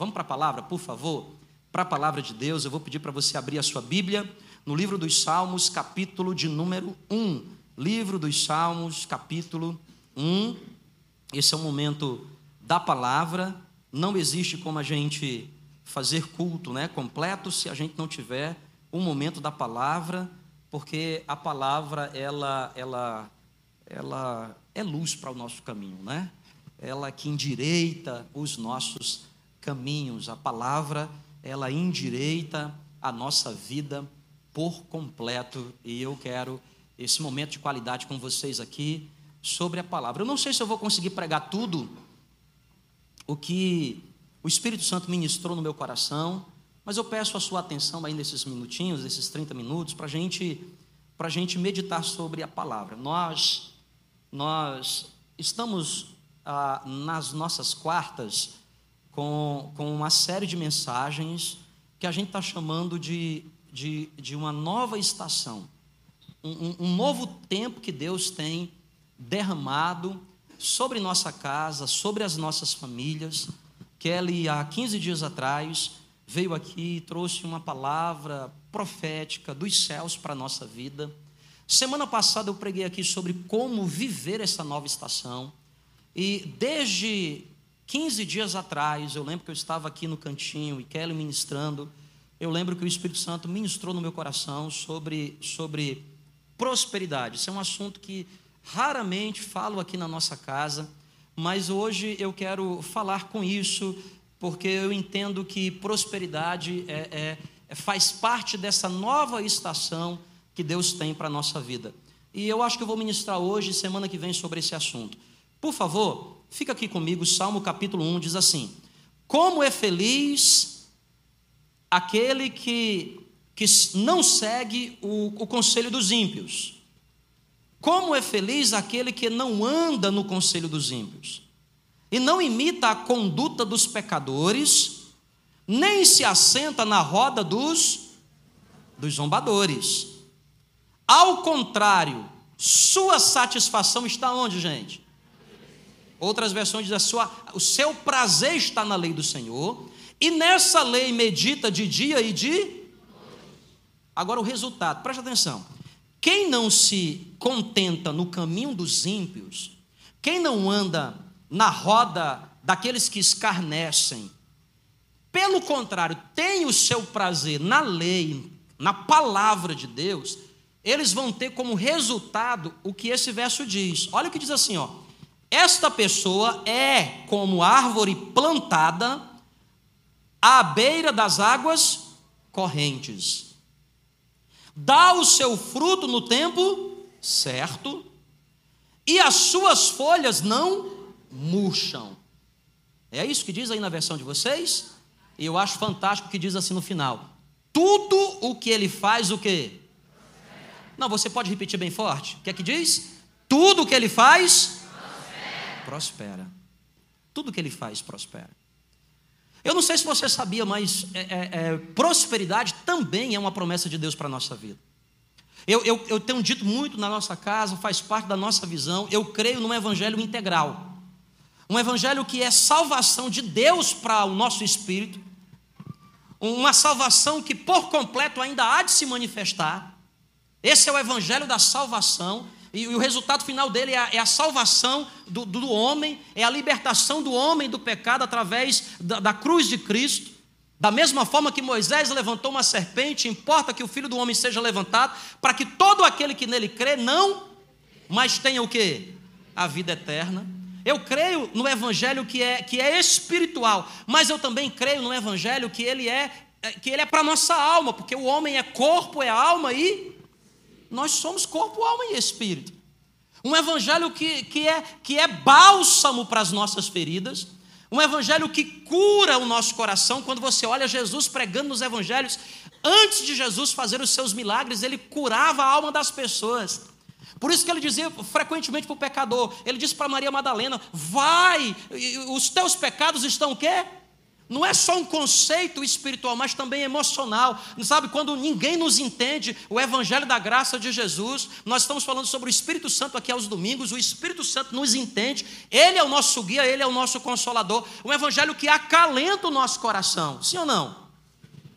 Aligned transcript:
Vamos 0.00 0.14
para 0.14 0.22
a 0.22 0.24
palavra, 0.24 0.62
por 0.62 0.80
favor? 0.80 1.26
Para 1.70 1.82
a 1.82 1.84
palavra 1.84 2.22
de 2.22 2.32
Deus, 2.32 2.64
eu 2.64 2.70
vou 2.70 2.80
pedir 2.80 3.00
para 3.00 3.12
você 3.12 3.36
abrir 3.36 3.58
a 3.58 3.62
sua 3.62 3.82
Bíblia 3.82 4.26
no 4.64 4.74
livro 4.74 4.96
dos 4.96 5.20
Salmos, 5.20 5.68
capítulo 5.68 6.34
de 6.34 6.48
número 6.48 6.96
1. 7.10 7.46
Livro 7.76 8.18
dos 8.18 8.46
Salmos, 8.46 9.04
capítulo 9.04 9.78
1. 10.16 10.56
Esse 11.34 11.52
é 11.52 11.56
o 11.58 11.60
momento 11.60 12.26
da 12.62 12.80
palavra. 12.80 13.54
Não 13.92 14.16
existe 14.16 14.56
como 14.56 14.78
a 14.78 14.82
gente 14.82 15.50
fazer 15.84 16.28
culto 16.28 16.72
né, 16.72 16.88
completo 16.88 17.52
se 17.52 17.68
a 17.68 17.74
gente 17.74 17.92
não 17.98 18.08
tiver 18.08 18.56
um 18.90 19.02
momento 19.02 19.38
da 19.38 19.52
palavra, 19.52 20.30
porque 20.70 21.22
a 21.28 21.36
palavra 21.36 22.10
ela, 22.14 22.72
ela, 22.74 23.30
ela 23.84 24.56
é 24.74 24.82
luz 24.82 25.14
para 25.14 25.30
o 25.30 25.34
nosso 25.34 25.62
caminho, 25.62 26.02
né? 26.02 26.32
Ela 26.78 27.12
que 27.12 27.28
endireita 27.28 28.26
os 28.32 28.56
nossos 28.56 29.28
caminhos. 29.60 30.28
A 30.28 30.36
palavra, 30.36 31.08
ela 31.42 31.70
endireita 31.70 32.74
a 33.00 33.12
nossa 33.12 33.52
vida 33.52 34.08
por 34.52 34.84
completo. 34.84 35.72
E 35.84 36.02
eu 36.02 36.16
quero 36.16 36.60
esse 36.98 37.22
momento 37.22 37.52
de 37.52 37.58
qualidade 37.58 38.06
com 38.06 38.18
vocês 38.18 38.60
aqui 38.60 39.08
sobre 39.42 39.80
a 39.80 39.84
palavra. 39.84 40.22
Eu 40.22 40.26
não 40.26 40.36
sei 40.36 40.52
se 40.52 40.62
eu 40.62 40.66
vou 40.66 40.78
conseguir 40.78 41.10
pregar 41.10 41.48
tudo 41.48 41.88
o 43.26 43.36
que 43.36 44.02
o 44.42 44.48
Espírito 44.48 44.82
Santo 44.84 45.10
ministrou 45.10 45.54
no 45.54 45.62
meu 45.62 45.72
coração, 45.72 46.44
mas 46.84 46.96
eu 46.96 47.04
peço 47.04 47.36
a 47.36 47.40
sua 47.40 47.60
atenção 47.60 48.04
aí 48.04 48.12
nesses 48.12 48.44
minutinhos, 48.44 49.04
esses 49.04 49.28
30 49.28 49.54
minutos, 49.54 49.94
para 49.94 50.06
gente, 50.06 50.62
a 51.18 51.28
gente 51.28 51.58
meditar 51.58 52.02
sobre 52.02 52.42
a 52.42 52.48
palavra. 52.48 52.96
Nós, 52.96 53.74
nós 54.32 55.06
estamos 55.38 56.16
ah, 56.44 56.82
nas 56.84 57.32
nossas 57.32 57.72
quartas 57.72 58.54
com, 59.12 59.72
com 59.76 59.94
uma 59.94 60.10
série 60.10 60.46
de 60.46 60.56
mensagens 60.56 61.58
que 61.98 62.06
a 62.06 62.10
gente 62.10 62.28
está 62.28 62.40
chamando 62.40 62.98
de, 62.98 63.44
de, 63.72 64.08
de 64.16 64.34
uma 64.34 64.52
nova 64.52 64.98
estação, 64.98 65.68
um, 66.42 66.74
um 66.78 66.96
novo 66.96 67.26
tempo 67.48 67.80
que 67.80 67.92
Deus 67.92 68.30
tem 68.30 68.72
derramado 69.18 70.20
sobre 70.58 70.98
nossa 70.98 71.30
casa, 71.32 71.86
sobre 71.86 72.24
as 72.24 72.36
nossas 72.36 72.72
famílias. 72.72 73.48
Kelly, 73.98 74.48
há 74.48 74.64
15 74.64 74.98
dias 74.98 75.22
atrás, 75.22 75.92
veio 76.26 76.54
aqui 76.54 76.96
e 76.96 77.00
trouxe 77.00 77.44
uma 77.44 77.60
palavra 77.60 78.52
profética 78.72 79.54
dos 79.54 79.84
céus 79.84 80.16
para 80.16 80.32
a 80.32 80.36
nossa 80.36 80.66
vida. 80.66 81.14
Semana 81.66 82.06
passada 82.06 82.50
eu 82.50 82.54
preguei 82.54 82.84
aqui 82.84 83.04
sobre 83.04 83.32
como 83.46 83.86
viver 83.86 84.40
essa 84.40 84.64
nova 84.64 84.86
estação. 84.86 85.52
E 86.16 86.54
desde 86.58 87.44
15 87.90 88.24
dias 88.24 88.54
atrás, 88.54 89.16
eu 89.16 89.24
lembro 89.24 89.44
que 89.44 89.50
eu 89.50 89.52
estava 89.52 89.88
aqui 89.88 90.06
no 90.06 90.16
cantinho 90.16 90.80
e 90.80 90.84
Kelly 90.84 91.12
ministrando, 91.12 91.90
eu 92.38 92.48
lembro 92.48 92.76
que 92.76 92.84
o 92.84 92.86
Espírito 92.86 93.18
Santo 93.18 93.48
ministrou 93.48 93.92
no 93.92 94.00
meu 94.00 94.12
coração 94.12 94.70
sobre, 94.70 95.36
sobre 95.40 96.04
prosperidade. 96.56 97.34
Isso 97.34 97.50
é 97.50 97.52
um 97.52 97.58
assunto 97.58 97.98
que 97.98 98.28
raramente 98.62 99.42
falo 99.42 99.80
aqui 99.80 99.96
na 99.96 100.06
nossa 100.06 100.36
casa, 100.36 100.88
mas 101.34 101.68
hoje 101.68 102.14
eu 102.20 102.32
quero 102.32 102.80
falar 102.80 103.24
com 103.24 103.42
isso, 103.42 103.98
porque 104.38 104.68
eu 104.68 104.92
entendo 104.92 105.44
que 105.44 105.68
prosperidade 105.68 106.84
é, 106.86 107.08
é, 107.10 107.38
é 107.68 107.74
faz 107.74 108.12
parte 108.12 108.56
dessa 108.56 108.88
nova 108.88 109.42
estação 109.42 110.16
que 110.54 110.62
Deus 110.62 110.92
tem 110.92 111.12
para 111.12 111.26
a 111.26 111.30
nossa 111.30 111.60
vida. 111.60 111.92
E 112.32 112.48
eu 112.48 112.62
acho 112.62 112.76
que 112.76 112.84
eu 112.84 112.86
vou 112.86 112.96
ministrar 112.96 113.40
hoje, 113.40 113.74
semana 113.74 114.08
que 114.08 114.16
vem, 114.16 114.32
sobre 114.32 114.60
esse 114.60 114.76
assunto. 114.76 115.18
Por 115.60 115.72
favor, 115.72 116.30
Fica 116.50 116.72
aqui 116.72 116.88
comigo, 116.88 117.24
Salmo 117.24 117.60
capítulo 117.60 118.04
1 118.04 118.20
diz 118.20 118.34
assim: 118.34 118.74
Como 119.28 119.62
é 119.62 119.70
feliz 119.70 120.88
aquele 121.88 122.50
que, 122.50 123.20
que 123.54 123.64
não 123.94 124.20
segue 124.20 124.98
o, 125.00 125.28
o 125.42 125.46
conselho 125.46 125.90
dos 125.90 126.10
ímpios. 126.10 126.82
Como 127.80 128.14
é 128.14 128.20
feliz 128.20 128.72
aquele 128.72 129.12
que 129.12 129.30
não 129.30 129.64
anda 129.64 130.10
no 130.10 130.24
conselho 130.24 130.68
dos 130.68 130.90
ímpios, 130.90 131.42
e 132.10 132.18
não 132.18 132.42
imita 132.42 132.90
a 132.90 132.96
conduta 132.96 133.64
dos 133.64 133.86
pecadores, 133.86 135.04
nem 135.66 136.04
se 136.04 136.24
assenta 136.24 136.84
na 136.84 137.00
roda 137.00 137.44
dos, 137.44 138.10
dos 138.98 139.14
zombadores. 139.14 140.08
Ao 141.06 141.38
contrário, 141.42 142.28
sua 142.58 143.18
satisfação 143.18 144.04
está 144.04 144.34
onde, 144.34 144.60
gente? 144.60 145.00
Outras 146.20 146.52
versões 146.52 146.84
dizem: 146.84 146.98
sua, 146.98 147.28
o 147.54 147.58
seu 147.58 147.94
prazer 147.94 148.54
está 148.54 148.84
na 148.84 148.94
lei 148.94 149.12
do 149.12 149.22
Senhor, 149.22 149.90
e 150.20 150.30
nessa 150.30 150.82
lei 150.82 151.10
medita 151.12 151.70
de 151.70 151.88
dia 151.88 152.20
e 152.20 152.32
de. 152.32 152.78
Agora 154.14 154.38
o 154.38 154.44
resultado, 154.44 155.02
preste 155.02 155.20
atenção. 155.20 155.64
Quem 156.20 156.50
não 156.50 156.70
se 156.70 157.34
contenta 157.38 158.12
no 158.12 158.26
caminho 158.26 158.74
dos 158.74 159.06
ímpios, 159.06 159.78
quem 160.20 160.38
não 160.38 160.70
anda 160.70 161.14
na 161.48 161.70
roda 161.70 162.46
daqueles 162.62 163.08
que 163.08 163.18
escarnecem, 163.18 164.30
pelo 165.32 165.62
contrário, 165.62 166.18
tem 166.34 166.66
o 166.66 166.72
seu 166.72 167.02
prazer 167.04 167.58
na 167.58 167.80
lei, 167.80 168.52
na 168.78 168.92
palavra 168.92 169.74
de 169.74 169.86
Deus, 169.86 170.36
eles 170.84 171.12
vão 171.12 171.32
ter 171.32 171.50
como 171.50 171.74
resultado 171.74 172.74
o 172.82 172.92
que 172.92 173.08
esse 173.08 173.32
verso 173.32 173.64
diz. 173.64 174.08
Olha 174.12 174.28
o 174.28 174.30
que 174.30 174.38
diz 174.38 174.50
assim, 174.50 174.76
ó. 174.76 174.88
Esta 175.50 175.90
pessoa 175.90 176.62
é 176.66 177.24
como 177.26 177.62
árvore 177.62 178.14
plantada 178.14 179.20
à 180.40 180.62
beira 180.62 181.12
das 181.12 181.40
águas 181.40 182.10
correntes. 182.52 183.56
Dá 184.74 185.12
o 185.14 185.24
seu 185.24 185.56
fruto 185.56 186.06
no 186.06 186.22
tempo 186.22 186.90
certo, 187.20 188.04
e 189.06 189.18
as 189.18 189.34
suas 189.34 189.88
folhas 189.88 190.40
não 190.40 191.12
murcham. 191.30 192.16
É 193.12 193.24
isso 193.24 193.44
que 193.44 193.52
diz 193.52 193.70
aí 193.70 193.80
na 193.80 193.88
versão 193.88 194.16
de 194.16 194.22
vocês? 194.22 194.92
E 195.36 195.44
eu 195.44 195.58
acho 195.58 195.78
fantástico 195.78 196.28
que 196.28 196.38
diz 196.38 196.54
assim 196.54 196.74
no 196.74 196.80
final: 196.80 197.28
tudo 197.72 198.16
o 198.40 198.54
que 198.54 198.70
ele 198.70 198.88
faz, 198.88 199.30
o 199.30 199.38
quê? 199.38 199.80
Não, 200.96 201.08
você 201.08 201.28
pode 201.28 201.50
repetir 201.50 201.78
bem 201.78 201.90
forte. 201.90 202.36
O 202.36 202.40
que 202.40 202.50
é 202.50 202.52
que 202.52 202.62
diz? 202.62 203.14
Tudo 203.48 203.82
o 203.82 203.86
que 203.86 203.94
ele 203.94 204.08
faz, 204.08 204.79
prospera. 205.90 206.46
Tudo 207.34 207.50
que 207.50 207.58
ele 207.58 207.70
faz 207.70 208.00
prospera. 208.00 208.50
Eu 209.64 209.74
não 209.74 209.82
sei 209.82 209.98
se 209.98 210.04
você 210.04 210.28
sabia, 210.28 210.64
mas 210.64 211.06
é, 211.12 211.20
é, 211.20 211.50
é, 211.52 211.78
prosperidade 211.78 212.74
também 212.86 213.34
é 213.34 213.38
uma 213.38 213.50
promessa 213.50 213.88
de 213.88 213.98
Deus 213.98 214.14
para 214.14 214.26
a 214.26 214.30
nossa 214.30 214.54
vida. 214.54 214.78
Eu, 215.66 215.84
eu, 215.84 216.06
eu 216.08 216.20
tenho 216.20 216.42
dito 216.42 216.64
muito 216.64 216.96
na 216.96 217.08
nossa 217.08 217.36
casa, 217.36 217.76
faz 217.76 218.00
parte 218.00 218.26
da 218.26 218.36
nossa 218.36 218.66
visão. 218.66 219.08
Eu 219.10 219.24
creio 219.24 219.60
num 219.60 219.74
evangelho 219.74 220.18
integral. 220.20 220.96
Um 221.68 221.78
evangelho 221.78 222.24
que 222.24 222.40
é 222.40 222.50
salvação 222.50 223.28
de 223.28 223.42
Deus 223.42 223.92
para 223.92 224.24
o 224.24 224.34
nosso 224.34 224.62
espírito. 224.62 225.20
Uma 226.40 226.72
salvação 226.72 227.42
que 227.42 227.54
por 227.54 227.90
completo 227.90 228.40
ainda 228.40 228.64
há 228.64 228.82
de 228.82 228.92
se 228.92 229.04
manifestar. 229.04 229.98
Esse 230.62 230.88
é 230.88 230.92
o 230.92 230.98
evangelho 230.98 231.46
da 231.46 231.58
salvação 231.58 232.46
e, 232.72 232.86
o 232.86 232.98
resultado 232.98 233.44
final 233.44 233.68
dele 233.68 233.92
é 233.92 233.98
a, 233.98 234.08
é 234.12 234.18
a 234.18 234.26
salvação 234.26 235.06
do, 235.26 235.44
do, 235.44 235.68
homem, 235.68 236.20
é 236.34 236.44
a 236.44 236.50
libertação 236.50 237.22
do 237.22 237.32
homem 237.32 237.68
do 237.68 237.78
pecado 237.78 238.22
através 238.22 238.92
da, 239.00 239.18
da 239.18 239.32
cruz 239.32 239.68
de 239.68 239.76
Cristo. 239.76 240.30
Da 240.78 240.90
mesma 240.90 241.26
forma 241.26 241.52
que 241.52 241.60
Moisés 241.60 242.08
levantou 242.10 242.50
uma 242.50 242.62
serpente, 242.62 243.28
importa 243.28 243.74
que 243.74 243.82
o 243.82 243.88
filho 243.88 244.08
do 244.08 244.16
homem 244.16 244.34
seja 244.34 244.60
levantado, 244.60 245.14
para 245.40 245.52
que 245.52 245.66
todo 245.66 246.04
aquele 246.04 246.34
que 246.34 246.46
nele 246.46 246.68
crê 246.68 246.96
não, 246.96 247.48
mas 248.08 248.38
tenha 248.38 248.62
o 248.62 248.68
que? 248.68 249.14
A 249.54 249.66
vida 249.66 249.92
eterna. 249.92 250.46
Eu 250.84 251.00
creio 251.00 251.50
no 251.52 251.68
evangelho 251.68 252.24
que 252.24 252.42
é, 252.42 252.62
que 252.62 252.80
é 252.80 252.98
espiritual, 252.98 253.90
mas 254.06 254.30
eu 254.30 254.38
também 254.38 254.70
creio 254.70 255.02
no 255.02 255.12
evangelho 255.12 255.68
que 255.68 255.82
ele 255.82 256.08
é, 256.08 256.30
é 256.62 256.72
que 256.72 256.88
ele 256.88 257.02
é 257.02 257.06
para 257.06 257.22
nossa 257.22 257.54
alma, 257.54 257.92
porque 257.92 258.14
o 258.14 258.24
homem 258.24 258.56
é 258.56 258.62
corpo, 258.62 259.22
é 259.22 259.28
alma 259.28 259.72
e 259.74 260.19
nós 260.90 261.12
somos 261.12 261.46
corpo, 261.46 261.82
alma 261.82 262.06
e 262.06 262.16
espírito. 262.16 262.72
Um 263.44 263.56
evangelho 263.56 264.10
que, 264.10 264.44
que, 264.44 264.68
é, 264.68 264.82
que 265.02 265.18
é 265.18 265.26
bálsamo 265.26 266.26
para 266.26 266.40
as 266.40 266.52
nossas 266.52 266.88
feridas. 266.88 267.46
Um 267.90 268.00
evangelho 268.00 268.48
que 268.48 268.64
cura 268.64 269.38
o 269.38 269.46
nosso 269.46 269.74
coração. 269.74 270.22
Quando 270.22 270.40
você 270.40 270.66
olha 270.66 270.86
Jesus 270.86 271.26
pregando 271.26 271.70
nos 271.70 271.80
evangelhos, 271.80 272.38
antes 272.84 273.24
de 273.24 273.34
Jesus 273.34 273.72
fazer 273.72 274.00
os 274.00 274.10
seus 274.10 274.32
milagres, 274.32 274.82
ele 274.82 274.98
curava 274.98 275.62
a 275.62 275.66
alma 275.66 275.90
das 275.90 276.10
pessoas. 276.10 276.82
Por 277.38 277.50
isso 277.50 277.64
que 277.64 277.70
ele 277.70 277.80
dizia 277.80 278.10
frequentemente 278.10 278.86
para 278.86 278.94
o 278.94 278.98
pecador, 278.98 279.54
ele 279.64 279.78
disse 279.78 279.94
para 279.94 280.08
Maria 280.08 280.30
Madalena: 280.30 280.80
Vai, 280.92 281.74
os 282.28 282.50
teus 282.50 282.76
pecados 282.76 283.24
estão 283.24 283.52
o 283.52 283.56
quê? 283.56 283.86
Não 284.50 284.66
é 284.66 284.74
só 284.74 284.98
um 284.98 285.04
conceito 285.04 285.84
espiritual, 285.84 286.34
mas 286.34 286.54
também 286.54 286.82
emocional. 286.82 287.56
Sabe, 287.84 288.08
quando 288.08 288.34
ninguém 288.34 288.76
nos 288.76 288.98
entende 288.98 289.56
o 289.70 289.80
Evangelho 289.80 290.26
da 290.26 290.40
graça 290.40 290.76
de 290.76 290.90
Jesus, 290.90 291.48
nós 291.64 291.82
estamos 291.82 292.02
falando 292.02 292.26
sobre 292.26 292.48
o 292.48 292.50
Espírito 292.50 292.90
Santo 292.90 293.16
aqui 293.16 293.30
aos 293.30 293.46
domingos, 293.46 293.92
o 293.92 293.96
Espírito 293.96 294.42
Santo 294.42 294.74
nos 294.74 294.92
entende, 294.92 295.46
ele 295.70 295.98
é 295.98 296.02
o 296.02 296.08
nosso 296.08 296.42
guia, 296.42 296.66
ele 296.66 296.82
é 296.82 296.86
o 296.86 296.90
nosso 296.90 297.20
consolador. 297.20 297.86
Um 298.04 298.12
Evangelho 298.12 298.52
que 298.52 298.66
acalenta 298.66 299.46
o 299.46 299.52
nosso 299.52 299.78
coração, 299.78 300.42
sim 300.42 300.58
ou 300.58 300.66
não? 300.66 300.96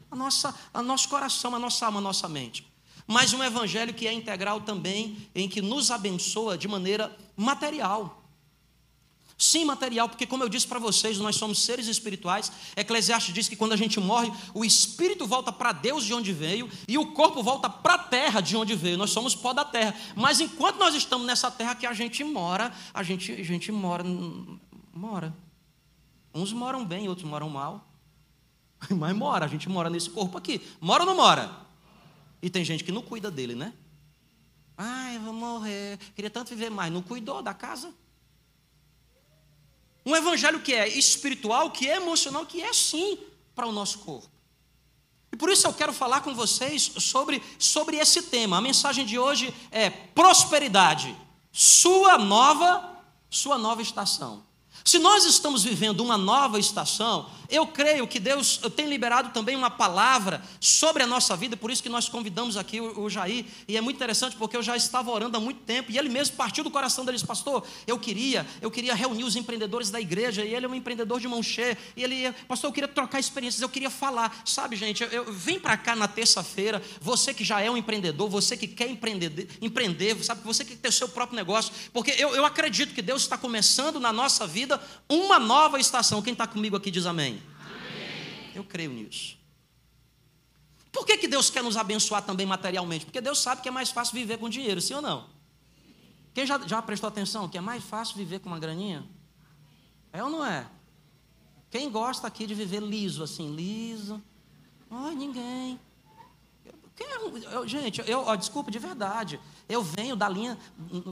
A 0.09 0.15
nossa, 0.15 0.55
a 0.73 0.81
nosso 0.81 1.07
coração, 1.07 1.53
a 1.53 1.59
nossa 1.59 1.85
alma, 1.85 1.99
a 1.99 2.01
nossa 2.01 2.27
mente. 2.27 2.65
Mas 3.05 3.33
um 3.33 3.43
Evangelho 3.43 3.93
que 3.93 4.07
é 4.07 4.13
integral 4.13 4.61
também, 4.61 5.29
em 5.35 5.47
que 5.47 5.61
nos 5.61 5.91
abençoa 5.91 6.57
de 6.57 6.67
maneira 6.67 7.15
material. 7.37 8.22
Sim, 9.43 9.65
material, 9.65 10.07
porque 10.07 10.25
como 10.25 10.41
eu 10.41 10.47
disse 10.47 10.65
para 10.65 10.79
vocês, 10.79 11.17
nós 11.17 11.35
somos 11.35 11.59
seres 11.59 11.87
espirituais. 11.87 12.49
Eclesiastes 12.77 13.33
diz 13.33 13.49
que 13.49 13.57
quando 13.57 13.73
a 13.73 13.75
gente 13.75 13.99
morre, 13.99 14.31
o 14.53 14.63
espírito 14.63 15.27
volta 15.27 15.51
para 15.51 15.73
Deus 15.73 16.05
de 16.05 16.13
onde 16.13 16.31
veio 16.31 16.71
e 16.87 16.97
o 16.97 17.11
corpo 17.11 17.43
volta 17.43 17.69
para 17.69 17.95
a 17.95 17.97
terra 17.97 18.39
de 18.39 18.55
onde 18.55 18.73
veio. 18.73 18.97
Nós 18.97 19.09
somos 19.09 19.35
pó 19.35 19.51
da 19.51 19.65
terra. 19.65 19.93
Mas 20.15 20.39
enquanto 20.39 20.77
nós 20.77 20.95
estamos 20.95 21.27
nessa 21.27 21.51
terra 21.51 21.75
que 21.75 21.85
a 21.85 21.91
gente 21.91 22.23
mora, 22.23 22.71
a 22.93 23.03
gente, 23.03 23.33
a 23.33 23.43
gente 23.43 23.69
mora, 23.69 24.05
mora. 24.93 25.35
Uns 26.33 26.53
moram 26.53 26.85
bem, 26.85 27.09
outros 27.09 27.27
moram 27.27 27.49
mal. 27.49 27.85
Mas 28.89 29.13
mora, 29.13 29.43
a 29.43 29.49
gente 29.49 29.67
mora 29.67 29.89
nesse 29.89 30.09
corpo 30.09 30.37
aqui. 30.37 30.61
Mora 30.79 31.03
ou 31.03 31.07
não 31.07 31.17
mora? 31.17 31.51
E 32.41 32.49
tem 32.49 32.63
gente 32.63 32.81
que 32.81 32.93
não 32.93 33.01
cuida 33.01 33.29
dele, 33.29 33.55
né? 33.55 33.73
Ai, 34.77 35.19
vou 35.19 35.33
morrer. 35.33 35.99
Queria 36.15 36.29
tanto 36.31 36.47
viver 36.47 36.69
mais. 36.69 36.93
Não 36.93 37.01
cuidou 37.01 37.41
da 37.41 37.53
casa? 37.53 37.93
Um 40.05 40.15
evangelho 40.15 40.59
que 40.59 40.73
é 40.73 40.87
espiritual, 40.87 41.71
que 41.71 41.89
é 41.89 41.95
emocional, 41.95 42.45
que 42.45 42.61
é 42.61 42.73
sim 42.73 43.17
para 43.55 43.67
o 43.67 43.71
nosso 43.71 43.99
corpo. 43.99 44.29
E 45.31 45.35
por 45.35 45.49
isso 45.49 45.65
eu 45.65 45.73
quero 45.73 45.91
falar 45.91 46.21
com 46.21 46.35
vocês 46.35 46.91
sobre, 46.99 47.41
sobre 47.57 47.97
esse 47.97 48.23
tema. 48.23 48.57
A 48.57 48.61
mensagem 48.61 49.05
de 49.05 49.17
hoje 49.17 49.53
é 49.71 49.89
prosperidade, 49.89 51.15
sua 51.51 52.17
nova, 52.17 52.97
sua 53.29 53.57
nova 53.57 53.81
estação. 53.81 54.43
Se 54.85 54.99
nós 54.99 55.25
estamos 55.25 55.63
vivendo 55.63 56.01
uma 56.01 56.17
nova 56.17 56.59
estação, 56.59 57.29
eu 57.53 57.67
creio 57.67 58.07
que 58.07 58.19
Deus 58.19 58.59
tem 58.75 58.87
liberado 58.87 59.29
também 59.29 59.55
uma 59.55 59.69
palavra 59.69 60.41
sobre 60.59 61.03
a 61.03 61.07
nossa 61.07 61.37
vida, 61.37 61.55
por 61.55 61.69
isso 61.69 61.83
que 61.83 61.89
nós 61.89 62.09
convidamos 62.09 62.57
aqui 62.57 62.81
o, 62.81 63.07
Jair, 63.07 63.45
e 63.67 63.77
é 63.77 63.81
muito 63.81 63.97
interessante 63.97 64.35
porque 64.35 64.57
eu 64.57 64.63
já 64.63 64.75
estava 64.75 65.11
orando 65.11 65.37
há 65.37 65.39
muito 65.39 65.61
tempo, 65.61 65.91
e 65.91 65.97
ele 65.99 66.09
mesmo 66.09 66.35
partiu 66.35 66.63
do 66.63 66.71
coração 66.71 67.05
dele, 67.05 67.15
disse, 67.15 67.27
pastor, 67.27 67.63
eu 67.85 67.99
queria, 67.99 68.45
eu 68.59 68.71
queria 68.71 68.95
reunir 68.95 69.23
os 69.23 69.35
empreendedores 69.35 69.91
da 69.91 70.01
igreja, 70.01 70.43
e 70.43 70.51
ele 70.51 70.65
é 70.65 70.69
um 70.69 70.73
empreendedor 70.73 71.19
de 71.19 71.27
mão 71.27 71.43
cheia, 71.43 71.77
e 71.95 72.03
ele, 72.03 72.33
pastor, 72.47 72.69
eu 72.69 72.73
queria 72.73 72.87
trocar 72.87 73.19
experiências, 73.19 73.61
eu 73.61 73.69
queria 73.69 73.91
falar, 73.91 74.41
sabe 74.43 74.75
gente, 74.75 75.03
eu, 75.03 75.09
eu 75.09 75.31
vem 75.31 75.59
para 75.59 75.77
cá 75.77 75.95
na 75.95 76.07
terça-feira, 76.07 76.81
você 76.99 77.35
que 77.35 77.43
já 77.43 77.61
é 77.61 77.69
um 77.69 77.77
empreendedor, 77.77 78.27
você 78.27 78.57
que 78.57 78.67
quer 78.67 78.89
empreender, 78.89 79.47
empreender 79.61 80.23
sabe, 80.23 80.41
você 80.43 80.65
que 80.65 80.71
quer 80.71 80.81
ter 80.81 80.89
o 80.89 80.91
seu 80.91 81.07
próprio 81.07 81.35
negócio, 81.35 81.71
porque 81.93 82.15
eu, 82.17 82.33
eu 82.35 82.45
acredito 82.45 82.95
que 82.95 83.01
Deus 83.01 83.21
está 83.21 83.37
começando 83.37 83.99
na 83.99 84.11
nossa 84.11 84.47
vida 84.47 84.81
uma 85.07 85.37
nova 85.37 85.79
estação. 85.79 86.21
Quem 86.21 86.33
está 86.33 86.47
comigo 86.47 86.75
aqui 86.75 86.89
diz 86.89 87.05
amém. 87.05 87.42
Eu 88.53 88.63
creio 88.63 88.91
nisso. 88.91 89.37
Por 90.91 91.05
que, 91.05 91.17
que 91.17 91.27
Deus 91.27 91.49
quer 91.49 91.63
nos 91.63 91.75
abençoar 91.75 92.21
também 92.21 92.45
materialmente? 92.45 93.05
Porque 93.05 93.19
Deus 93.19 93.39
sabe 93.39 93.61
que 93.61 93.67
é 93.67 93.71
mais 93.71 93.89
fácil 93.89 94.13
viver 94.13 94.37
com 94.37 94.47
dinheiro, 94.47 94.79
sim 94.79 94.93
ou 94.93 95.01
não? 95.01 95.27
Quem 96.33 96.45
já, 96.45 96.59
já 96.67 96.81
prestou 96.81 97.07
atenção 97.07 97.49
que 97.49 97.57
é 97.57 97.61
mais 97.61 97.83
fácil 97.83 98.15
viver 98.15 98.39
com 98.39 98.49
uma 98.49 98.59
graninha? 98.59 99.03
É 100.11 100.23
ou 100.23 100.29
não 100.29 100.45
é? 100.45 100.67
Quem 101.71 101.89
gosta 101.89 102.27
aqui 102.27 102.45
de 102.45 102.53
viver 102.53 102.81
liso, 102.81 103.23
assim, 103.23 103.55
liso? 103.55 104.21
Ai, 104.89 105.15
ninguém. 105.15 105.79
É 106.99 107.55
eu, 107.55 107.67
gente, 107.67 108.01
eu, 108.07 108.19
ó, 108.19 108.35
desculpa, 108.35 108.69
de 108.69 108.77
verdade. 108.77 109.39
Eu 109.67 109.81
venho 109.81 110.15
da 110.15 110.29
linha, 110.29 110.57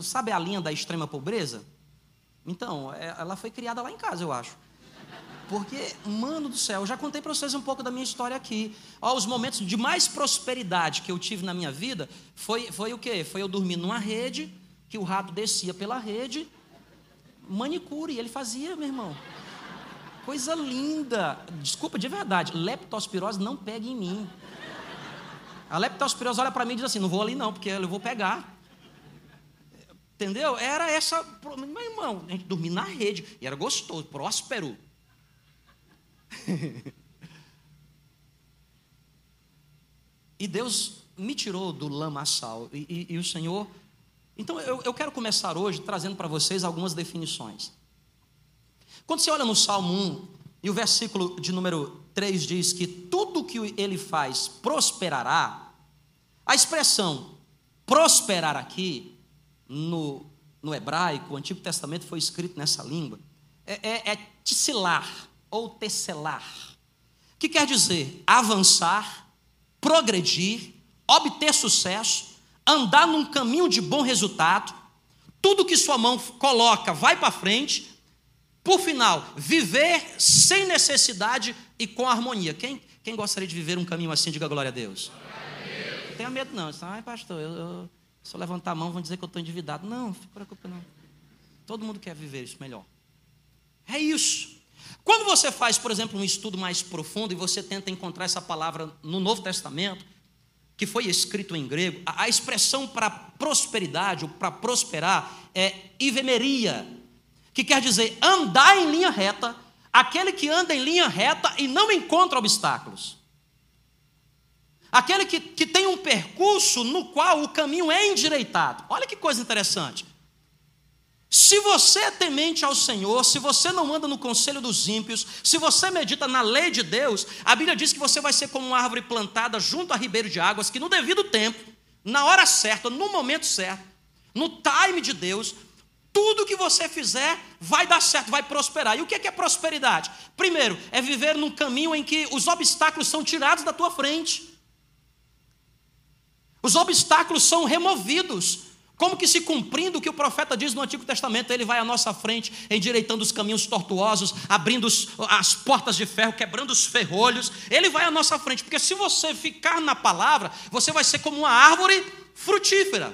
sabe 0.02 0.32
a 0.32 0.38
linha 0.38 0.62
da 0.62 0.72
extrema 0.72 1.08
pobreza? 1.08 1.66
Então, 2.46 2.94
é, 2.94 3.16
ela 3.18 3.36
foi 3.36 3.50
criada 3.50 3.82
lá 3.82 3.92
em 3.92 3.98
casa, 3.98 4.24
eu 4.24 4.32
acho. 4.32 4.56
Porque, 5.52 5.94
mano 6.06 6.48
do 6.48 6.56
céu, 6.56 6.80
eu 6.80 6.88
já 6.88 6.96
contei 6.96 7.22
para 7.22 7.34
vocês 7.34 7.54
um 7.54 7.62
pouco 7.62 7.84
da 7.84 7.92
minha 7.92 8.06
história 8.06 8.38
aqui. 8.38 8.74
Ó, 9.02 9.14
os 9.14 9.26
momentos 9.26 9.60
de 9.60 9.76
mais 9.76 10.08
prosperidade 10.08 11.02
que 11.02 11.12
eu 11.12 11.20
tive 11.20 11.46
na 11.46 11.54
minha 11.54 11.70
vida 11.70 12.08
foi, 12.34 12.72
foi 12.72 12.94
o 12.94 12.98
quê? 12.98 13.26
Foi 13.26 13.42
eu 13.42 13.50
dormir 13.50 13.76
numa 13.76 13.98
rede, 13.98 14.50
que 14.88 14.98
o 14.98 15.04
rato 15.04 15.34
descia 15.34 15.74
pela 15.74 15.98
rede, 15.98 16.48
manicure, 17.50 18.18
ele 18.18 18.30
fazia, 18.30 18.78
meu 18.78 18.88
irmão. 18.88 19.14
Coisa 20.26 20.56
linda. 20.56 21.38
Desculpa, 21.62 22.00
de 22.00 22.08
verdade, 22.08 22.56
leptospirose 22.56 23.38
não 23.38 23.58
pega 23.58 23.86
em 23.86 23.96
mim. 23.96 24.30
A 25.70 25.78
leptospirose 25.78 26.40
olha 26.40 26.52
para 26.52 26.64
mim 26.64 26.74
e 26.74 26.76
diz 26.78 26.86
assim: 26.86 27.00
não 27.00 27.10
vou 27.10 27.22
ali 27.22 27.36
não, 27.36 27.52
porque 27.52 27.68
eu 27.68 27.88
vou 27.90 28.00
pegar. 28.00 28.58
Entendeu? 30.16 30.58
Era 30.58 30.90
essa. 30.90 31.22
Meu 31.58 31.82
irmão, 31.82 32.24
a 32.30 32.32
gente 32.32 32.46
dormia 32.46 32.72
na 32.72 32.84
rede. 32.84 33.38
E 33.42 33.46
era 33.46 33.56
gostoso, 33.58 34.06
próspero. 34.06 34.78
e 40.40 40.48
Deus 40.48 41.02
me 41.18 41.36
tirou 41.36 41.72
do 41.72 41.88
lamaçal. 41.88 42.70
E, 42.74 43.08
e, 43.10 43.14
e 43.14 43.18
o 43.18 43.24
Senhor. 43.24 43.68
Então 44.38 44.60
eu, 44.60 44.82
eu 44.84 44.94
quero 44.94 45.12
começar 45.12 45.58
hoje 45.58 45.82
trazendo 45.82 46.16
para 46.16 46.28
vocês 46.28 46.64
algumas 46.64 46.94
definições. 46.94 47.72
Quando 49.06 49.20
você 49.20 49.30
olha 49.32 49.46
no 49.46 49.56
Salmo 49.56 49.94
1, 49.94 50.28
e 50.64 50.70
o 50.70 50.74
versículo 50.74 51.40
de 51.40 51.52
número 51.52 52.02
3 52.14 52.44
diz 52.44 52.74
que 52.74 52.86
tudo 52.86 53.44
que 53.44 53.74
ele 53.78 53.98
faz 53.98 54.48
prosperará, 54.48 55.74
a 56.46 56.56
expressão 56.56 57.38
prosperar 57.86 58.56
aqui 58.56 59.18
no, 59.68 60.26
no 60.62 60.74
hebraico, 60.74 61.34
o 61.34 61.38
Antigo 61.38 61.60
Testamento 61.60 62.06
foi 62.06 62.20
escrito 62.20 62.58
nessa 62.58 62.84
língua, 62.84 63.20
é, 63.66 63.90
é, 63.90 64.12
é 64.12 64.30
ticilar 64.44 65.30
ou 65.52 65.70
tecelar, 65.70 66.44
que 67.38 67.48
quer 67.48 67.68
dizer 67.68 68.24
avançar, 68.26 69.28
progredir, 69.80 70.74
obter 71.08 71.54
sucesso, 71.54 72.40
andar 72.66 73.06
num 73.06 73.26
caminho 73.26 73.68
de 73.68 73.82
bom 73.82 74.02
resultado, 74.02 74.74
tudo 75.42 75.66
que 75.66 75.76
sua 75.76 75.98
mão 75.98 76.18
coloca 76.18 76.94
vai 76.94 77.16
para 77.18 77.30
frente, 77.30 77.92
por 78.64 78.80
final, 78.80 79.26
viver 79.36 80.16
sem 80.18 80.66
necessidade 80.68 81.56
e 81.78 81.86
com 81.86 82.08
harmonia. 82.08 82.54
Quem, 82.54 82.82
quem 83.04 83.16
gostaria 83.16 83.48
de 83.48 83.56
viver 83.56 83.78
um 83.78 83.86
caminho 83.86 84.12
assim, 84.12 84.32
diga 84.32 84.48
glória 84.48 84.70
a 84.70 84.72
Deus. 84.72 85.12
Não 86.10 86.16
tenha 86.16 86.30
medo 86.30 86.56
não, 86.56 86.72
ai 86.82 87.02
pastor, 87.02 87.42
eu, 87.42 87.50
eu 87.50 87.90
se 88.24 88.36
eu 88.36 88.40
levantar 88.40 88.72
a 88.72 88.76
mão, 88.76 88.92
vão 88.92 89.02
dizer 89.02 89.18
que 89.18 89.24
eu 89.24 89.28
estou 89.28 89.40
endividado. 89.40 89.88
Não, 89.88 90.08
não 90.08 90.14
se 90.14 90.28
preocupe 90.28 90.68
não. 90.68 90.84
Todo 91.66 91.84
mundo 91.84 92.00
quer 92.00 92.16
viver 92.16 92.44
isso 92.44 92.58
melhor. 92.60 92.86
É 93.88 93.98
isso. 93.98 94.61
Quando 95.04 95.26
você 95.26 95.52
faz, 95.52 95.78
por 95.78 95.92
exemplo, 95.92 96.20
um 96.20 96.24
estudo 96.24 96.58
mais 96.58 96.82
profundo 96.82 97.34
e 97.34 97.36
você 97.36 97.64
tenta 97.64 97.90
encontrar 97.90 98.26
essa 98.26 98.42
palavra 98.42 98.92
no 99.02 99.20
Novo 99.20 99.42
Testamento, 99.42 100.06
que 100.78 100.86
foi 100.86 101.06
escrito 101.06 101.56
em 101.56 101.68
grego, 101.68 102.02
a 102.06 102.28
expressão 102.28 102.88
para 102.88 103.10
prosperidade, 103.10 104.26
ou 104.26 104.30
para 104.30 104.52
prosperar, 104.52 105.50
é 105.54 105.76
ivemeria, 106.00 106.88
que 107.54 107.64
quer 107.64 107.82
dizer 107.82 108.18
andar 108.22 108.78
em 108.78 108.90
linha 108.90 109.10
reta, 109.10 109.56
aquele 109.92 110.32
que 110.32 110.50
anda 110.50 110.74
em 110.74 110.84
linha 110.84 111.08
reta 111.08 111.54
e 111.58 111.68
não 111.68 111.92
encontra 111.92 112.40
obstáculos. 112.40 113.18
Aquele 114.92 115.26
que, 115.26 115.40
que 115.40 115.66
tem 115.66 115.88
um 115.88 115.98
percurso 115.98 116.84
no 116.84 117.06
qual 117.06 117.42
o 117.44 117.50
caminho 117.50 117.92
é 117.92 118.08
endireitado. 118.08 118.84
Olha 118.90 119.08
que 119.08 119.16
coisa 119.16 119.42
interessante. 119.42 120.06
Se 121.34 121.62
você 121.62 122.00
é 122.00 122.12
temente 122.12 122.66
ao 122.66 122.76
Senhor, 122.76 123.24
se 123.24 123.40
você 123.40 123.72
não 123.72 123.94
anda 123.94 124.06
no 124.06 124.18
conselho 124.18 124.60
dos 124.60 124.90
ímpios, 124.90 125.26
se 125.42 125.58
você 125.58 125.90
medita 125.90 126.28
na 126.28 126.42
lei 126.42 126.70
de 126.70 126.84
Deus, 126.84 127.26
a 127.46 127.56
Bíblia 127.56 127.74
diz 127.74 127.94
que 127.94 128.00
você 128.00 128.20
vai 128.20 128.34
ser 128.34 128.50
como 128.50 128.68
uma 128.68 128.78
árvore 128.78 129.04
plantada 129.04 129.58
junto 129.58 129.94
a 129.94 129.96
ribeiro 129.96 130.30
de 130.30 130.42
águas, 130.42 130.70
que 130.70 130.78
no 130.78 130.90
devido 130.90 131.24
tempo, 131.24 131.58
na 132.04 132.26
hora 132.26 132.46
certa, 132.46 132.90
no 132.90 133.10
momento 133.10 133.46
certo, 133.46 133.82
no 134.36 134.50
time 134.62 135.00
de 135.00 135.14
Deus, 135.14 135.56
tudo 136.12 136.46
que 136.46 136.58
você 136.58 136.90
fizer 136.90 137.40
vai 137.62 137.88
dar 137.88 138.02
certo, 138.02 138.30
vai 138.30 138.44
prosperar. 138.44 138.98
E 138.98 139.02
o 139.02 139.08
que 139.08 139.16
é, 139.16 139.28
é 139.28 139.32
prosperidade? 139.32 140.12
Primeiro, 140.36 140.78
é 140.92 141.02
viver 141.02 141.38
num 141.38 141.50
caminho 141.50 141.96
em 141.96 142.04
que 142.04 142.28
os 142.34 142.46
obstáculos 142.48 143.08
são 143.08 143.24
tirados 143.24 143.64
da 143.64 143.72
tua 143.72 143.90
frente. 143.90 144.60
Os 146.62 146.76
obstáculos 146.76 147.44
são 147.44 147.64
removidos. 147.64 148.71
Como 149.02 149.18
que 149.18 149.28
se 149.28 149.42
cumprindo 149.42 149.98
o 149.98 150.02
que 150.02 150.12
o 150.12 150.14
profeta 150.14 150.56
diz 150.56 150.76
no 150.76 150.82
Antigo 150.84 151.04
Testamento, 151.04 151.52
ele 151.52 151.66
vai 151.66 151.80
à 151.80 151.84
nossa 151.84 152.14
frente, 152.14 152.54
endireitando 152.70 153.24
os 153.24 153.32
caminhos 153.32 153.66
tortuosos, 153.66 154.32
abrindo 154.48 154.88
as 155.28 155.56
portas 155.56 155.96
de 155.96 156.06
ferro, 156.06 156.34
quebrando 156.34 156.70
os 156.70 156.86
ferrolhos. 156.86 157.52
Ele 157.72 157.90
vai 157.90 158.06
à 158.06 158.12
nossa 158.12 158.38
frente, 158.38 158.64
porque 158.64 158.78
se 158.78 158.94
você 158.94 159.34
ficar 159.34 159.82
na 159.82 159.96
palavra, 159.96 160.52
você 160.70 160.92
vai 160.92 161.04
ser 161.04 161.18
como 161.18 161.40
uma 161.40 161.50
árvore 161.50 162.06
frutífera, 162.36 163.12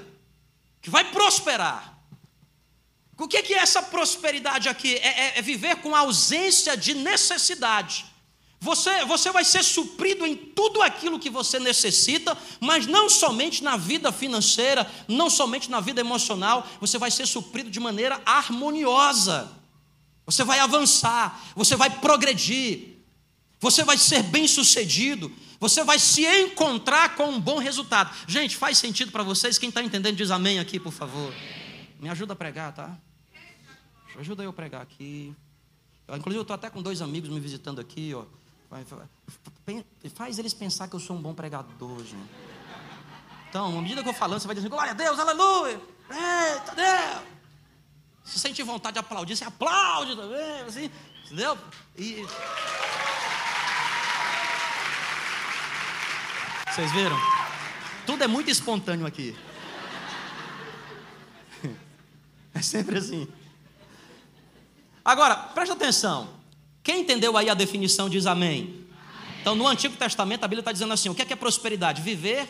que 0.82 0.90
vai 0.90 1.06
prosperar. 1.06 1.98
O 3.18 3.26
que 3.26 3.38
é 3.38 3.58
essa 3.60 3.82
prosperidade 3.82 4.68
aqui? 4.68 4.94
É, 4.96 5.08
é, 5.08 5.40
é 5.40 5.42
viver 5.42 5.78
com 5.78 5.96
ausência 5.96 6.76
de 6.76 6.96
necessidade. 6.96 8.06
Você, 8.60 9.06
você 9.06 9.32
vai 9.32 9.46
ser 9.46 9.64
suprido 9.64 10.26
em 10.26 10.36
tudo 10.36 10.82
aquilo 10.82 11.20
que 11.20 11.30
você 11.30 11.60
necessita, 11.60 12.36
mas 12.60 12.88
não 12.88 13.08
somente 13.08 13.64
na 13.64 13.78
vida 13.78 14.12
financeira, 14.12 14.90
não 15.08 15.30
somente 15.30 15.70
na 15.70 15.80
vida 15.80 16.02
emocional, 16.02 16.68
você 16.80 16.98
vai 16.98 17.12
ser 17.12 17.28
suprido 17.28 17.70
de 17.70 17.80
maneira 17.80 18.20
harmoniosa. 18.26 19.52
Você 20.26 20.44
vai 20.44 20.60
avançar, 20.60 21.40
você 21.56 21.76
vai 21.76 21.90
progredir, 21.90 22.98
você 23.60 23.84
vai 23.84 23.98
ser 23.98 24.24
bem 24.24 24.48
sucedido, 24.48 25.32
você 25.60 25.84
vai 25.84 26.00
se 26.00 26.26
encontrar 26.26 27.16
com 27.16 27.30
um 27.30 27.40
bom 27.40 27.60
resultado. 27.60 28.14
Gente, 28.28 28.56
faz 28.56 28.78
sentido 28.80 29.12
para 29.12 29.24
vocês? 29.24 29.58
Quem 29.58 29.70
está 29.70 29.84
entendendo, 29.84 30.16
diz 30.16 30.32
amém 30.32 30.60
aqui, 30.60 30.80
por 30.80 30.92
favor. 30.92 31.34
Me 32.00 32.10
ajuda 32.10 32.34
a 32.34 32.36
pregar, 32.36 32.74
tá? 32.74 32.98
Ajuda 34.18 34.44
eu 34.44 34.50
a 34.50 34.54
pregar 34.54 34.82
aqui. 34.82 35.34
Inclusive, 36.10 36.40
eu 36.40 36.42
estou 36.42 36.56
até 36.56 36.70
com 36.70 36.82
dois 36.82 37.02
amigos 37.02 37.30
me 37.30 37.40
visitando 37.40 37.80
aqui, 37.80 38.14
ó. 38.16 38.26
Faz 40.14 40.40
eles 40.40 40.54
pensar 40.54 40.88
que 40.88 40.96
eu 40.96 41.00
sou 41.00 41.16
um 41.16 41.22
bom 41.22 41.34
pregador, 41.34 42.00
gente. 42.00 42.30
Então, 43.50 43.78
à 43.78 43.82
medida 43.82 44.04
que 44.04 44.10
eu 44.10 44.14
falando, 44.14 44.40
você 44.40 44.48
vai 44.48 44.56
dizendo, 44.56 44.72
glória 44.72 44.92
a 44.92 44.96
Deus, 44.96 45.18
aleluia, 45.18 45.82
eita 46.10 46.76
Deus. 46.76 47.24
Se 48.24 48.40
sente 48.40 48.62
vontade 48.62 48.94
de 48.94 49.00
aplaudir, 49.00 49.38
você 49.38 49.46
aplaude 49.46 50.16
também, 50.16 50.62
assim, 50.62 50.92
entendeu? 51.26 51.58
E... 51.96 52.26
Vocês 56.70 56.92
viram? 56.92 57.18
Tudo 58.06 58.24
é 58.24 58.28
muito 58.28 58.50
espontâneo 58.52 59.06
aqui. 59.06 59.36
É 62.54 62.62
sempre 62.62 62.98
assim. 62.98 63.28
Agora, 65.06 65.36
presta 65.36 65.76
atenção. 65.76 66.37
Quem 66.88 67.02
entendeu 67.02 67.36
aí 67.36 67.50
a 67.50 67.54
definição 67.54 68.10
diz 68.10 68.26
amém. 68.26 68.88
Então, 69.42 69.54
no 69.56 69.68
Antigo 69.68 69.98
Testamento, 69.98 70.46
a 70.46 70.48
Bíblia 70.48 70.62
está 70.62 70.72
dizendo 70.72 70.94
assim: 70.94 71.10
o 71.10 71.14
que 71.14 71.22
é, 71.22 71.26
que 71.26 71.34
é 71.34 71.36
prosperidade? 71.36 72.02
Viver 72.02 72.48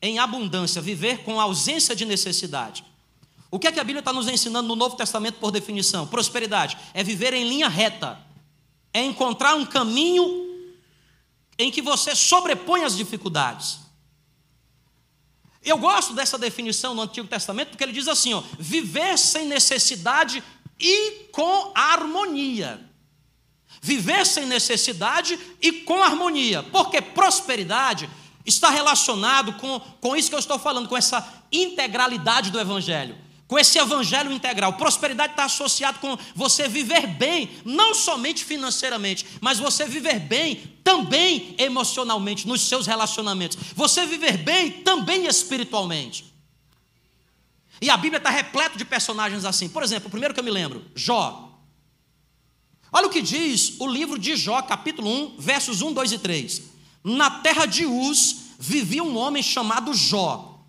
em 0.00 0.18
abundância, 0.18 0.80
viver 0.80 1.18
com 1.18 1.38
ausência 1.38 1.94
de 1.94 2.06
necessidade. 2.06 2.82
O 3.50 3.58
que 3.58 3.66
é 3.66 3.72
que 3.72 3.78
a 3.78 3.84
Bíblia 3.84 3.98
está 3.98 4.10
nos 4.10 4.26
ensinando 4.26 4.68
no 4.68 4.74
Novo 4.74 4.96
Testamento 4.96 5.34
por 5.34 5.50
definição? 5.50 6.06
Prosperidade 6.06 6.78
é 6.94 7.04
viver 7.04 7.34
em 7.34 7.46
linha 7.46 7.68
reta, 7.68 8.18
é 8.90 9.02
encontrar 9.02 9.54
um 9.54 9.66
caminho 9.66 10.24
em 11.58 11.70
que 11.70 11.82
você 11.82 12.16
sobrepõe 12.16 12.84
as 12.84 12.96
dificuldades. 12.96 13.80
Eu 15.62 15.76
gosto 15.76 16.14
dessa 16.14 16.38
definição 16.38 16.94
no 16.94 17.02
Antigo 17.02 17.28
Testamento 17.28 17.68
porque 17.68 17.84
ele 17.84 17.92
diz 17.92 18.08
assim: 18.08 18.32
ó, 18.32 18.42
viver 18.58 19.18
sem 19.18 19.44
necessidade 19.44 20.42
e 20.80 21.28
com 21.30 21.70
harmonia 21.74 22.93
viver 23.84 24.24
sem 24.24 24.46
necessidade 24.46 25.38
e 25.60 25.70
com 25.70 26.02
harmonia, 26.02 26.62
porque 26.62 27.02
prosperidade 27.02 28.08
está 28.46 28.70
relacionado 28.70 29.52
com, 29.54 29.78
com 30.00 30.16
isso 30.16 30.30
que 30.30 30.34
eu 30.34 30.40
estou 30.40 30.58
falando, 30.58 30.88
com 30.88 30.96
essa 30.96 31.44
integralidade 31.52 32.50
do 32.50 32.58
Evangelho, 32.58 33.14
com 33.46 33.58
esse 33.58 33.78
Evangelho 33.78 34.32
integral. 34.32 34.72
Prosperidade 34.72 35.34
está 35.34 35.44
associado 35.44 35.98
com 35.98 36.16
você 36.34 36.66
viver 36.66 37.06
bem, 37.06 37.50
não 37.62 37.94
somente 37.94 38.42
financeiramente, 38.42 39.26
mas 39.38 39.58
você 39.58 39.84
viver 39.84 40.18
bem 40.18 40.78
também 40.82 41.54
emocionalmente, 41.58 42.48
nos 42.48 42.62
seus 42.62 42.86
relacionamentos, 42.86 43.58
você 43.76 44.06
viver 44.06 44.38
bem 44.38 44.70
também 44.70 45.26
espiritualmente. 45.26 46.32
E 47.82 47.90
a 47.90 47.98
Bíblia 47.98 48.16
está 48.16 48.30
repleta 48.30 48.78
de 48.78 48.84
personagens 48.86 49.44
assim. 49.44 49.68
Por 49.68 49.82
exemplo, 49.82 50.08
o 50.08 50.10
primeiro 50.10 50.32
que 50.32 50.40
eu 50.40 50.44
me 50.44 50.50
lembro, 50.50 50.86
Jó. 50.94 51.53
Olha 52.96 53.08
o 53.08 53.10
que 53.10 53.20
diz 53.20 53.72
o 53.80 53.88
livro 53.88 54.16
de 54.16 54.36
Jó, 54.36 54.62
capítulo 54.62 55.10
1, 55.10 55.34
versos 55.36 55.82
1, 55.82 55.92
2 55.92 56.12
e 56.12 56.18
3. 56.20 56.62
Na 57.02 57.28
terra 57.28 57.66
de 57.66 57.84
Uz 57.84 58.36
vivia 58.56 59.02
um 59.02 59.16
homem 59.16 59.42
chamado 59.42 59.92
Jó. 59.92 60.60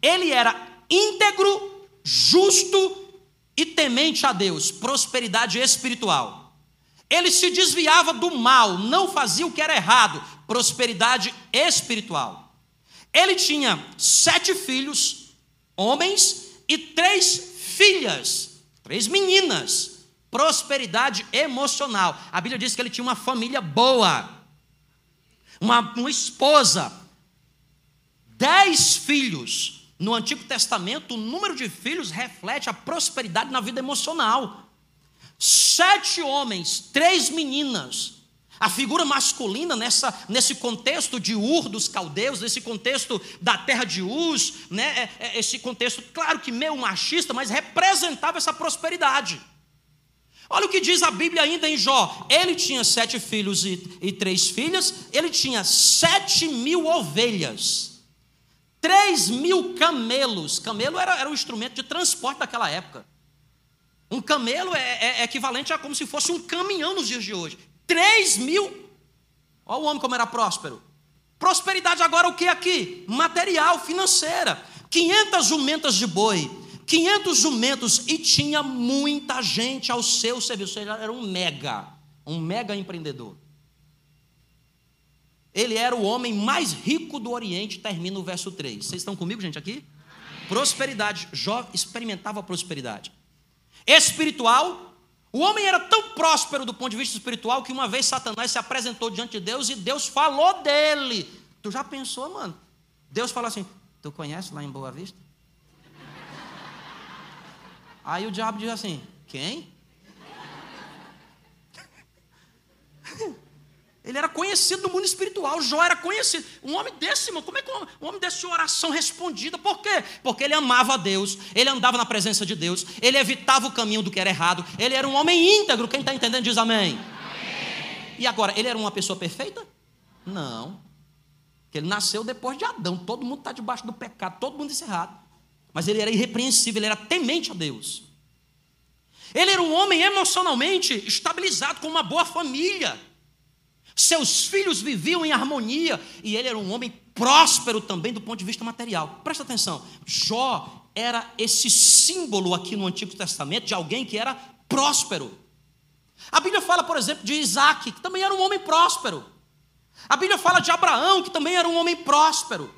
Ele 0.00 0.30
era 0.30 0.54
íntegro, 0.88 1.88
justo 2.04 2.98
e 3.56 3.66
temente 3.66 4.24
a 4.24 4.32
Deus, 4.32 4.70
prosperidade 4.70 5.58
espiritual. 5.58 6.56
Ele 7.10 7.32
se 7.32 7.50
desviava 7.50 8.14
do 8.14 8.32
mal, 8.38 8.78
não 8.78 9.08
fazia 9.08 9.44
o 9.44 9.50
que 9.50 9.60
era 9.60 9.74
errado, 9.74 10.22
prosperidade 10.46 11.34
espiritual. 11.52 12.54
Ele 13.12 13.34
tinha 13.34 13.84
sete 13.98 14.54
filhos, 14.54 15.34
homens, 15.76 16.44
e 16.68 16.78
três 16.78 17.56
filhas, 17.76 18.50
três 18.84 19.08
meninas 19.08 19.91
prosperidade 20.32 21.26
emocional. 21.30 22.18
A 22.32 22.40
Bíblia 22.40 22.58
diz 22.58 22.74
que 22.74 22.80
ele 22.80 22.88
tinha 22.88 23.04
uma 23.04 23.14
família 23.14 23.60
boa, 23.60 24.28
uma, 25.60 25.80
uma 25.94 26.10
esposa, 26.10 26.90
dez 28.26 28.96
filhos. 28.96 29.80
No 29.98 30.14
Antigo 30.14 30.42
Testamento, 30.42 31.14
o 31.14 31.18
número 31.18 31.54
de 31.54 31.68
filhos 31.68 32.10
reflete 32.10 32.68
a 32.68 32.72
prosperidade 32.72 33.52
na 33.52 33.60
vida 33.60 33.78
emocional. 33.78 34.68
Sete 35.38 36.20
homens, 36.22 36.80
três 36.92 37.28
meninas. 37.28 38.14
A 38.58 38.70
figura 38.70 39.04
masculina 39.04 39.76
nessa, 39.76 40.12
nesse 40.28 40.56
contexto 40.56 41.20
de 41.20 41.34
Ur 41.34 41.68
dos 41.68 41.88
caldeus, 41.88 42.40
nesse 42.40 42.60
contexto 42.60 43.20
da 43.40 43.58
terra 43.58 43.84
de 43.84 44.02
Uz, 44.02 44.54
né, 44.70 45.10
é, 45.18 45.26
é, 45.26 45.38
esse 45.38 45.58
contexto, 45.58 46.02
claro 46.12 46.40
que 46.40 46.50
meio 46.50 46.76
machista, 46.76 47.34
mas 47.34 47.50
representava 47.50 48.38
essa 48.38 48.52
prosperidade. 48.52 49.40
Olha 50.54 50.66
o 50.66 50.68
que 50.68 50.82
diz 50.82 51.02
a 51.02 51.10
Bíblia 51.10 51.40
ainda 51.40 51.66
em 51.66 51.78
Jó. 51.78 52.26
Ele 52.28 52.54
tinha 52.54 52.84
sete 52.84 53.18
filhos 53.18 53.64
e, 53.64 53.98
e 54.02 54.12
três 54.12 54.50
filhas, 54.50 55.06
ele 55.10 55.30
tinha 55.30 55.64
sete 55.64 56.46
mil 56.46 56.86
ovelhas, 56.86 58.02
três 58.78 59.30
mil 59.30 59.72
camelos. 59.72 60.58
Camelo 60.58 60.98
era, 60.98 61.18
era 61.18 61.30
um 61.30 61.32
instrumento 61.32 61.76
de 61.76 61.82
transporte 61.82 62.40
daquela 62.40 62.68
época. 62.68 63.06
Um 64.10 64.20
camelo 64.20 64.74
é, 64.74 64.80
é, 64.80 65.20
é 65.20 65.24
equivalente 65.24 65.72
a 65.72 65.78
como 65.78 65.94
se 65.94 66.04
fosse 66.04 66.30
um 66.30 66.42
caminhão 66.42 66.94
nos 66.94 67.08
dias 67.08 67.24
de 67.24 67.32
hoje. 67.32 67.58
Três 67.86 68.36
mil. 68.36 68.90
Olha 69.64 69.80
o 69.80 69.84
homem 69.84 70.02
como 70.02 70.14
era 70.14 70.26
próspero. 70.26 70.82
Prosperidade 71.38 72.02
agora 72.02 72.28
o 72.28 72.34
que 72.34 72.46
aqui? 72.46 73.06
Material, 73.08 73.80
financeira. 73.80 74.62
500 74.90 75.46
jumentas 75.46 75.94
de 75.94 76.06
boi, 76.06 76.50
500 76.86 77.38
jumentos 77.38 78.04
e 78.08 78.18
tinha 78.18 78.62
muita 78.62 79.40
gente 79.42 79.90
ao 79.90 80.02
seu 80.02 80.40
serviço. 80.40 80.78
Ele 80.78 80.90
era 80.90 81.12
um 81.12 81.22
mega, 81.22 81.88
um 82.26 82.38
mega 82.38 82.74
empreendedor. 82.76 83.36
Ele 85.54 85.76
era 85.76 85.94
o 85.94 86.02
homem 86.02 86.32
mais 86.32 86.72
rico 86.72 87.18
do 87.18 87.30
Oriente, 87.30 87.78
termina 87.78 88.18
o 88.18 88.22
verso 88.22 88.50
3. 88.50 88.84
Vocês 88.84 89.02
estão 89.02 89.14
comigo, 89.14 89.40
gente, 89.40 89.58
aqui? 89.58 89.84
Prosperidade. 90.48 91.28
Jó 91.32 91.68
experimentava 91.74 92.42
prosperidade. 92.42 93.12
Espiritual, 93.86 94.94
o 95.32 95.40
homem 95.40 95.66
era 95.66 95.80
tão 95.80 96.10
próspero 96.10 96.64
do 96.64 96.72
ponto 96.72 96.90
de 96.90 96.96
vista 96.96 97.16
espiritual 97.16 97.62
que 97.62 97.72
uma 97.72 97.88
vez 97.88 98.06
Satanás 98.06 98.50
se 98.50 98.58
apresentou 98.58 99.10
diante 99.10 99.32
de 99.32 99.40
Deus 99.40 99.68
e 99.68 99.74
Deus 99.74 100.06
falou 100.06 100.62
dele. 100.62 101.28
Tu 101.62 101.70
já 101.70 101.84
pensou, 101.84 102.32
mano? 102.32 102.54
Deus 103.10 103.30
falou 103.30 103.48
assim: 103.48 103.66
Tu 104.00 104.10
conhece 104.10 104.52
lá 104.52 104.62
em 104.64 104.70
Boa 104.70 104.90
Vista? 104.90 105.18
Aí 108.04 108.26
o 108.26 108.30
diabo 108.30 108.58
diz 108.58 108.70
assim: 108.70 109.02
Quem? 109.26 109.72
Ele 114.04 114.18
era 114.18 114.28
conhecido 114.28 114.82
no 114.82 114.88
mundo 114.88 115.04
espiritual, 115.04 115.62
Jó 115.62 115.82
era 115.82 115.94
conhecido. 115.94 116.44
Um 116.62 116.74
homem 116.74 116.92
desse, 116.98 117.30
irmão, 117.30 117.40
como 117.40 117.56
é 117.58 117.62
que 117.62 117.70
um, 117.70 117.86
um 118.00 118.08
homem 118.08 118.20
desse 118.20 118.44
oração 118.44 118.90
respondida? 118.90 119.56
Por 119.56 119.80
quê? 119.80 120.02
Porque 120.24 120.42
ele 120.42 120.54
amava 120.54 120.94
a 120.94 120.96
Deus, 120.96 121.38
ele 121.54 121.70
andava 121.70 121.96
na 121.96 122.04
presença 122.04 122.44
de 122.44 122.56
Deus, 122.56 122.84
ele 123.00 123.16
evitava 123.16 123.68
o 123.68 123.72
caminho 123.72 124.02
do 124.02 124.10
que 124.10 124.18
era 124.18 124.28
errado, 124.28 124.64
ele 124.76 124.94
era 124.94 125.06
um 125.06 125.14
homem 125.14 125.60
íntegro. 125.60 125.86
Quem 125.86 126.00
está 126.00 126.12
entendendo 126.12 126.42
diz 126.42 126.58
amém. 126.58 126.98
amém. 126.98 128.16
E 128.18 128.26
agora, 128.26 128.52
ele 128.58 128.66
era 128.66 128.76
uma 128.76 128.90
pessoa 128.90 129.16
perfeita? 129.16 129.64
Não. 130.26 130.82
Porque 131.64 131.78
ele 131.78 131.86
nasceu 131.86 132.24
depois 132.24 132.58
de 132.58 132.64
Adão, 132.64 132.98
todo 132.98 133.24
mundo 133.24 133.38
está 133.38 133.52
debaixo 133.52 133.86
do 133.86 133.92
pecado, 133.92 134.40
todo 134.40 134.58
mundo 134.58 134.72
encerrado. 134.72 135.21
Mas 135.72 135.88
ele 135.88 136.00
era 136.00 136.10
irrepreensível, 136.10 136.80
ele 136.80 136.86
era 136.86 136.96
temente 136.96 137.50
a 137.50 137.54
Deus. 137.54 138.04
Ele 139.34 139.50
era 139.50 139.62
um 139.62 139.72
homem 139.72 140.02
emocionalmente 140.02 140.92
estabilizado, 141.06 141.80
com 141.80 141.88
uma 141.88 142.02
boa 142.02 142.24
família. 142.24 143.00
Seus 143.94 144.46
filhos 144.46 144.80
viviam 144.80 145.24
em 145.24 145.32
harmonia 145.32 146.00
e 146.22 146.36
ele 146.36 146.48
era 146.48 146.58
um 146.58 146.72
homem 146.72 146.90
próspero 147.14 147.80
também 147.80 148.12
do 148.12 148.20
ponto 148.20 148.38
de 148.38 148.44
vista 148.44 148.64
material. 148.64 149.20
Presta 149.22 149.42
atenção, 149.42 149.84
Jó 150.04 150.88
era 150.94 151.30
esse 151.38 151.70
símbolo 151.70 152.54
aqui 152.54 152.76
no 152.76 152.86
Antigo 152.86 153.14
Testamento 153.14 153.66
de 153.66 153.74
alguém 153.74 154.04
que 154.04 154.18
era 154.18 154.34
próspero. 154.68 155.38
A 156.30 156.40
Bíblia 156.40 156.60
fala, 156.60 156.84
por 156.84 156.96
exemplo, 156.96 157.24
de 157.24 157.34
Isaac, 157.34 157.92
que 157.92 158.00
também 158.00 158.22
era 158.22 158.32
um 158.32 158.40
homem 158.40 158.58
próspero. 158.58 159.24
A 160.08 160.16
Bíblia 160.16 160.38
fala 160.38 160.60
de 160.60 160.70
Abraão, 160.70 161.22
que 161.22 161.30
também 161.30 161.54
era 161.54 161.68
um 161.68 161.76
homem 161.76 161.96
próspero. 161.96 162.72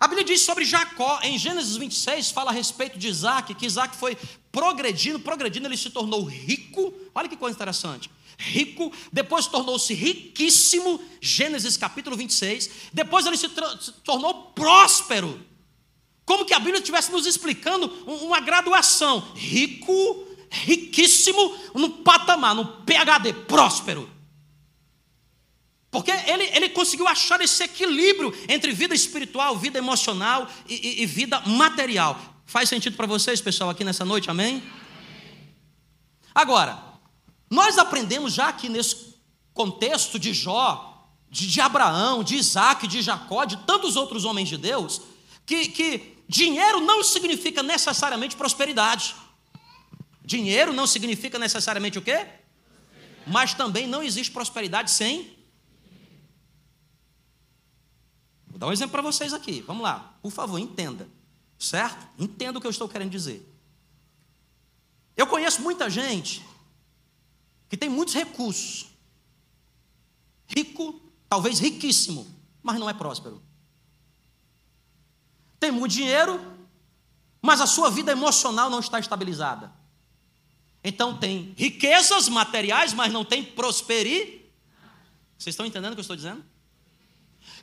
A 0.00 0.08
Bíblia 0.08 0.24
diz 0.24 0.42
sobre 0.42 0.64
Jacó, 0.64 1.20
em 1.22 1.38
Gênesis 1.38 1.76
26, 1.76 2.30
fala 2.30 2.50
a 2.50 2.54
respeito 2.54 2.98
de 2.98 3.08
Isaac, 3.08 3.54
que 3.54 3.66
Isaac 3.66 3.96
foi 3.96 4.16
progredindo, 4.50 5.20
progredindo, 5.20 5.66
ele 5.68 5.76
se 5.76 5.90
tornou 5.90 6.24
rico. 6.24 6.92
Olha 7.14 7.28
que 7.28 7.36
coisa 7.36 7.54
interessante. 7.54 8.10
rico, 8.36 8.92
depois 9.12 9.46
tornou-se 9.46 9.94
riquíssimo, 9.94 11.00
Gênesis 11.20 11.76
capítulo 11.76 12.16
26, 12.16 12.70
depois 12.92 13.26
ele 13.26 13.36
se, 13.36 13.48
se 13.80 13.92
tornou 14.04 14.52
próspero. 14.54 15.40
Como 16.24 16.44
que 16.44 16.54
a 16.54 16.58
Bíblia 16.58 16.78
estivesse 16.78 17.12
nos 17.12 17.26
explicando 17.26 17.86
uma 18.06 18.40
graduação. 18.40 19.20
Rico, 19.34 20.26
riquíssimo, 20.50 21.56
no 21.74 21.90
patamar, 21.98 22.54
no 22.54 22.82
PHD, 22.82 23.32
próspero. 23.46 24.13
Porque 25.94 26.10
ele, 26.10 26.42
ele 26.52 26.70
conseguiu 26.70 27.06
achar 27.06 27.40
esse 27.40 27.62
equilíbrio 27.62 28.36
entre 28.48 28.72
vida 28.72 28.96
espiritual, 28.96 29.56
vida 29.56 29.78
emocional 29.78 30.50
e, 30.68 30.74
e, 30.74 31.02
e 31.04 31.06
vida 31.06 31.38
material. 31.42 32.20
Faz 32.44 32.68
sentido 32.68 32.96
para 32.96 33.06
vocês, 33.06 33.40
pessoal, 33.40 33.70
aqui 33.70 33.84
nessa 33.84 34.04
noite, 34.04 34.28
amém? 34.28 34.60
Agora, 36.34 36.82
nós 37.48 37.78
aprendemos 37.78 38.34
já 38.34 38.48
aqui 38.48 38.68
nesse 38.68 39.14
contexto 39.52 40.18
de 40.18 40.34
Jó, 40.34 41.06
de, 41.30 41.46
de 41.46 41.60
Abraão, 41.60 42.24
de 42.24 42.34
Isaac, 42.34 42.88
de 42.88 43.00
Jacó, 43.00 43.44
de 43.44 43.56
tantos 43.58 43.94
outros 43.94 44.24
homens 44.24 44.48
de 44.48 44.56
Deus, 44.56 45.00
que, 45.46 45.68
que 45.68 46.16
dinheiro 46.28 46.80
não 46.80 47.04
significa 47.04 47.62
necessariamente 47.62 48.34
prosperidade. 48.34 49.14
Dinheiro 50.24 50.72
não 50.72 50.88
significa 50.88 51.38
necessariamente 51.38 52.00
o 52.00 52.02
quê? 52.02 52.26
Mas 53.28 53.54
também 53.54 53.86
não 53.86 54.02
existe 54.02 54.32
prosperidade 54.32 54.90
sem 54.90 55.33
Vou 58.54 58.58
dar 58.60 58.68
um 58.68 58.72
exemplo 58.72 58.92
para 58.92 59.02
vocês 59.02 59.32
aqui. 59.34 59.62
Vamos 59.62 59.82
lá. 59.82 60.16
Por 60.22 60.30
favor, 60.30 60.58
entenda. 60.58 61.08
Certo? 61.58 62.06
Entenda 62.16 62.56
o 62.56 62.60
que 62.60 62.66
eu 62.68 62.70
estou 62.70 62.88
querendo 62.88 63.10
dizer. 63.10 63.44
Eu 65.16 65.26
conheço 65.26 65.60
muita 65.60 65.90
gente 65.90 66.46
que 67.68 67.76
tem 67.76 67.88
muitos 67.88 68.14
recursos. 68.14 68.86
Rico, 70.46 71.00
talvez 71.28 71.58
riquíssimo, 71.58 72.32
mas 72.62 72.78
não 72.78 72.88
é 72.88 72.94
próspero. 72.94 73.42
Tem 75.58 75.72
muito 75.72 75.90
dinheiro, 75.90 76.40
mas 77.42 77.60
a 77.60 77.66
sua 77.66 77.90
vida 77.90 78.12
emocional 78.12 78.70
não 78.70 78.78
está 78.78 79.00
estabilizada. 79.00 79.72
Então 80.84 81.18
tem 81.18 81.54
riquezas 81.56 82.28
materiais, 82.28 82.94
mas 82.94 83.12
não 83.12 83.24
tem 83.24 83.42
prosperidade. 83.42 84.44
Vocês 85.36 85.54
estão 85.54 85.66
entendendo 85.66 85.94
o 85.94 85.96
que 85.96 86.00
eu 86.00 86.02
estou 86.02 86.14
dizendo? 86.14 86.53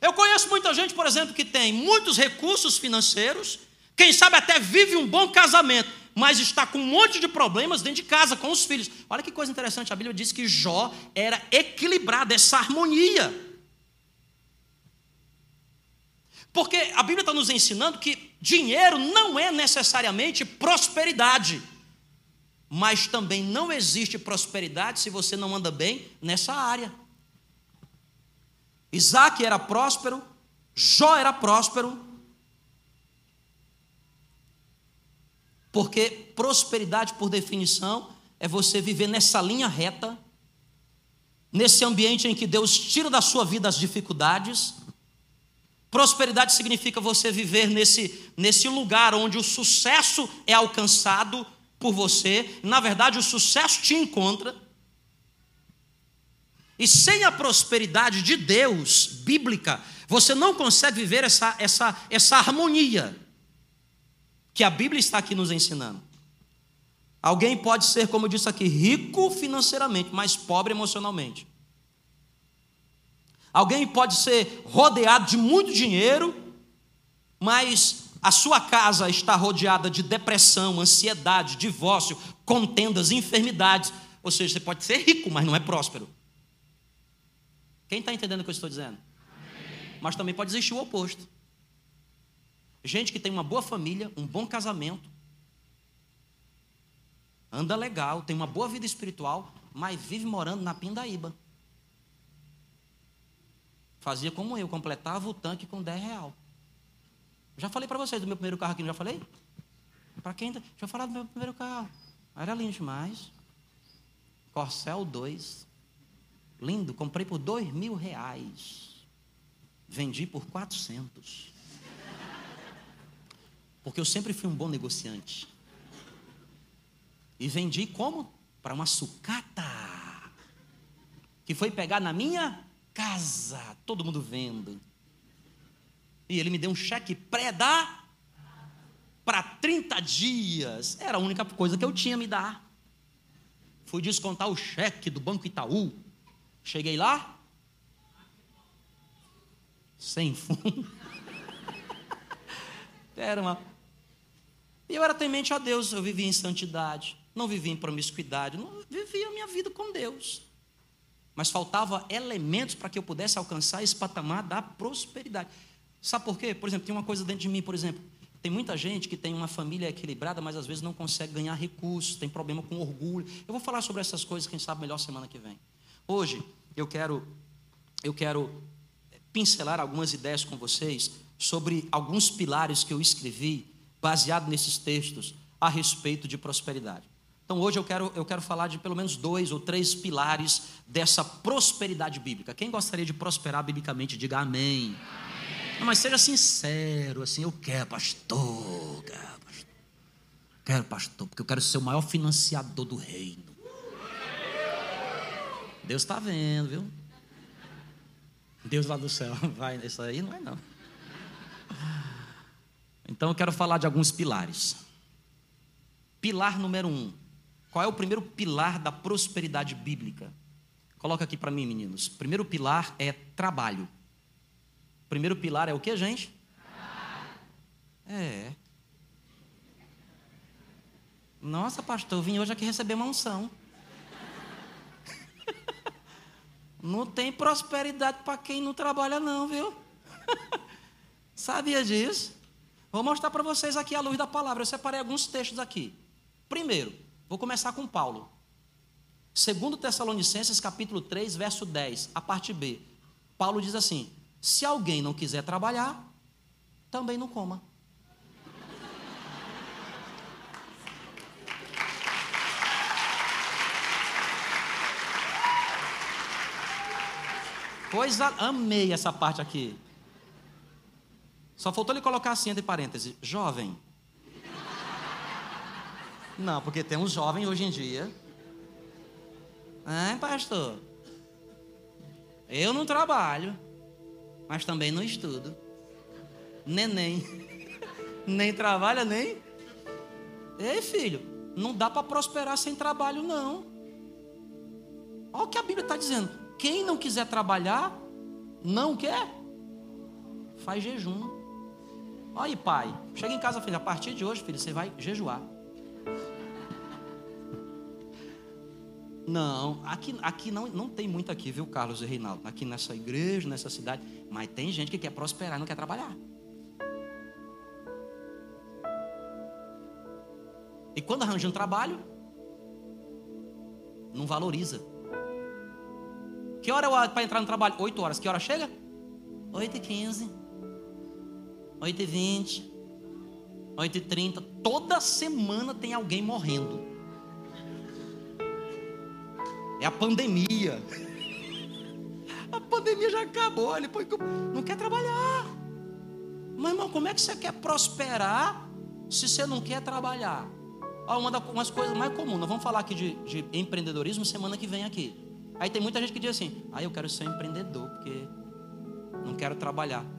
Eu 0.02 0.12
conheço 0.12 0.48
muita 0.48 0.74
gente, 0.74 0.92
por 0.94 1.06
exemplo, 1.06 1.32
que 1.32 1.44
tem 1.44 1.72
muitos 1.72 2.18
recursos 2.18 2.76
financeiros, 2.76 3.60
quem 3.94 4.12
sabe 4.12 4.34
até 4.34 4.58
vive 4.58 4.96
um 4.96 5.06
bom 5.06 5.28
casamento, 5.28 5.88
mas 6.12 6.40
está 6.40 6.66
com 6.66 6.78
um 6.78 6.86
monte 6.86 7.20
de 7.20 7.28
problemas 7.28 7.82
dentro 7.82 8.02
de 8.02 8.08
casa, 8.08 8.34
com 8.34 8.50
os 8.50 8.64
filhos. 8.64 8.90
Olha 9.08 9.22
que 9.22 9.30
coisa 9.30 9.52
interessante, 9.52 9.92
a 9.92 9.96
Bíblia 9.96 10.12
diz 10.12 10.32
que 10.32 10.48
Jó 10.48 10.92
era 11.14 11.40
equilibrado, 11.52 12.34
essa 12.34 12.58
harmonia. 12.58 13.32
Porque 16.52 16.76
a 16.96 17.02
Bíblia 17.04 17.22
está 17.22 17.32
nos 17.32 17.48
ensinando 17.48 17.98
que 17.98 18.32
dinheiro 18.40 18.98
não 18.98 19.38
é 19.38 19.52
necessariamente 19.52 20.44
prosperidade, 20.44 21.62
mas 22.68 23.06
também 23.06 23.44
não 23.44 23.70
existe 23.70 24.18
prosperidade 24.18 24.98
se 24.98 25.10
você 25.10 25.36
não 25.36 25.54
anda 25.54 25.70
bem 25.70 26.10
nessa 26.20 26.52
área. 26.52 26.92
Isaac 28.92 29.44
era 29.44 29.58
próspero, 29.58 30.22
Jó 30.74 31.16
era 31.16 31.32
próspero, 31.32 31.98
porque 35.70 36.32
prosperidade, 36.36 37.14
por 37.14 37.30
definição, 37.30 38.10
é 38.38 38.46
você 38.46 38.80
viver 38.80 39.06
nessa 39.06 39.40
linha 39.40 39.68
reta, 39.68 40.18
nesse 41.50 41.84
ambiente 41.84 42.28
em 42.28 42.34
que 42.34 42.46
Deus 42.46 42.78
tira 42.78 43.08
da 43.08 43.20
sua 43.20 43.44
vida 43.44 43.68
as 43.68 43.78
dificuldades. 43.78 44.74
Prosperidade 45.90 46.52
significa 46.54 47.00
você 47.00 47.30
viver 47.30 47.68
nesse, 47.68 48.32
nesse 48.36 48.68
lugar 48.68 49.14
onde 49.14 49.38
o 49.38 49.42
sucesso 49.42 50.28
é 50.46 50.52
alcançado 50.52 51.46
por 51.78 51.92
você, 51.92 52.60
na 52.62 52.80
verdade, 52.80 53.18
o 53.18 53.22
sucesso 53.22 53.82
te 53.82 53.94
encontra. 53.94 54.54
E 56.82 56.88
sem 56.88 57.22
a 57.22 57.30
prosperidade 57.30 58.22
de 58.22 58.36
Deus, 58.36 59.06
bíblica, 59.06 59.80
você 60.08 60.34
não 60.34 60.52
consegue 60.52 60.96
viver 60.96 61.22
essa, 61.22 61.54
essa, 61.60 61.96
essa 62.10 62.38
harmonia 62.38 63.16
que 64.52 64.64
a 64.64 64.68
Bíblia 64.68 64.98
está 64.98 65.18
aqui 65.18 65.32
nos 65.32 65.52
ensinando. 65.52 66.02
Alguém 67.22 67.56
pode 67.56 67.84
ser, 67.84 68.08
como 68.08 68.26
eu 68.26 68.28
disse 68.28 68.48
aqui, 68.48 68.66
rico 68.66 69.30
financeiramente, 69.30 70.10
mas 70.12 70.36
pobre 70.36 70.72
emocionalmente. 70.72 71.46
Alguém 73.52 73.86
pode 73.86 74.16
ser 74.16 74.64
rodeado 74.64 75.26
de 75.26 75.36
muito 75.36 75.72
dinheiro, 75.72 76.34
mas 77.38 78.06
a 78.20 78.32
sua 78.32 78.58
casa 78.58 79.08
está 79.08 79.36
rodeada 79.36 79.88
de 79.88 80.02
depressão, 80.02 80.80
ansiedade, 80.80 81.54
divórcio, 81.54 82.18
contendas, 82.44 83.12
enfermidades. 83.12 83.92
Ou 84.20 84.32
seja, 84.32 84.54
você 84.54 84.60
pode 84.60 84.82
ser 84.82 84.96
rico, 85.06 85.30
mas 85.30 85.46
não 85.46 85.54
é 85.54 85.60
próspero. 85.60 86.08
Quem 87.92 88.00
está 88.00 88.10
entendendo 88.10 88.40
o 88.40 88.42
que 88.42 88.48
eu 88.48 88.52
estou 88.52 88.70
dizendo? 88.70 88.96
Amém. 88.96 89.98
Mas 90.00 90.16
também 90.16 90.34
pode 90.34 90.50
existir 90.50 90.72
o 90.72 90.80
oposto. 90.80 91.28
Gente 92.82 93.12
que 93.12 93.20
tem 93.20 93.30
uma 93.30 93.42
boa 93.42 93.60
família, 93.60 94.10
um 94.16 94.26
bom 94.26 94.46
casamento, 94.46 95.10
anda 97.52 97.76
legal, 97.76 98.22
tem 98.22 98.34
uma 98.34 98.46
boa 98.46 98.66
vida 98.66 98.86
espiritual, 98.86 99.52
mas 99.74 100.00
vive 100.00 100.24
morando 100.24 100.62
na 100.62 100.72
Pindaíba. 100.72 101.36
Fazia 104.00 104.30
como 104.30 104.56
eu, 104.56 104.66
completava 104.66 105.28
o 105.28 105.34
tanque 105.34 105.66
com 105.66 105.82
10 105.82 106.02
real. 106.02 106.34
Já 107.58 107.68
falei 107.68 107.86
para 107.86 107.98
vocês 107.98 108.22
do 108.22 108.26
meu 108.26 108.36
primeiro 108.38 108.56
carro 108.56 108.72
aqui, 108.72 108.82
não 108.82 108.86
já 108.86 108.94
falei? 108.94 109.22
Para 110.22 110.32
quem? 110.32 110.50
Já 110.78 110.88
falei 110.88 111.08
do 111.08 111.12
meu 111.12 111.26
primeiro 111.26 111.52
carro. 111.52 111.90
Era 112.34 112.54
lindo 112.54 112.72
demais. 112.72 113.30
Corcel 114.50 115.04
2. 115.04 115.70
Lindo, 116.62 116.94
comprei 116.94 117.26
por 117.26 117.38
dois 117.38 117.72
mil 117.72 117.94
reais. 117.94 119.04
Vendi 119.88 120.28
por 120.28 120.46
quatrocentos. 120.46 121.52
Porque 123.82 123.98
eu 123.98 124.04
sempre 124.04 124.32
fui 124.32 124.48
um 124.48 124.54
bom 124.54 124.68
negociante. 124.68 125.48
E 127.38 127.48
vendi 127.48 127.84
como? 127.88 128.32
Para 128.62 128.72
uma 128.72 128.86
sucata. 128.86 129.64
Que 131.44 131.52
foi 131.52 131.68
pegar 131.68 132.00
na 132.00 132.12
minha 132.12 132.64
casa. 132.94 133.76
Todo 133.84 134.04
mundo 134.04 134.22
vendo. 134.22 134.80
E 136.28 136.38
ele 136.38 136.48
me 136.48 136.58
deu 136.58 136.70
um 136.70 136.76
cheque 136.76 137.16
pré-da 137.16 138.04
para 139.24 139.42
30 139.42 139.98
dias. 140.00 140.96
Era 141.00 141.18
a 141.18 141.20
única 141.20 141.44
coisa 141.44 141.76
que 141.76 141.84
eu 141.84 141.92
tinha 141.92 142.14
a 142.14 142.18
me 142.18 142.28
dar. 142.28 142.70
Fui 143.84 144.00
descontar 144.00 144.48
o 144.48 144.56
cheque 144.56 145.10
do 145.10 145.18
Banco 145.18 145.44
Itaú. 145.44 146.01
Cheguei 146.62 146.96
lá, 146.96 147.38
sem 149.98 150.34
fundo. 150.34 150.90
Era 153.16 153.40
uma. 153.40 153.58
E 154.88 154.94
eu 154.94 155.02
era 155.02 155.14
temente 155.14 155.54
a 155.54 155.58
Deus, 155.58 155.92
eu 155.92 156.02
vivia 156.02 156.26
em 156.26 156.32
santidade, 156.32 157.16
não 157.34 157.46
vivia 157.46 157.72
em 157.72 157.76
promiscuidade, 157.76 158.58
não 158.58 158.82
vivia 158.90 159.28
a 159.28 159.30
minha 159.30 159.46
vida 159.46 159.70
com 159.70 159.92
Deus. 159.92 160.42
Mas 161.34 161.50
faltava 161.50 162.04
elementos 162.10 162.74
para 162.74 162.90
que 162.90 162.98
eu 162.98 163.02
pudesse 163.02 163.38
alcançar 163.38 163.82
esse 163.82 163.96
patamar 163.96 164.42
da 164.42 164.60
prosperidade. 164.60 165.48
Sabe 166.00 166.24
por 166.24 166.36
quê? 166.36 166.54
Por 166.54 166.68
exemplo, 166.68 166.84
tem 166.84 166.94
uma 166.94 167.04
coisa 167.04 167.24
dentro 167.24 167.40
de 167.40 167.48
mim, 167.48 167.62
por 167.62 167.74
exemplo, 167.74 168.02
tem 168.42 168.50
muita 168.50 168.76
gente 168.76 169.08
que 169.08 169.16
tem 169.16 169.32
uma 169.32 169.46
família 169.46 169.88
equilibrada, 169.88 170.40
mas 170.40 170.56
às 170.56 170.66
vezes 170.66 170.82
não 170.82 170.92
consegue 170.92 171.32
ganhar 171.32 171.54
recursos, 171.54 172.16
tem 172.16 172.28
problema 172.28 172.60
com 172.60 172.80
orgulho. 172.80 173.24
Eu 173.46 173.54
vou 173.54 173.60
falar 173.60 173.80
sobre 173.82 174.00
essas 174.00 174.24
coisas, 174.24 174.50
quem 174.50 174.58
sabe, 174.58 174.80
melhor 174.80 174.98
semana 174.98 175.28
que 175.28 175.38
vem. 175.38 175.56
Hoje 176.12 176.44
eu 176.76 176.86
quero 176.86 177.26
eu 178.04 178.12
quero 178.12 178.62
pincelar 179.32 179.80
algumas 179.80 180.12
ideias 180.12 180.44
com 180.44 180.58
vocês 180.58 181.10
sobre 181.38 181.88
alguns 181.90 182.30
pilares 182.30 182.84
que 182.84 182.92
eu 182.92 183.00
escrevi 183.00 183.74
baseado 183.98 184.46
nesses 184.46 184.76
textos 184.76 185.34
a 185.58 185.70
respeito 185.70 186.28
de 186.28 186.36
prosperidade. 186.36 187.08
Então 187.46 187.58
hoje 187.58 187.78
eu 187.78 187.84
quero, 187.84 188.12
eu 188.14 188.26
quero 188.26 188.42
falar 188.42 188.68
de 188.68 188.78
pelo 188.78 188.94
menos 188.94 189.16
dois 189.16 189.52
ou 189.52 189.58
três 189.58 189.94
pilares 189.94 190.64
dessa 190.86 191.24
prosperidade 191.24 192.20
bíblica. 192.20 192.52
Quem 192.52 192.70
gostaria 192.70 193.06
de 193.06 193.14
prosperar 193.14 193.64
biblicamente, 193.64 194.18
diga 194.18 194.40
amém. 194.40 194.94
amém. 194.94 195.78
Não, 195.78 195.86
mas 195.86 195.98
seja 195.98 196.18
sincero, 196.18 197.22
assim, 197.22 197.44
eu 197.44 197.52
quero, 197.52 197.86
pastor, 197.86 199.02
quero, 199.04 199.40
pastor. 199.40 199.66
Quero, 200.62 200.84
pastor, 200.84 201.26
porque 201.26 201.40
eu 201.40 201.46
quero 201.46 201.62
ser 201.62 201.78
o 201.78 201.82
maior 201.82 202.02
financiador 202.02 202.84
do 202.84 202.96
reino. 202.96 203.51
Deus 205.84 206.02
está 206.02 206.18
vendo, 206.18 206.68
viu? 206.68 206.90
Deus 208.64 208.86
lá 208.86 208.96
do 208.96 209.08
céu, 209.08 209.34
vai, 209.56 209.76
isso 209.84 210.00
aí 210.00 210.22
não 210.22 210.34
é 210.34 210.40
não. 210.40 210.58
Então 213.08 213.28
eu 213.28 213.34
quero 213.34 213.52
falar 213.52 213.78
de 213.78 213.86
alguns 213.86 214.10
pilares. 214.10 214.76
Pilar 216.20 216.58
número 216.58 216.88
um. 216.88 217.12
Qual 217.70 217.84
é 217.84 217.88
o 217.88 217.92
primeiro 217.92 218.22
pilar 218.22 218.78
da 218.78 218.92
prosperidade 218.92 219.74
bíblica? 219.74 220.32
Coloca 220.98 221.24
aqui 221.24 221.36
para 221.36 221.50
mim, 221.50 221.66
meninos. 221.66 222.08
Primeiro 222.08 222.44
pilar 222.44 222.94
é 222.98 223.12
trabalho. 223.12 223.88
Primeiro 225.08 225.34
pilar 225.34 225.68
é 225.68 225.74
o 225.74 225.80
que, 225.80 225.96
gente? 225.96 226.32
É. 228.06 228.52
Nossa, 231.40 231.82
pastor, 231.82 232.18
eu 232.18 232.22
vim 232.22 232.38
hoje 232.38 232.52
aqui 232.52 232.64
receber 232.64 232.94
uma 232.94 233.06
unção. 233.06 233.50
Não 236.82 237.06
tem 237.06 237.30
prosperidade 237.30 238.18
para 238.24 238.36
quem 238.36 238.60
não 238.60 238.74
trabalha, 238.74 239.20
não, 239.20 239.46
viu? 239.46 239.72
Sabia 241.32 241.84
disso? 241.84 242.34
Vou 242.90 243.04
mostrar 243.04 243.30
para 243.30 243.42
vocês 243.42 243.76
aqui 243.76 243.94
a 243.94 244.00
luz 244.00 244.18
da 244.18 244.26
palavra. 244.26 244.62
Eu 244.62 244.66
separei 244.66 244.98
alguns 244.98 245.28
textos 245.28 245.60
aqui. 245.60 245.94
Primeiro, 246.48 246.92
vou 247.28 247.38
começar 247.38 247.72
com 247.72 247.86
Paulo. 247.86 248.28
Segundo 249.32 249.76
Tessalonicenses, 249.76 250.58
capítulo 250.58 251.00
3, 251.00 251.36
verso 251.36 251.64
10, 251.64 252.10
a 252.14 252.20
parte 252.20 252.52
B. 252.52 252.80
Paulo 253.38 253.62
diz 253.62 253.74
assim: 253.74 254.12
Se 254.40 254.66
alguém 254.66 255.00
não 255.00 255.14
quiser 255.14 255.42
trabalhar, 255.42 256.12
também 256.90 257.16
não 257.16 257.28
coma. 257.28 257.62
Pois 267.92 268.18
amei 268.22 268.90
essa 268.90 269.12
parte 269.12 269.42
aqui. 269.42 269.76
Só 271.54 271.70
faltou 271.70 271.94
ele 271.94 272.00
colocar 272.00 272.30
assim 272.30 272.48
entre 272.48 272.62
parênteses, 272.62 273.14
jovem. 273.20 273.78
Não, 276.38 276.62
porque 276.62 276.82
tem 276.82 276.96
um 276.96 277.06
jovem 277.06 277.46
hoje 277.46 277.64
em 277.64 277.70
dia. 277.70 278.10
Ah, 279.84 280.16
pastor. 280.18 280.78
Eu 282.48 282.72
não 282.72 282.86
trabalho, 282.86 283.58
mas 284.48 284.64
também 284.64 284.90
não 284.90 285.02
estudo. 285.02 285.54
Neném. 286.64 287.22
Nem 288.26 288.54
trabalha, 288.54 289.04
nem. 289.04 289.36
Ei, 290.56 290.80
filho, 290.80 291.20
não 291.56 291.74
dá 291.74 291.90
para 291.90 292.04
prosperar 292.04 292.56
sem 292.56 292.74
trabalho, 292.74 293.22
não. 293.22 293.66
Olha 295.32 295.44
o 295.44 295.48
que 295.48 295.58
a 295.58 295.62
Bíblia 295.62 295.84
está 295.84 295.96
dizendo. 295.96 296.41
Quem 296.62 296.84
não 296.84 296.96
quiser 296.96 297.26
trabalhar, 297.26 297.92
não 298.62 298.96
quer, 298.96 299.26
faz 300.58 300.80
jejum. 300.80 301.28
Olha 302.32 302.56
pai. 302.56 302.96
Chega 303.16 303.34
em 303.34 303.40
casa, 303.40 303.60
filho. 303.60 303.76
A 303.78 303.80
partir 303.80 304.14
de 304.14 304.24
hoje, 304.24 304.44
filho, 304.44 304.56
você 304.56 304.72
vai 304.72 304.92
jejuar. 304.96 305.42
Não, 309.26 309.82
aqui, 309.84 310.16
aqui 310.22 310.52
não, 310.52 310.68
não 310.68 310.88
tem 310.88 311.08
muito 311.08 311.32
aqui, 311.32 311.50
viu, 311.50 311.66
Carlos 311.66 312.00
e 312.00 312.06
Reinaldo? 312.06 312.46
Aqui 312.46 312.64
nessa 312.64 312.94
igreja, 312.94 313.48
nessa 313.48 313.68
cidade. 313.68 314.00
Mas 314.30 314.46
tem 314.46 314.70
gente 314.70 314.88
que 314.88 314.98
quer 314.98 315.10
prosperar 315.10 315.56
e 315.56 315.58
não 315.58 315.66
quer 315.66 315.74
trabalhar. 315.74 316.16
E 320.94 321.02
quando 321.02 321.24
arranja 321.24 321.48
um 321.48 321.50
trabalho, 321.50 321.98
não 324.14 324.28
valoriza. 324.28 324.91
Que 326.62 326.70
hora 326.70 326.86
é 326.86 327.08
para 327.08 327.22
entrar 327.24 327.40
no 327.40 327.46
trabalho? 327.46 327.74
8 327.76 328.00
horas. 328.00 328.18
Que 328.20 328.28
hora 328.28 328.38
chega? 328.38 328.70
8 329.52 329.76
e 329.76 329.80
15. 329.80 330.30
8 331.80 332.02
e 332.02 332.06
20. 332.06 332.72
8 333.76 333.98
e 333.98 334.00
30. 334.00 334.40
Toda 334.62 335.00
semana 335.00 335.74
tem 335.74 335.92
alguém 335.92 336.22
morrendo. 336.22 336.80
É 339.80 339.86
a 339.86 339.90
pandemia. 339.90 340.80
A 342.52 342.60
pandemia 342.60 343.10
já 343.10 343.22
acabou. 343.22 343.76
Ele 343.76 343.88
não 344.54 344.62
quer 344.62 344.76
trabalhar. 344.76 345.46
Mas 346.56 346.72
irmão, 346.72 346.88
como 346.88 347.08
é 347.08 347.14
que 347.14 347.20
você 347.20 347.34
quer 347.34 347.52
prosperar 347.54 348.70
se 349.10 349.28
você 349.28 349.44
não 349.46 349.60
quer 349.60 349.82
trabalhar? 349.82 350.48
Uma 351.08 351.32
das 351.32 351.70
coisas 351.70 351.96
mais 351.96 352.14
comuns. 352.14 352.38
Nós 352.38 352.48
vamos 352.48 352.62
falar 352.62 352.78
aqui 352.78 352.94
de, 352.94 353.14
de 353.24 353.44
empreendedorismo 353.52 354.24
semana 354.24 354.56
que 354.56 354.68
vem 354.68 354.84
aqui. 354.84 355.31
Aí 355.58 355.70
tem 355.70 355.80
muita 355.80 356.00
gente 356.00 356.12
que 356.12 356.18
diz 356.18 356.30
assim: 356.30 356.64
ah, 356.72 356.82
eu 356.82 356.90
quero 356.90 357.08
ser 357.08 357.28
um 357.28 357.34
empreendedor, 357.34 357.88
porque 357.90 358.28
não 359.24 359.34
quero 359.34 359.54
trabalhar. 359.54 360.04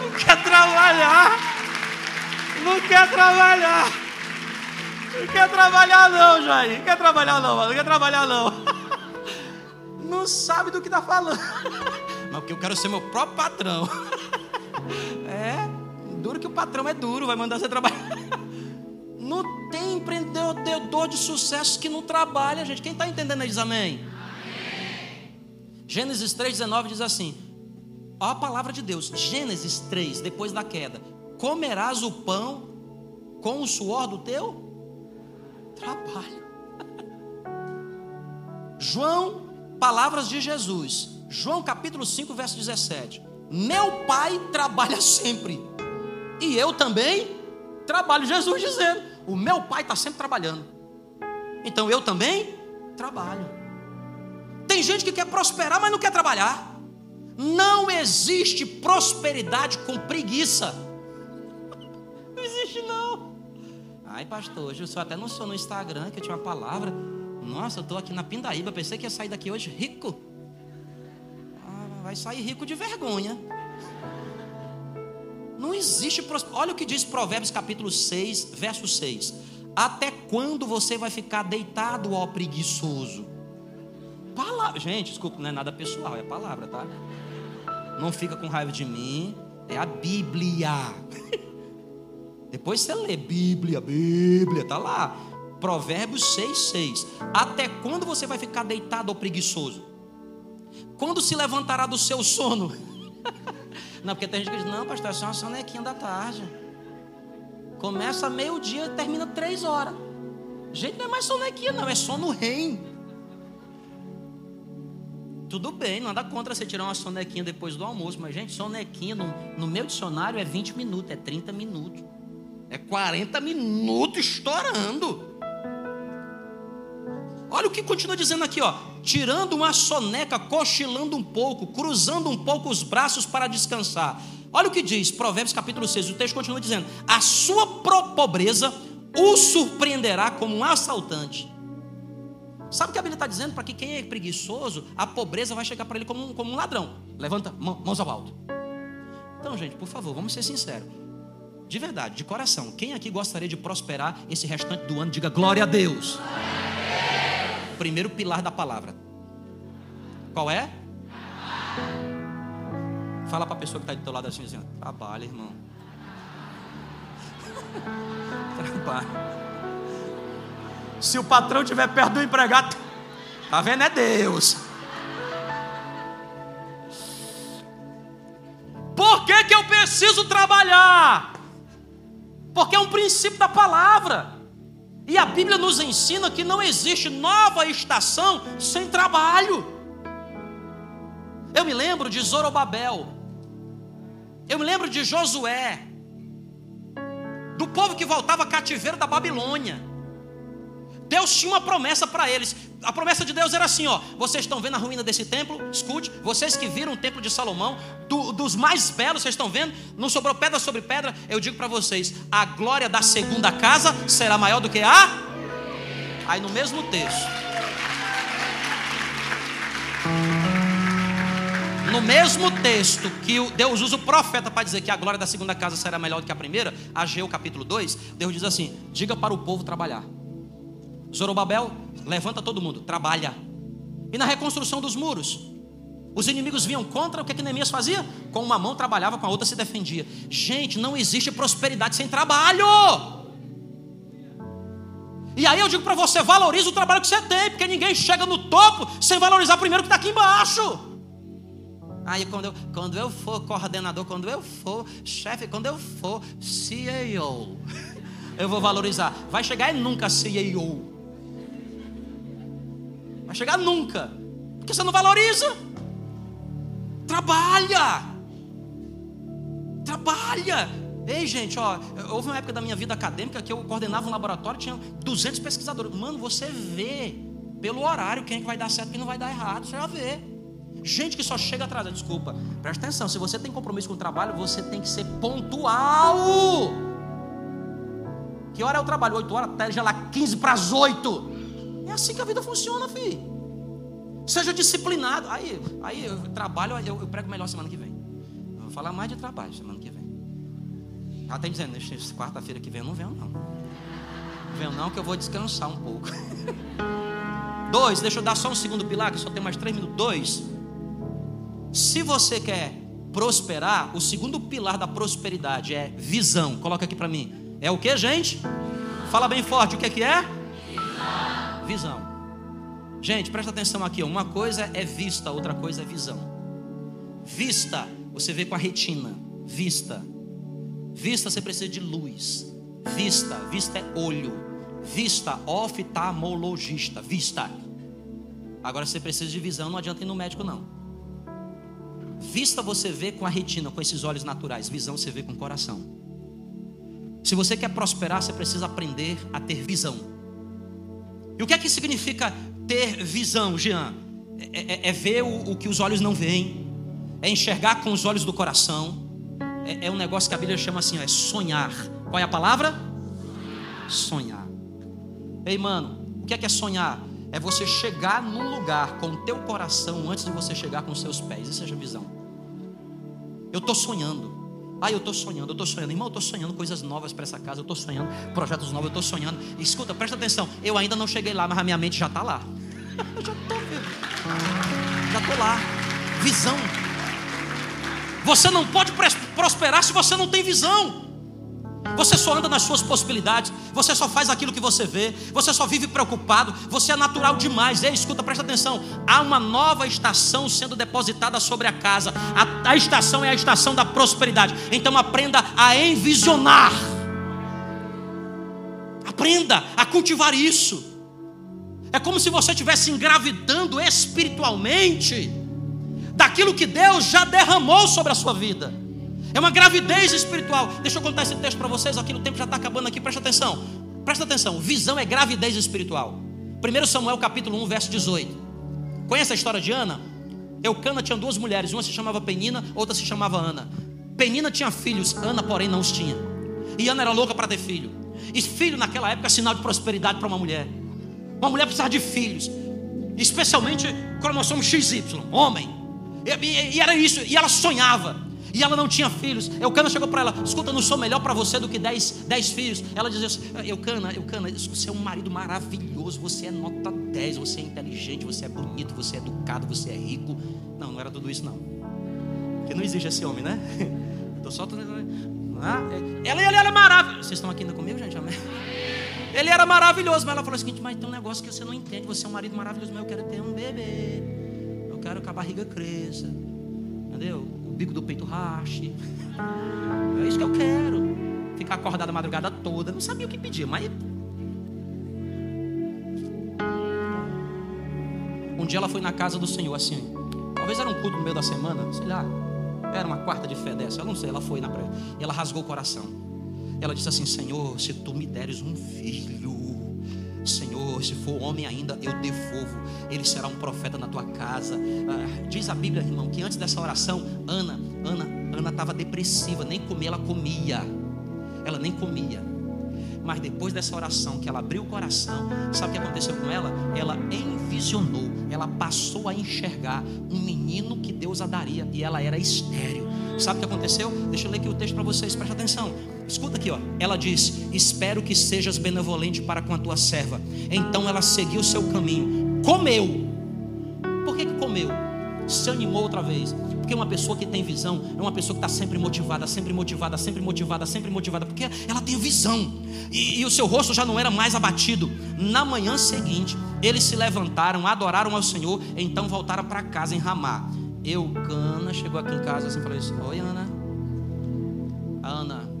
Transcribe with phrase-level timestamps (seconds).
[0.00, 1.54] não quer trabalhar.
[2.64, 4.04] Não quer trabalhar.
[5.18, 6.78] Não quer trabalhar não, Jair.
[6.78, 7.68] Não quer trabalhar não, mano.
[7.68, 8.52] Não quer trabalhar não.
[10.04, 11.38] Não sabe do que está falando.
[12.30, 13.88] Mas porque eu quero ser meu próprio patrão.
[15.26, 15.68] É,
[16.20, 18.03] duro que o patrão é duro, vai mandar você trabalhar.
[19.24, 22.82] Não tem empreendedor de sucesso que não trabalha, gente.
[22.82, 24.00] Quem está entendendo aí diz amém?
[24.00, 25.34] amém.
[25.88, 27.34] Gênesis 3,19 diz assim:
[28.20, 31.00] Ó a palavra de Deus, Gênesis 3, depois da queda:
[31.38, 32.68] Comerás o pão
[33.40, 36.44] com o suor do teu trabalho.
[38.78, 39.48] João,
[39.80, 45.58] palavras de Jesus, João capítulo 5, verso 17: Meu pai trabalha sempre,
[46.42, 47.40] e eu também
[47.86, 48.26] trabalho.
[48.26, 50.64] Jesus dizendo: o meu pai está sempre trabalhando.
[51.64, 52.54] Então eu também
[52.96, 53.48] trabalho.
[54.66, 56.74] Tem gente que quer prosperar, mas não quer trabalhar.
[57.36, 60.74] Não existe prosperidade com preguiça.
[62.34, 63.34] Não existe não.
[64.06, 66.92] Ai, pastor, hoje eu só até não sou no Instagram que eu tinha uma palavra.
[67.42, 70.20] Nossa, eu estou aqui na Pindaíba, pensei que ia sair daqui hoje rico.
[71.66, 73.36] Ah, vai sair rico de vergonha.
[75.58, 76.62] Não existe prosperidade.
[76.62, 79.34] Olha o que diz Provérbios capítulo 6, verso 6.
[79.76, 83.26] Até quando você vai ficar deitado, ó preguiçoso?
[84.34, 84.80] Palavra.
[84.80, 86.86] Gente, desculpa, não é nada pessoal, é palavra, tá?
[88.00, 89.34] Não fica com raiva de mim.
[89.68, 90.70] É a Bíblia.
[92.50, 95.16] Depois você lê Bíblia, Bíblia, tá lá.
[95.60, 97.06] Provérbios 6, 6.
[97.32, 99.84] Até quando você vai ficar deitado ou preguiçoso?
[100.98, 102.72] Quando se levantará do seu sono?
[104.04, 106.44] Não, porque tem gente que diz, não, pastor, é só uma sonequinha da tarde.
[107.78, 109.94] Começa meio-dia e termina três horas.
[110.74, 112.92] Gente, não é mais sonequinha, não, é sono reino.
[115.48, 119.32] Tudo bem, nada contra você tirar uma sonequinha depois do almoço, mas, gente, sonequinha no,
[119.56, 122.04] no meu dicionário é 20 minutos, é 30 minutos,
[122.68, 125.34] é 40 minutos estourando.
[127.54, 128.74] Olha o que continua dizendo aqui, ó.
[129.00, 134.20] Tirando uma soneca, cochilando um pouco, cruzando um pouco os braços para descansar.
[134.52, 136.10] Olha o que diz, Provérbios capítulo 6.
[136.10, 138.74] O texto continua dizendo: A sua pobreza
[139.16, 141.48] o surpreenderá como um assaltante.
[142.72, 143.54] Sabe o que a Bíblia está dizendo?
[143.54, 146.56] Para que quem é preguiçoso, a pobreza vai chegar para ele como um, como um
[146.56, 146.96] ladrão.
[147.16, 148.34] Levanta mãos ao alto.
[149.38, 150.88] Então, gente, por favor, vamos ser sinceros.
[151.68, 152.72] De verdade, de coração.
[152.72, 155.12] Quem aqui gostaria de prosperar esse restante do ano?
[155.12, 156.18] Diga glória a Deus.
[157.78, 158.94] Primeiro pilar da palavra.
[160.32, 160.68] Qual é?
[163.28, 165.52] Fala para a pessoa que está do teu lado assim, assim trabalha, irmão.
[168.84, 169.08] trabalha.
[171.00, 172.76] Se o patrão estiver perto do empregado,
[173.50, 173.82] tá vendo?
[173.82, 174.56] É Deus.
[178.96, 181.34] Por que, que eu preciso trabalhar?
[182.54, 184.33] Porque é um princípio da palavra.
[185.06, 189.64] E a Bíblia nos ensina que não existe nova estação sem trabalho.
[191.54, 193.06] Eu me lembro de Zorobabel.
[194.48, 195.78] Eu me lembro de Josué.
[197.58, 199.93] Do povo que voltava cativeiro da Babilônia.
[201.14, 202.56] Deus tinha uma promessa para eles.
[202.82, 205.60] A promessa de Deus era assim: ó, vocês estão vendo a ruína desse templo?
[205.70, 209.72] Escute, vocês que viram o templo de Salomão, do, dos mais belos, vocês estão vendo?
[209.96, 211.14] Não sobrou pedra sobre pedra.
[211.28, 215.08] Eu digo para vocês: a glória da segunda casa será maior do que a.
[216.26, 217.28] Aí no mesmo texto.
[221.92, 225.54] No mesmo texto que Deus usa o profeta para dizer que a glória da segunda
[225.54, 229.32] casa será melhor do que a primeira, Ageu capítulo 2, Deus diz assim: diga para
[229.32, 230.02] o povo trabalhar.
[231.14, 231.70] Zorobabel,
[232.04, 233.34] levanta todo mundo, trabalha.
[234.12, 235.54] E na reconstrução dos muros,
[236.14, 238.04] os inimigos vinham contra, o que, que Neemias fazia?
[238.32, 240.06] Com uma mão trabalhava, com a outra se defendia.
[240.30, 242.64] Gente, não existe prosperidade sem trabalho.
[245.36, 248.24] E aí eu digo para você, valorize o trabalho que você tem, porque ninguém chega
[248.24, 250.94] no topo sem valorizar primeiro o que está aqui embaixo.
[252.06, 257.58] Aí quando eu, quando eu for coordenador, quando eu for chefe, quando eu for CEO,
[258.38, 259.12] eu vou valorizar.
[259.28, 260.93] Vai chegar e nunca CEO.
[263.26, 264.10] Vai chegar nunca.
[264.58, 265.56] Porque você não valoriza.
[267.06, 268.02] Trabalha.
[269.84, 270.68] Trabalha.
[271.06, 271.78] Ei, gente, ó,
[272.10, 275.94] houve uma época da minha vida acadêmica que eu coordenava um laboratório, tinha 200 pesquisadores.
[275.94, 277.14] Mano, você vê
[277.60, 279.66] pelo horário quem é que vai dar certo e quem não vai dar errado.
[279.66, 280.18] Você já vê.
[280.82, 282.34] Gente que só chega atrás, desculpa.
[282.62, 286.16] Presta atenção, se você tem compromisso com o trabalho, você tem que ser pontual.
[288.54, 289.16] Que hora é o trabalho?
[289.16, 291.33] 8 horas, até já lá 15 para as 8.
[291.86, 293.34] É assim que a vida funciona, filho.
[294.26, 295.28] Seja disciplinado.
[295.28, 297.94] Aí, aí eu trabalho, eu, eu prego melhor semana que vem.
[298.58, 300.04] Vou falar mais de trabalho semana que vem.
[301.26, 301.76] Ela está dizendo,
[302.16, 303.28] quarta-feira que vem eu não venho, não.
[303.28, 306.08] Não venho não, que eu vou descansar um pouco.
[307.72, 309.96] Dois, deixa eu dar só um segundo pilar, que só tem mais três minutos.
[309.96, 310.42] Dois,
[311.72, 312.72] se você quer
[313.12, 316.56] prosperar, o segundo pilar da prosperidade é visão.
[316.56, 317.56] Coloca aqui para mim.
[317.60, 318.40] É o que, gente?
[319.10, 320.24] Fala bem forte, o que é que é?
[321.64, 322.00] Visão.
[323.00, 324.02] Gente, presta atenção aqui.
[324.02, 326.18] Uma coisa é vista, outra coisa é visão.
[327.24, 329.14] Vista, você vê com a retina.
[329.46, 330.02] Vista.
[330.94, 332.46] Vista, você precisa de luz.
[332.94, 334.32] Vista, vista é olho.
[334.82, 337.02] Vista, oftalmologista.
[337.02, 337.50] Vista.
[338.62, 340.66] Agora você precisa de visão, não adianta ir no médico, não.
[342.18, 344.68] Vista você vê com a retina, com esses olhos naturais.
[344.68, 345.82] Visão você vê com o coração.
[347.22, 350.13] Se você quer prosperar, você precisa aprender a ter visão.
[351.38, 352.32] E o que é que significa
[352.66, 353.94] ter visão, Jean,
[354.52, 356.66] é, é, é ver o, o, que os olhos não veem,
[357.22, 359.02] é enxergar com os olhos do coração.
[359.66, 361.72] É, é um negócio que a Bíblia chama assim, ó, é sonhar.
[362.10, 362.74] Qual é a palavra?
[363.88, 364.46] Sonhar.
[365.46, 367.02] Ei, mano, o que é que é sonhar?
[367.32, 371.00] É você chegar num lugar com o teu coração antes de você chegar com os
[371.00, 371.48] seus pés.
[371.48, 372.06] Isso é visão.
[373.52, 374.33] Eu estou sonhando.
[374.84, 375.92] Ah, eu estou sonhando, eu estou sonhando.
[375.92, 377.60] Irmão, eu estou sonhando coisas novas para essa casa.
[377.60, 379.38] Eu estou sonhando projetos novos, eu estou sonhando.
[379.58, 380.46] Escuta, presta atenção.
[380.62, 382.42] Eu ainda não cheguei lá, mas a minha mente já está lá.
[383.16, 383.58] eu já estou
[385.10, 385.58] Já estou lá.
[386.20, 386.54] Visão.
[388.26, 388.92] Você não pode
[389.34, 391.03] prosperar se você não tem visão.
[391.96, 395.66] Você só anda nas suas possibilidades, você só faz aquilo que você vê, você só
[395.66, 397.82] vive preocupado, você é natural demais.
[397.82, 398.82] Ei, escuta, presta atenção.
[399.06, 402.12] Há uma nova estação sendo depositada sobre a casa.
[402.34, 404.54] A, a estação é a estação da prosperidade.
[404.72, 406.72] Então aprenda a envisionar.
[409.06, 410.92] Aprenda a cultivar isso.
[411.92, 415.30] É como se você estivesse engravidando espiritualmente
[416.14, 418.83] daquilo que Deus já derramou sobre a sua vida.
[419.34, 420.68] É uma gravidez espiritual.
[420.80, 421.98] Deixa eu contar esse texto para vocês.
[421.98, 423.00] Aqui no tempo já está acabando aqui.
[423.00, 423.64] Presta atenção.
[424.04, 424.60] Presta atenção.
[424.60, 426.20] Visão é gravidez espiritual.
[426.62, 428.44] 1 Samuel capítulo 1, verso 18.
[429.08, 430.00] Conhece a história de Ana?
[430.62, 431.72] Eucana tinha duas mulheres.
[431.72, 433.68] Uma se chamava Penina, outra se chamava Ana.
[434.16, 436.14] Penina tinha filhos, Ana, porém, não os tinha.
[436.78, 437.90] E Ana era louca para ter filho.
[438.32, 440.66] E filho naquela época é sinal de prosperidade para uma mulher.
[441.38, 442.48] Uma mulher precisava de filhos.
[443.16, 443.88] Especialmente
[444.44, 445.68] somos XY, homem.
[446.24, 447.20] E, e, e era isso.
[447.26, 448.16] E ela sonhava.
[448.54, 449.50] E ela não tinha filhos.
[449.60, 452.84] Eucana chegou para ela: Escuta, não sou melhor para você do que dez, dez filhos.
[452.94, 456.20] Ela dizia assim: Eucana, Eucana, você é um marido maravilhoso.
[456.20, 457.38] Você é nota 10.
[457.38, 458.24] Você é inteligente.
[458.24, 458.94] Você é bonito.
[458.94, 459.66] Você é educado.
[459.66, 460.36] Você é rico.
[460.78, 461.58] Não, não era tudo isso, não.
[462.60, 463.58] Porque não existe esse homem, né?
[464.36, 464.68] Estou só.
[465.60, 465.80] Ah,
[466.24, 467.22] ela, ela era maravilhosa.
[467.24, 468.16] Vocês estão aqui ainda comigo, gente?
[468.16, 468.34] Amém?
[469.34, 471.74] Ele era maravilhoso, mas ela falou o seguinte: Mas tem um negócio que você não
[471.74, 472.06] entende.
[472.06, 474.22] Você é um marido maravilhoso, mas eu quero ter um bebê.
[474.88, 476.28] Eu quero que a barriga cresça.
[477.08, 477.63] Entendeu?
[477.74, 478.94] Bico do peito rache.
[480.22, 481.14] É isso que eu quero.
[481.56, 482.92] Ficar acordada a madrugada toda.
[482.92, 483.90] Não sabia o que pedir, mas.
[488.58, 490.14] Um dia ela foi na casa do Senhor, assim.
[490.54, 492.24] Talvez era um culto no meio da semana, sei lá.
[492.94, 494.30] Era uma quarta de fé dessa, eu não sei.
[494.30, 494.90] Ela foi na praia.
[495.18, 496.04] E ela rasgou o coração.
[496.80, 499.63] Ela disse assim: Senhor, se tu me deres um filho,
[500.44, 502.78] Senhor, se for homem ainda, eu devolvo.
[503.10, 504.76] Ele será um profeta na tua casa.
[504.76, 508.24] Ah, diz a Bíblia, irmão, que antes dessa oração, Ana, Ana,
[508.56, 510.80] Ana estava depressiva, nem comer ela comia.
[511.64, 512.42] Ela nem comia.
[513.24, 516.70] Mas depois dessa oração, que ela abriu o coração, sabe o que aconteceu com ela?
[516.94, 522.36] Ela envisionou, ela passou a enxergar um menino que Deus a daria e ela era
[522.36, 523.08] estéreo.
[523.38, 524.10] Sabe o que aconteceu?
[524.30, 525.90] Deixa eu ler aqui o texto para vocês, preste atenção.
[526.26, 526.78] Escuta aqui, ó.
[526.98, 530.40] Ela diz: Espero que sejas benevolente para com a tua serva.
[530.70, 533.24] Então ela seguiu o seu caminho, comeu.
[534.24, 534.88] Por que, que comeu?
[535.46, 536.54] Se animou outra vez.
[536.84, 540.18] Porque uma pessoa que tem visão é uma pessoa que está sempre motivada, sempre motivada,
[540.18, 542.74] sempre motivada, sempre motivada, porque ela tem visão.
[543.10, 545.10] E, e o seu rosto já não era mais abatido.
[545.38, 550.70] Na manhã seguinte, eles se levantaram, adoraram ao Senhor, então voltaram para casa em Ramá.
[551.02, 553.66] Eucana chegou aqui em casa assim e falou assim: Oi, Ana.
[555.22, 555.73] Ana,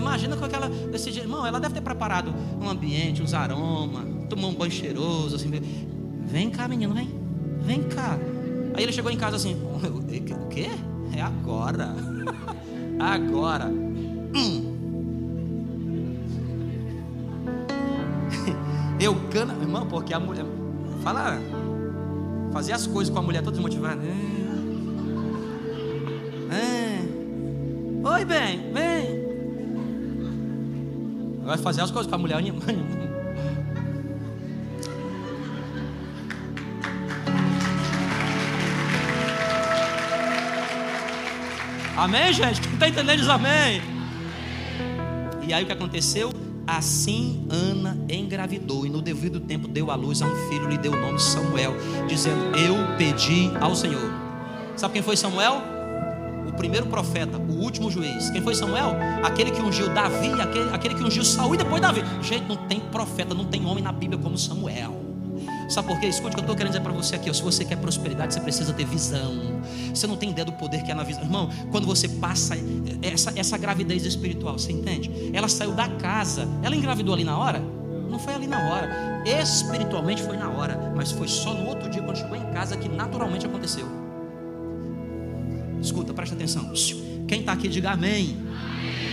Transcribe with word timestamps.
Imagina 0.00 0.36
com 0.36 0.44
aquela. 0.44 0.68
Desse 0.68 1.12
jeito. 1.12 1.26
Irmão, 1.26 1.46
ela 1.46 1.60
deve 1.60 1.74
ter 1.74 1.82
preparado 1.82 2.34
um 2.60 2.68
ambiente, 2.68 3.22
uns 3.22 3.34
aromas, 3.34 4.04
tomou 4.28 4.50
um 4.50 4.54
banho 4.54 4.72
cheiroso, 4.72 5.36
assim. 5.36 5.50
Vem 6.24 6.50
cá, 6.50 6.66
menino, 6.66 6.94
vem. 6.94 7.10
Vem 7.60 7.82
cá. 7.82 8.18
Aí 8.74 8.82
ele 8.82 8.92
chegou 8.92 9.10
em 9.10 9.16
casa 9.16 9.36
assim: 9.36 9.54
O 9.54 10.48
quê? 10.48 10.70
É 11.14 11.20
agora. 11.20 11.94
Agora. 12.98 13.66
Hum. 13.66 14.70
Eucana, 19.00 19.54
irmão, 19.54 19.86
porque 19.86 20.12
a 20.12 20.20
mulher. 20.20 20.44
Fala 21.02 21.38
Fazer 22.52 22.72
as 22.72 22.86
coisas 22.86 23.12
com 23.12 23.20
a 23.20 23.22
mulher 23.22 23.42
toda 23.42 23.52
desmotivada. 23.52 24.00
É. 24.02 24.10
é. 26.54 27.00
Oi, 28.06 28.24
bem, 28.24 28.72
vem. 28.72 28.89
Vai 31.50 31.58
fazer 31.58 31.80
as 31.80 31.90
coisas 31.90 32.08
com 32.08 32.14
a 32.14 32.18
mulher. 32.18 32.38
Amém, 41.96 42.32
gente? 42.32 42.60
Quem 42.60 42.74
está 42.74 42.88
entendendo 42.88 43.18
diz 43.18 43.28
amém. 43.28 43.82
E 45.42 45.52
aí 45.52 45.64
o 45.64 45.66
que 45.66 45.72
aconteceu? 45.72 46.30
Assim 46.64 47.44
Ana 47.50 47.98
engravidou 48.08 48.86
e 48.86 48.88
no 48.88 49.02
devido 49.02 49.40
tempo 49.40 49.66
deu 49.66 49.90
à 49.90 49.96
luz 49.96 50.22
a 50.22 50.26
um 50.26 50.48
filho, 50.48 50.68
lhe 50.68 50.78
deu 50.78 50.92
o 50.92 51.00
nome 51.00 51.18
Samuel, 51.18 51.74
dizendo: 52.08 52.56
Eu 52.56 52.76
pedi 52.96 53.50
ao 53.60 53.74
Senhor. 53.74 54.08
Sabe 54.76 54.94
quem 54.94 55.02
foi 55.02 55.16
Samuel? 55.16 55.79
O 56.50 56.56
primeiro 56.56 56.86
profeta, 56.86 57.38
o 57.38 57.52
último 57.52 57.90
juiz. 57.90 58.30
Quem 58.30 58.42
foi 58.42 58.54
Samuel? 58.54 58.96
Aquele 59.22 59.50
que 59.50 59.62
ungiu 59.62 59.88
Davi, 59.94 60.32
aquele, 60.40 60.74
aquele 60.74 60.94
que 60.94 61.02
ungiu 61.02 61.24
Saul 61.24 61.54
e 61.54 61.58
depois 61.58 61.80
Davi. 61.80 62.02
Gente, 62.22 62.46
não 62.46 62.56
tem 62.56 62.80
profeta, 62.80 63.34
não 63.34 63.44
tem 63.44 63.64
homem 63.64 63.82
na 63.82 63.92
Bíblia 63.92 64.18
como 64.18 64.36
Samuel. 64.36 65.10
Sabe 65.68 65.86
por 65.86 66.00
quê? 66.00 66.06
Escute 66.06 66.32
o 66.32 66.34
que 66.34 66.40
eu 66.40 66.42
estou 66.42 66.56
querendo 66.56 66.72
dizer 66.72 66.82
para 66.82 66.92
você 66.92 67.14
aqui. 67.14 67.30
Ó. 67.30 67.32
Se 67.32 67.42
você 67.42 67.64
quer 67.64 67.76
prosperidade, 67.76 68.34
você 68.34 68.40
precisa 68.40 68.72
ter 68.72 68.84
visão. 68.84 69.60
Você 69.94 70.04
não 70.06 70.16
tem 70.16 70.30
ideia 70.30 70.44
do 70.44 70.52
poder 70.52 70.82
que 70.82 70.90
é 70.90 70.94
na 70.94 71.04
visão. 71.04 71.22
Irmão, 71.22 71.48
quando 71.70 71.86
você 71.86 72.08
passa 72.08 72.56
essa, 73.00 73.32
essa 73.36 73.56
gravidez 73.56 74.04
espiritual, 74.04 74.58
você 74.58 74.72
entende? 74.72 75.30
Ela 75.32 75.48
saiu 75.48 75.70
da 75.70 75.88
casa. 75.88 76.48
Ela 76.62 76.74
engravidou 76.74 77.14
ali 77.14 77.22
na 77.22 77.38
hora? 77.38 77.62
Não 78.10 78.18
foi 78.18 78.34
ali 78.34 78.48
na 78.48 78.58
hora. 78.58 79.22
Espiritualmente 79.24 80.22
foi 80.22 80.36
na 80.36 80.50
hora. 80.50 80.92
Mas 80.96 81.12
foi 81.12 81.28
só 81.28 81.54
no 81.54 81.68
outro 81.68 81.88
dia, 81.88 82.02
quando 82.02 82.16
chegou 82.16 82.36
em 82.36 82.52
casa, 82.52 82.76
que 82.76 82.88
naturalmente 82.88 83.46
aconteceu. 83.46 83.99
Escuta, 85.80 86.12
presta 86.12 86.34
atenção. 86.34 86.72
Quem 87.26 87.40
está 87.40 87.52
aqui, 87.52 87.68
diga 87.68 87.92
amém. 87.92 88.36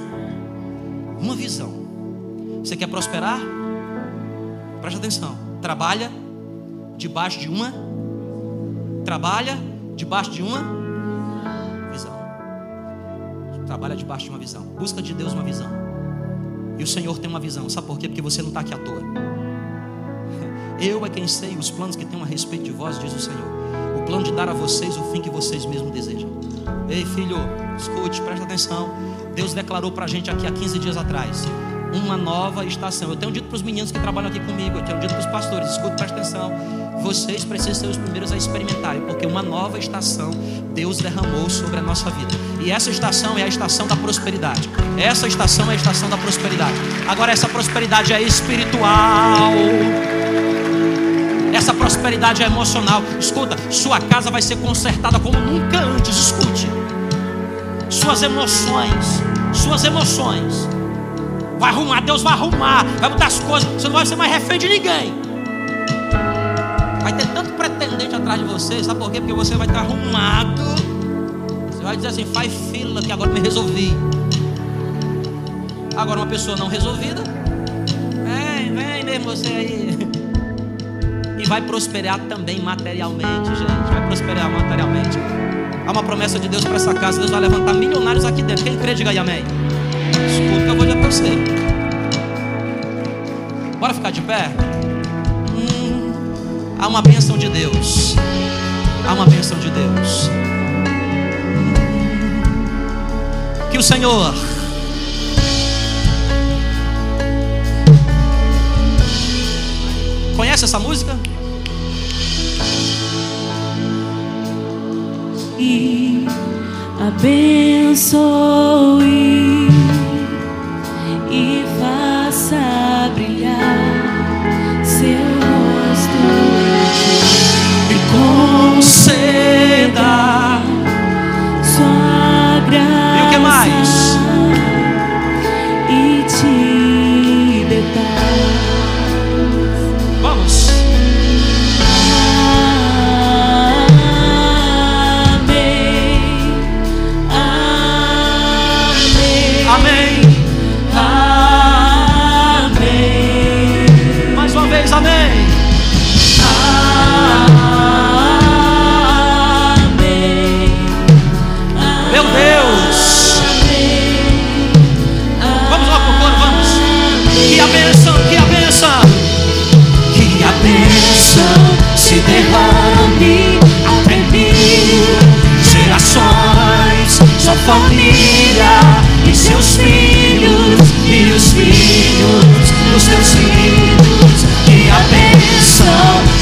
Uma 1.20 1.34
visão. 1.34 1.79
Você 2.64 2.77
quer 2.77 2.87
prosperar? 2.87 3.38
Presta 4.81 4.99
atenção. 4.99 5.37
Trabalha 5.61 6.11
debaixo 6.96 7.40
de 7.40 7.49
uma. 7.49 7.73
Trabalha 9.05 9.59
debaixo 9.96 10.31
de 10.31 10.42
uma 10.42 10.81
trabalha 13.70 13.94
debaixo 13.94 14.25
de 14.25 14.31
uma 14.31 14.38
visão. 14.38 14.62
Busca 14.62 15.01
de 15.01 15.14
Deus 15.14 15.33
uma 15.33 15.44
visão. 15.44 15.68
E 16.77 16.83
o 16.83 16.87
Senhor 16.88 17.16
tem 17.18 17.31
uma 17.31 17.38
visão. 17.38 17.71
Sabe 17.71 17.87
por 17.87 18.00
quê? 18.00 18.08
Porque 18.08 18.21
você 18.21 18.42
não 18.42 18.48
está 18.48 18.61
aqui 18.61 18.75
à 18.75 18.79
toa. 18.79 19.00
Eu 20.83 21.06
é 21.06 21.08
quem 21.08 21.29
sei 21.29 21.56
os 21.56 21.71
planos 21.71 21.94
que 21.94 22.04
tenho 22.04 22.21
a 22.21 22.27
respeito 22.27 22.65
de 22.65 22.73
vós, 22.73 22.98
diz 22.98 23.15
o 23.15 23.21
Senhor. 23.21 23.46
O 23.96 24.04
plano 24.04 24.25
de 24.25 24.33
dar 24.33 24.48
a 24.48 24.52
vocês 24.52 24.96
o 24.96 25.04
fim 25.13 25.23
que 25.23 25.31
vocês 25.31 25.65
mesmos 25.67 25.92
desejam. 25.92 26.29
Ei, 26.88 27.04
filho, 27.06 27.37
escute, 27.79 28.21
preste 28.23 28.42
atenção. 28.42 28.92
Deus 29.37 29.54
declarou 29.54 29.92
para 29.92 30.04
a 30.04 30.08
gente 30.08 30.29
aqui 30.33 30.48
há 30.48 30.50
15 30.50 30.79
dias 30.81 30.96
atrás 30.96 31.46
uma 31.92 32.16
nova 32.16 32.64
estação. 32.64 33.10
Eu 33.10 33.16
tenho 33.16 33.32
dito 33.32 33.48
para 33.48 33.56
os 33.56 33.62
meninos 33.62 33.90
que 33.90 33.98
trabalham 33.98 34.30
aqui 34.30 34.40
comigo, 34.40 34.78
eu 34.78 34.82
tenho 34.82 35.00
dito 35.00 35.12
para 35.12 35.20
os 35.20 35.26
pastores, 35.26 35.70
escute, 35.70 35.96
preste 35.96 36.12
atenção. 36.12 36.52
vocês 37.02 37.44
precisam 37.44 37.74
ser 37.74 37.86
os 37.86 37.96
primeiros 37.96 38.30
a 38.30 38.36
experimentarem, 38.36 39.00
porque 39.02 39.26
uma 39.26 39.42
nova 39.42 39.78
estação 39.78 40.30
Deus 40.74 40.98
derramou 40.98 41.48
sobre 41.48 41.78
a 41.78 41.82
nossa 41.82 42.10
vida. 42.10 42.32
E 42.60 42.70
essa 42.70 42.90
estação 42.90 43.38
é 43.38 43.42
a 43.42 43.48
estação 43.48 43.86
da 43.86 43.96
prosperidade. 43.96 44.68
Essa 44.98 45.26
estação 45.26 45.68
é 45.70 45.72
a 45.72 45.76
estação 45.76 46.08
da 46.08 46.16
prosperidade. 46.16 46.74
Agora, 47.08 47.32
essa 47.32 47.48
prosperidade 47.48 48.12
é 48.12 48.20
espiritual. 48.22 49.52
Essa 51.52 51.74
prosperidade 51.74 52.42
é 52.42 52.46
emocional. 52.46 53.02
Escuta, 53.18 53.56
sua 53.70 53.98
casa 54.00 54.30
vai 54.30 54.42
ser 54.42 54.56
consertada 54.56 55.18
como 55.18 55.38
nunca 55.38 55.78
antes. 55.80 56.16
Escute. 56.16 56.68
Suas 57.88 58.22
emoções, 58.22 59.22
suas 59.52 59.84
emoções. 59.84 60.68
Vai 61.61 61.69
arrumar, 61.69 62.00
Deus 62.00 62.23
vai 62.23 62.33
arrumar, 62.33 62.87
vai 62.98 63.11
mudar 63.11 63.27
as 63.27 63.38
coisas. 63.40 63.69
Você 63.75 63.87
não 63.87 63.94
vai 63.94 64.06
ser 64.06 64.17
mais 64.17 64.33
refém 64.33 64.58
de 64.58 64.67
ninguém. 64.67 65.13
Vai 67.02 67.13
ter 67.13 67.27
tanto 67.27 67.52
pretendente 67.52 68.15
atrás 68.15 68.40
de 68.40 68.46
você, 68.46 68.83
sabe 68.83 68.98
por 68.98 69.11
quê? 69.11 69.21
Porque 69.21 69.35
você 69.35 69.54
vai 69.56 69.67
estar 69.67 69.81
arrumado. 69.81 70.63
Você 71.71 71.83
vai 71.83 71.96
dizer 71.96 72.08
assim: 72.08 72.25
faz 72.25 72.50
fila 72.73 73.02
que 73.02 73.13
agora 73.13 73.31
me 73.31 73.40
resolvi. 73.40 73.94
Agora, 75.94 76.21
uma 76.21 76.27
pessoa 76.27 76.56
não 76.56 76.67
resolvida, 76.67 77.23
vem, 78.25 78.75
vem 78.75 79.04
mesmo 79.04 79.25
você 79.25 79.48
aí. 79.48 79.98
E 81.38 81.46
vai 81.46 81.61
prosperar 81.61 82.19
também 82.21 82.58
materialmente, 82.61 83.48
gente. 83.48 83.92
Vai 83.92 84.06
prosperar 84.06 84.50
materialmente. 84.50 85.19
Há 85.87 85.92
uma 85.92 86.02
promessa 86.02 86.38
de 86.38 86.48
Deus 86.48 86.65
para 86.65 86.77
essa 86.77 86.94
casa. 86.94 87.19
Deus 87.19 87.31
vai 87.31 87.40
levantar 87.40 87.75
milionários 87.75 88.25
aqui 88.25 88.42
dentro. 88.42 88.65
Quem 88.65 88.79
crê, 88.79 88.94
diga 88.94 89.11
aí 89.11 89.19
amém. 89.19 89.44
Que 90.13 90.69
eu 90.69 90.77
vou 90.77 90.87
você. 91.11 91.31
Bora 93.81 93.92
ficar 93.92 94.13
de 94.13 94.21
pé? 94.21 94.48
Hum, 95.56 96.13
há 96.79 96.87
uma 96.87 97.02
bênção 97.02 97.37
de 97.37 97.48
Deus. 97.48 98.15
Há 99.06 99.15
uma 99.15 99.27
bênção 99.27 99.58
de 99.58 99.71
Deus. 99.71 100.31
Que 103.73 103.79
o 103.79 103.83
Senhor 103.83 104.35
Conhece 110.37 110.65
essa 110.65 110.79
música? 110.79 111.19
E 115.58 116.27
abençoe 116.98 118.40
e 121.31 121.64
faça 121.78 123.10
brilhar 123.14 123.78
seu 124.83 125.24
rosto 125.40 126.26
E 127.90 127.96
conceda. 128.74 130.10
sua 131.62 132.60
graça 132.68 133.18
E 133.18 133.26
o 133.26 133.31
que 133.31 133.38
mais? 133.38 134.00
Família 177.67 178.81
e 179.31 179.35
seus 179.35 179.77
filhos 179.77 180.81
e 181.06 181.33
os 181.33 181.52
filhos 181.52 182.71
dos 182.92 183.06
teus 183.06 183.35
filhos. 183.35 184.46
Que 184.65 184.90
a 184.90 185.00
bênção 185.11 186.39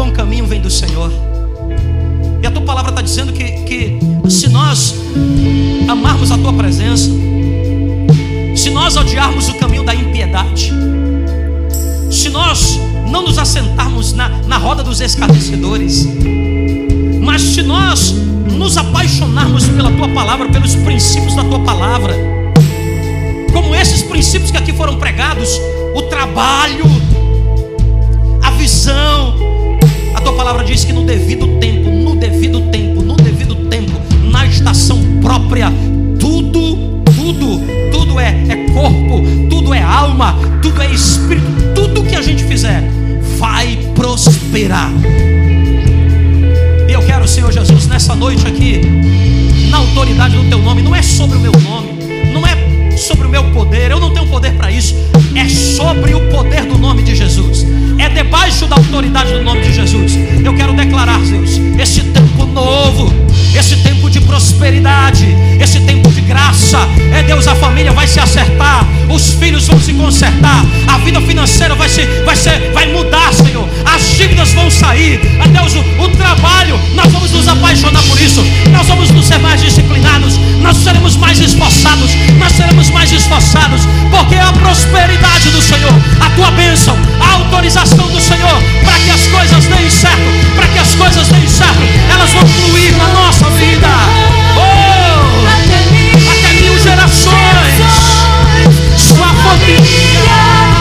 bom 0.00 0.10
caminho 0.12 0.46
vem 0.46 0.62
do 0.62 0.70
Senhor. 0.70 1.12
E 2.42 2.46
a 2.46 2.50
tua 2.50 2.62
palavra 2.62 2.88
está 2.88 3.02
dizendo 3.02 3.34
que, 3.34 3.44
que 3.64 3.98
se 4.30 4.48
nós 4.48 4.94
amarmos 5.86 6.30
a 6.30 6.38
tua 6.38 6.54
presença, 6.54 7.10
se 8.56 8.70
nós 8.70 8.96
odiarmos 8.96 9.50
o 9.50 9.54
caminho 9.58 9.84
da 9.84 9.94
impiedade, 9.94 10.72
se 12.10 12.30
nós 12.30 12.80
não 13.10 13.24
nos 13.24 13.36
assentarmos 13.36 14.14
na, 14.14 14.30
na 14.46 14.56
roda 14.56 14.82
dos 14.82 15.02
escarnecedores, 15.02 16.08
mas 17.20 17.42
se 17.42 17.62
nós 17.62 18.12
nos 18.56 18.78
apaixonarmos 18.78 19.68
pela 19.68 19.92
tua 19.92 20.08
palavra, 20.08 20.48
pelos 20.48 20.76
princípios 20.76 21.36
da 21.36 21.44
tua 21.44 21.60
palavra, 21.60 22.14
como 23.52 23.74
esses 23.74 24.02
princípios 24.02 24.50
que 24.50 24.56
aqui 24.56 24.72
foram 24.72 24.96
pregados, 24.96 25.50
o 25.94 26.00
trabalho, 26.04 26.86
a 28.42 28.50
visão, 28.52 29.50
palavra 30.40 30.64
diz 30.64 30.86
que 30.86 30.92
no 30.94 31.04
devido 31.04 31.46
tempo, 31.58 31.90
no 31.90 32.16
devido 32.16 32.62
tempo, 32.70 33.02
no 33.02 33.14
devido 33.14 33.56
tempo, 33.68 33.92
na 34.30 34.46
estação 34.46 34.98
própria, 35.20 35.70
tudo, 36.18 37.02
tudo, 37.14 37.60
tudo 37.92 38.18
é, 38.18 38.28
é 38.48 38.56
corpo, 38.72 39.22
tudo 39.50 39.74
é 39.74 39.82
alma, 39.82 40.34
tudo 40.62 40.80
é 40.80 40.90
espírito, 40.90 41.44
tudo 41.74 42.02
que 42.04 42.16
a 42.16 42.22
gente 42.22 42.42
fizer 42.42 42.82
vai 43.36 43.76
prosperar. 43.94 44.90
E 46.88 46.90
eu 46.90 47.02
quero, 47.02 47.28
Senhor 47.28 47.52
Jesus, 47.52 47.86
nessa 47.86 48.14
noite 48.14 48.46
aqui, 48.46 48.80
na 49.68 49.76
autoridade 49.76 50.38
do 50.38 50.48
teu 50.48 50.58
nome, 50.60 50.80
não 50.80 50.96
é 50.96 51.02
sobre 51.02 51.36
o 51.36 51.40
meu 51.40 51.52
nome, 51.52 51.92
não 52.32 52.46
é 52.46 52.96
sobre 52.96 53.26
o 53.26 53.30
meu 53.30 53.44
poder, 53.50 53.90
eu 53.90 54.00
não 54.00 54.14
tenho 54.14 54.26
poder 54.26 54.54
para 54.54 54.72
isso, 54.72 54.94
é 55.36 55.46
sobre 55.50 56.14
o 56.14 56.30
poder 56.30 56.64
do 56.64 56.78
nome 56.78 57.02
de 57.02 57.14
Jesus, 57.14 57.66
é 58.00 58.08
debaixo 58.08 58.66
da 58.66 58.76
autoridade 58.76 59.32
do 59.32 59.42
nome 59.42 59.60
de 59.60 59.72
Jesus. 59.72 60.18
Eu 60.44 60.54
quero 60.54 60.72
declarar, 60.72 61.20
Deus, 61.20 61.60
esse 61.78 62.02
tempo 62.04 62.46
novo, 62.46 63.12
esse 63.54 63.76
tempo 63.76 64.08
de 64.08 64.20
prosperidade, 64.20 65.26
esse 65.60 65.80
tempo 65.80 66.10
de 66.10 66.20
graça, 66.20 66.78
é 67.12 67.22
Deus, 67.22 67.46
a 67.46 67.54
família 67.54 67.92
vai 67.92 68.06
se 68.06 68.20
acertar, 68.20 68.86
os 69.08 69.32
filhos 69.34 69.66
vão 69.66 69.80
se 69.80 69.92
consertar, 69.92 70.64
a 70.86 70.98
vida 70.98 71.20
financeira 71.20 71.74
vai 71.74 71.88
se, 71.88 72.04
vai 72.24 72.36
ser, 72.36 72.70
vai 72.72 72.86
mudar, 72.86 73.32
Senhor, 73.32 73.68
as 73.84 74.16
dívidas 74.16 74.52
vão 74.52 74.70
sair, 74.70 75.20
é 75.42 75.48
Deus, 75.48 75.74
o, 75.74 76.02
o 76.02 76.08
trabalho, 76.10 76.78
nós 76.94 77.10
vamos 77.12 77.30
nos 77.32 77.48
apaixonar 77.48 78.02
por 78.04 78.20
isso, 78.20 78.44
nós 78.70 78.86
vamos 78.86 79.10
nos 79.10 79.26
ser 79.26 79.38
mais 79.38 79.60
disciplinados, 79.60 80.38
nós 80.60 80.76
seremos 80.76 81.16
mais 81.16 81.40
esforçados, 81.40 82.10
nós 82.38 82.52
seremos 82.52 82.90
mais 82.90 83.10
esforçados, 83.12 83.82
porque 84.10 84.34
é 84.34 84.42
a 84.42 84.52
prosperidade 84.52 85.50
do 85.50 85.60
Senhor, 85.60 85.92
a 86.20 86.30
tua 86.30 86.50
bênção, 86.52 86.96
a 87.20 87.34
autorização 87.34 88.08
do 88.08 88.20
Senhor, 88.20 88.62
para 88.84 88.98
que 88.98 89.10
as 89.10 89.26
coisas 89.26 89.66
deem 89.66 89.90
certo, 89.90 90.54
para 90.54 90.66
que 90.68 90.78
as 90.78 90.94
coisas 90.94 91.28
deem 91.28 91.48
certo, 91.48 91.80
elas 92.12 92.30
vão 92.30 92.46
fluir 92.46 92.96
na 92.96 93.08
nossa 93.08 93.39
vida. 93.50 93.88
Oh, 94.56 95.46
Até 95.48 96.60
mil 96.60 96.78
gerações, 96.78 98.26
sua 98.96 99.28
família. 99.28 100.79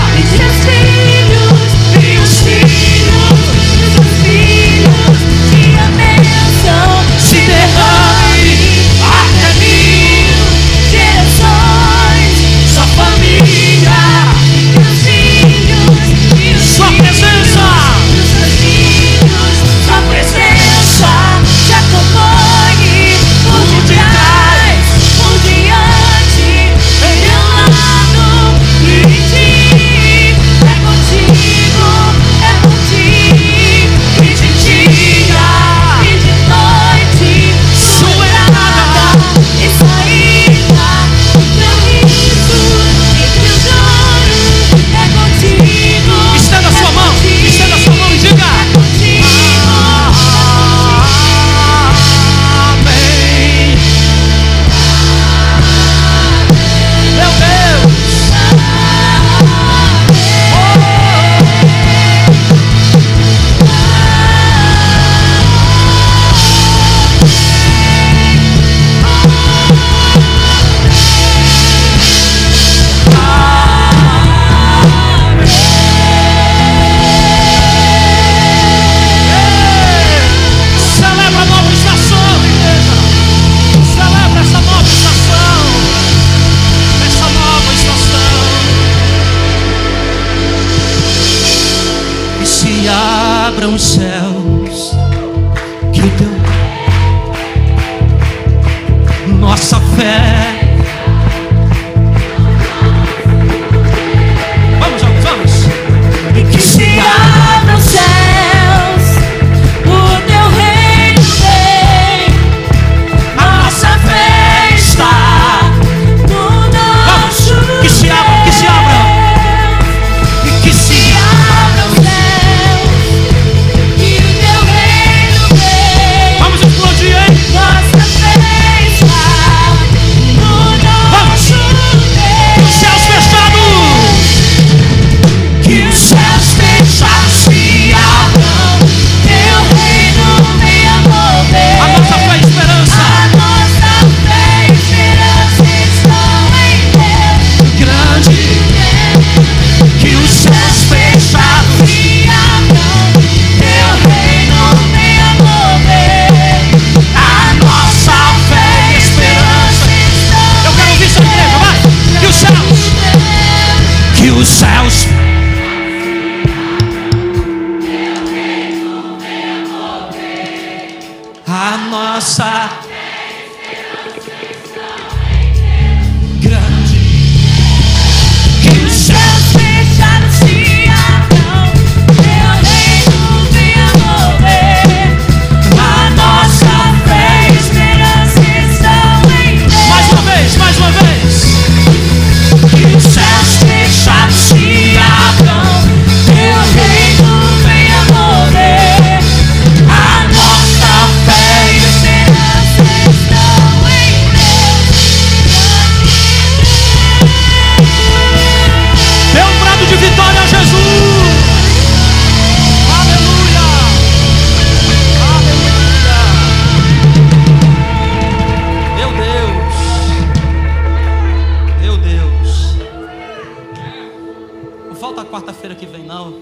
Quarta-feira 225.25 225.75
que 225.75 225.85
vem, 225.85 226.03
não. 226.03 226.41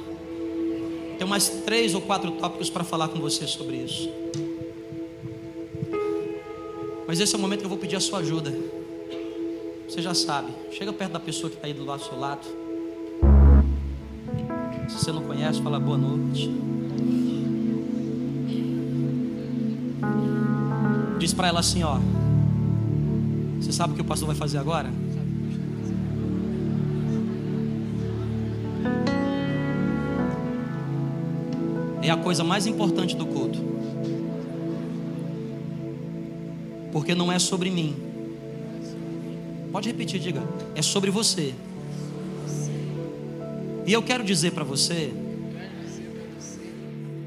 Tenho 1.17 1.30
mais 1.30 1.49
três 1.49 1.95
ou 1.95 2.01
quatro 2.01 2.32
tópicos 2.32 2.69
para 2.69 2.84
falar 2.84 3.07
com 3.07 3.19
você 3.19 3.47
sobre 3.47 3.78
isso. 3.78 4.09
Mas 7.07 7.19
esse 7.19 7.34
é 7.34 7.38
o 7.38 7.41
momento 7.41 7.59
que 7.59 7.65
eu 7.65 7.69
vou 7.69 7.78
pedir 7.78 7.95
a 7.95 7.99
sua 7.99 8.19
ajuda. 8.19 8.53
Você 9.88 10.01
já 10.01 10.13
sabe. 10.13 10.51
Chega 10.71 10.91
perto 10.91 11.13
da 11.13 11.19
pessoa 11.19 11.49
que 11.49 11.55
está 11.55 11.67
aí 11.67 11.73
do 11.73 11.86
lado 11.86 11.99
do 11.99 12.05
seu 12.05 12.19
lado. 12.19 12.45
Se 14.89 14.99
você 14.99 15.11
não 15.11 15.23
conhece, 15.23 15.61
fala 15.61 15.80
boa 15.80 15.97
noite. 15.97 16.51
Diz 21.17 21.34
para 21.34 21.47
ela 21.47 21.61
assim, 21.61 21.84
ó. 21.84 21.97
Você 23.59 23.71
sabe 23.71 23.93
o 23.93 23.95
que 23.95 24.01
o 24.01 24.05
pastor 24.05 24.28
vai 24.28 24.36
fazer 24.36 24.57
agora? 24.57 24.91
É 32.08 32.10
a 32.10 32.16
coisa 32.16 32.41
mais 32.41 32.66
importante 32.66 33.18
do 33.18 33.26
culto. 33.26 33.60
Porque 36.89 37.14
não 37.14 37.30
é 37.30 37.38
sobre 37.38 37.70
mim. 37.70 37.97
Pode 39.74 39.89
repetir, 39.89 40.18
diga. 40.18 40.41
É 40.74 40.82
sobre 40.82 41.12
você. 41.12 41.53
E 43.86 43.91
eu 43.91 44.01
quero 44.01 44.24
dizer 44.24 44.51
para 44.51 44.64
você 44.64 45.12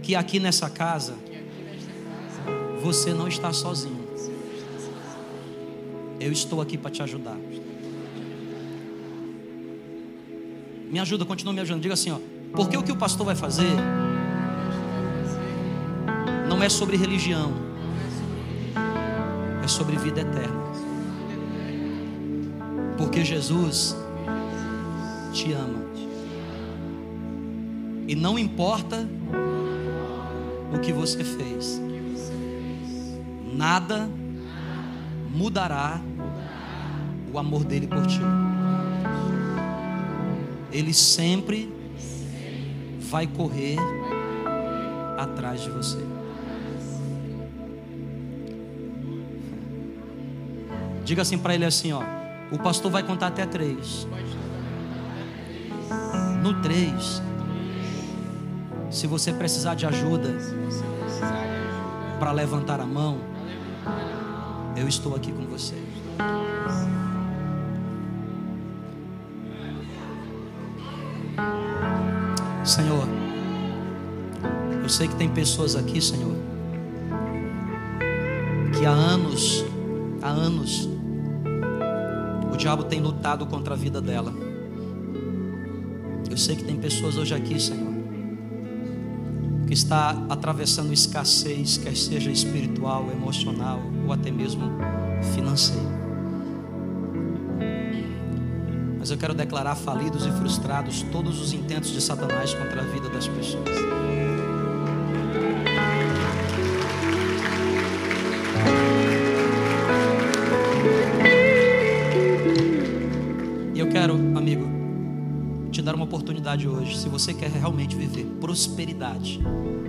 que 0.03 0.15
aqui 0.15 0.41
nessa 0.41 0.71
casa 0.71 1.13
você 2.83 3.13
não 3.13 3.29
está 3.29 3.53
sozinho. 3.53 4.09
Eu 6.19 6.33
estou 6.33 6.63
aqui 6.63 6.79
para 6.79 6.91
te 6.91 7.03
ajudar. 7.03 7.37
Me 10.91 10.99
ajuda, 10.99 11.27
continua 11.27 11.53
me 11.53 11.61
ajudando. 11.61 11.83
Diga 11.83 11.93
assim, 11.93 12.13
ó. 12.13 12.19
Porque 12.53 12.79
o 12.79 12.83
que 12.83 12.91
o 12.91 12.97
pastor 12.97 13.27
vai 13.27 13.37
fazer 13.37 13.77
não 16.51 16.65
é 16.65 16.69
sobre 16.69 16.97
religião, 16.97 17.53
é 19.63 19.69
sobre 19.69 19.97
vida 19.97 20.23
eterna. 20.23 20.61
Porque 22.99 23.25
Jesus 23.25 23.97
te 25.33 25.53
ama. 25.53 25.79
E 28.09 28.17
não 28.17 28.37
importa 28.37 29.09
o 30.75 30.81
que 30.81 30.93
você 30.93 31.23
fez, 31.23 31.81
nada 33.55 34.11
mudará 35.33 36.01
o 37.33 37.39
amor 37.39 37.63
dele 37.63 37.87
por 37.87 38.05
ti. 38.09 38.21
Ele 40.73 40.93
sempre 40.93 41.73
vai 42.99 43.29
correr 43.29 43.77
atrás 45.17 45.61
de 45.61 45.71
você. 45.71 46.20
Diga 51.11 51.23
assim 51.23 51.39
para 51.39 51.57
ele 51.57 51.65
assim, 51.65 51.91
ó. 51.91 52.05
O 52.53 52.59
pastor 52.61 52.89
vai 52.89 53.03
contar 53.03 53.27
até 53.27 53.45
três. 53.45 54.07
No 56.41 56.63
três, 56.63 57.21
se 58.93 59.09
você 59.09 59.33
precisar 59.33 59.75
de 59.75 59.85
ajuda 59.87 60.29
para 62.21 62.31
levantar 62.31 62.79
a 62.79 62.87
mão, 62.87 63.19
eu 64.77 64.87
estou 64.87 65.17
aqui 65.17 65.33
com 65.33 65.45
você. 65.47 65.75
Senhor, 72.65 73.09
eu 74.81 74.89
sei 74.89 75.09
que 75.09 75.17
tem 75.17 75.29
pessoas 75.29 75.75
aqui, 75.75 76.01
Senhor, 76.01 76.37
que 78.79 78.87
há 78.87 78.93
anos, 78.93 79.65
há 80.23 80.29
anos, 80.29 80.90
diabo 82.61 82.85
tem 82.85 83.01
lutado 83.01 83.47
contra 83.47 83.73
a 83.73 83.77
vida 83.77 84.03
dela. 84.03 84.33
Eu 86.31 86.37
sei 86.37 86.55
que 86.55 86.63
tem 86.63 86.77
pessoas 86.77 87.17
hoje 87.17 87.35
aqui, 87.35 87.59
Senhor, 87.59 87.95
que 89.67 89.73
está 89.73 90.11
atravessando 90.29 90.93
escassez, 90.93 91.79
quer 91.79 91.97
seja 91.97 92.31
espiritual, 92.31 93.11
emocional 93.11 93.81
ou 94.07 94.13
até 94.13 94.31
mesmo 94.31 94.71
financeiro. 95.35 95.89
Mas 98.99 99.11
eu 99.11 99.17
quero 99.17 99.33
declarar 99.33 99.75
falidos 99.75 100.27
e 100.27 100.31
frustrados 100.33 101.03
todos 101.11 101.41
os 101.41 101.55
intentos 101.55 101.91
de 101.91 102.01
Satanás 102.03 102.53
contra 102.53 102.83
a 102.83 102.85
vida 102.85 103.09
das 103.09 103.27
pessoas. 103.27 104.20
Oportunidade 116.51 116.69
hoje. 116.69 116.99
Se 116.99 117.09
você 117.09 117.33
quer 117.33 117.51
realmente 117.51 117.95
viver 117.95 118.25
prosperidade, 118.41 119.41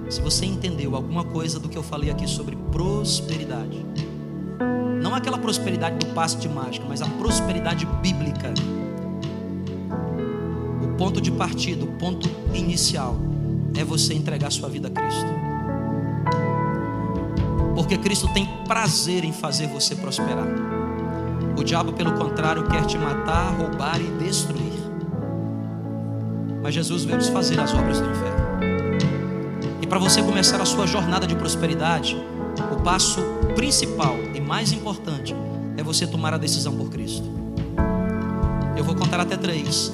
se 0.10 0.22
você 0.22 0.46
entendeu 0.46 0.96
alguma 0.96 1.24
coisa 1.24 1.60
do 1.60 1.68
que 1.70 1.78
eu 1.78 1.84
falei 1.84 2.12
aqui 2.12 2.28
sobre 2.28 2.56
prosperidade, 2.72 3.86
não 5.02 5.16
aquela 5.16 5.38
prosperidade 5.38 5.98
do 5.98 6.14
passe 6.14 6.38
de 6.38 6.48
mágica, 6.48 6.86
mas 6.88 7.02
a 7.02 7.08
prosperidade 7.08 7.86
bíblica. 8.02 8.54
O 10.84 10.96
ponto 10.98 11.20
de 11.20 11.32
partida, 11.32 11.84
o 11.84 11.94
ponto 11.94 12.30
inicial 12.54 13.18
é 13.76 13.84
você 13.84 14.14
entregar 14.14 14.52
sua 14.52 14.70
vida 14.70 14.88
a 14.88 14.92
Cristo. 14.92 15.32
Porque 17.76 17.98
Cristo 17.98 18.32
tem 18.34 18.46
prazer 18.68 19.24
em 19.24 19.34
fazer 19.34 19.68
você 19.68 19.96
prosperar. 19.96 20.48
O 21.58 21.64
diabo, 21.64 21.94
pelo 21.94 22.14
contrário, 22.14 22.68
quer 22.68 22.86
te 22.86 22.98
matar, 22.98 23.56
roubar 23.58 24.00
e 24.00 24.24
destruir. 24.24 24.71
Mas 26.62 26.74
Jesus 26.74 27.04
veio 27.04 27.18
desfazer 27.18 27.60
as 27.60 27.74
obras 27.74 28.00
do 28.00 28.10
inferno. 28.10 28.42
E 29.82 29.88
para 29.88 30.00
você 30.00 30.22
começar 30.22 30.62
a 30.62 30.66
sua 30.66 30.86
jornada 30.86 31.26
de 31.26 31.36
prosperidade, 31.36 32.16
o 32.72 32.82
passo 32.82 33.22
principal 33.56 34.16
e 34.34 34.40
mais 34.40 34.72
importante 34.72 35.36
é 35.78 35.84
você 35.84 36.06
tomar 36.06 36.34
a 36.34 36.38
decisão 36.38 36.76
por 36.76 36.90
Cristo. 36.90 37.24
Eu 38.76 38.84
vou 38.84 38.96
contar 38.96 39.20
até 39.20 39.36
três. 39.38 39.92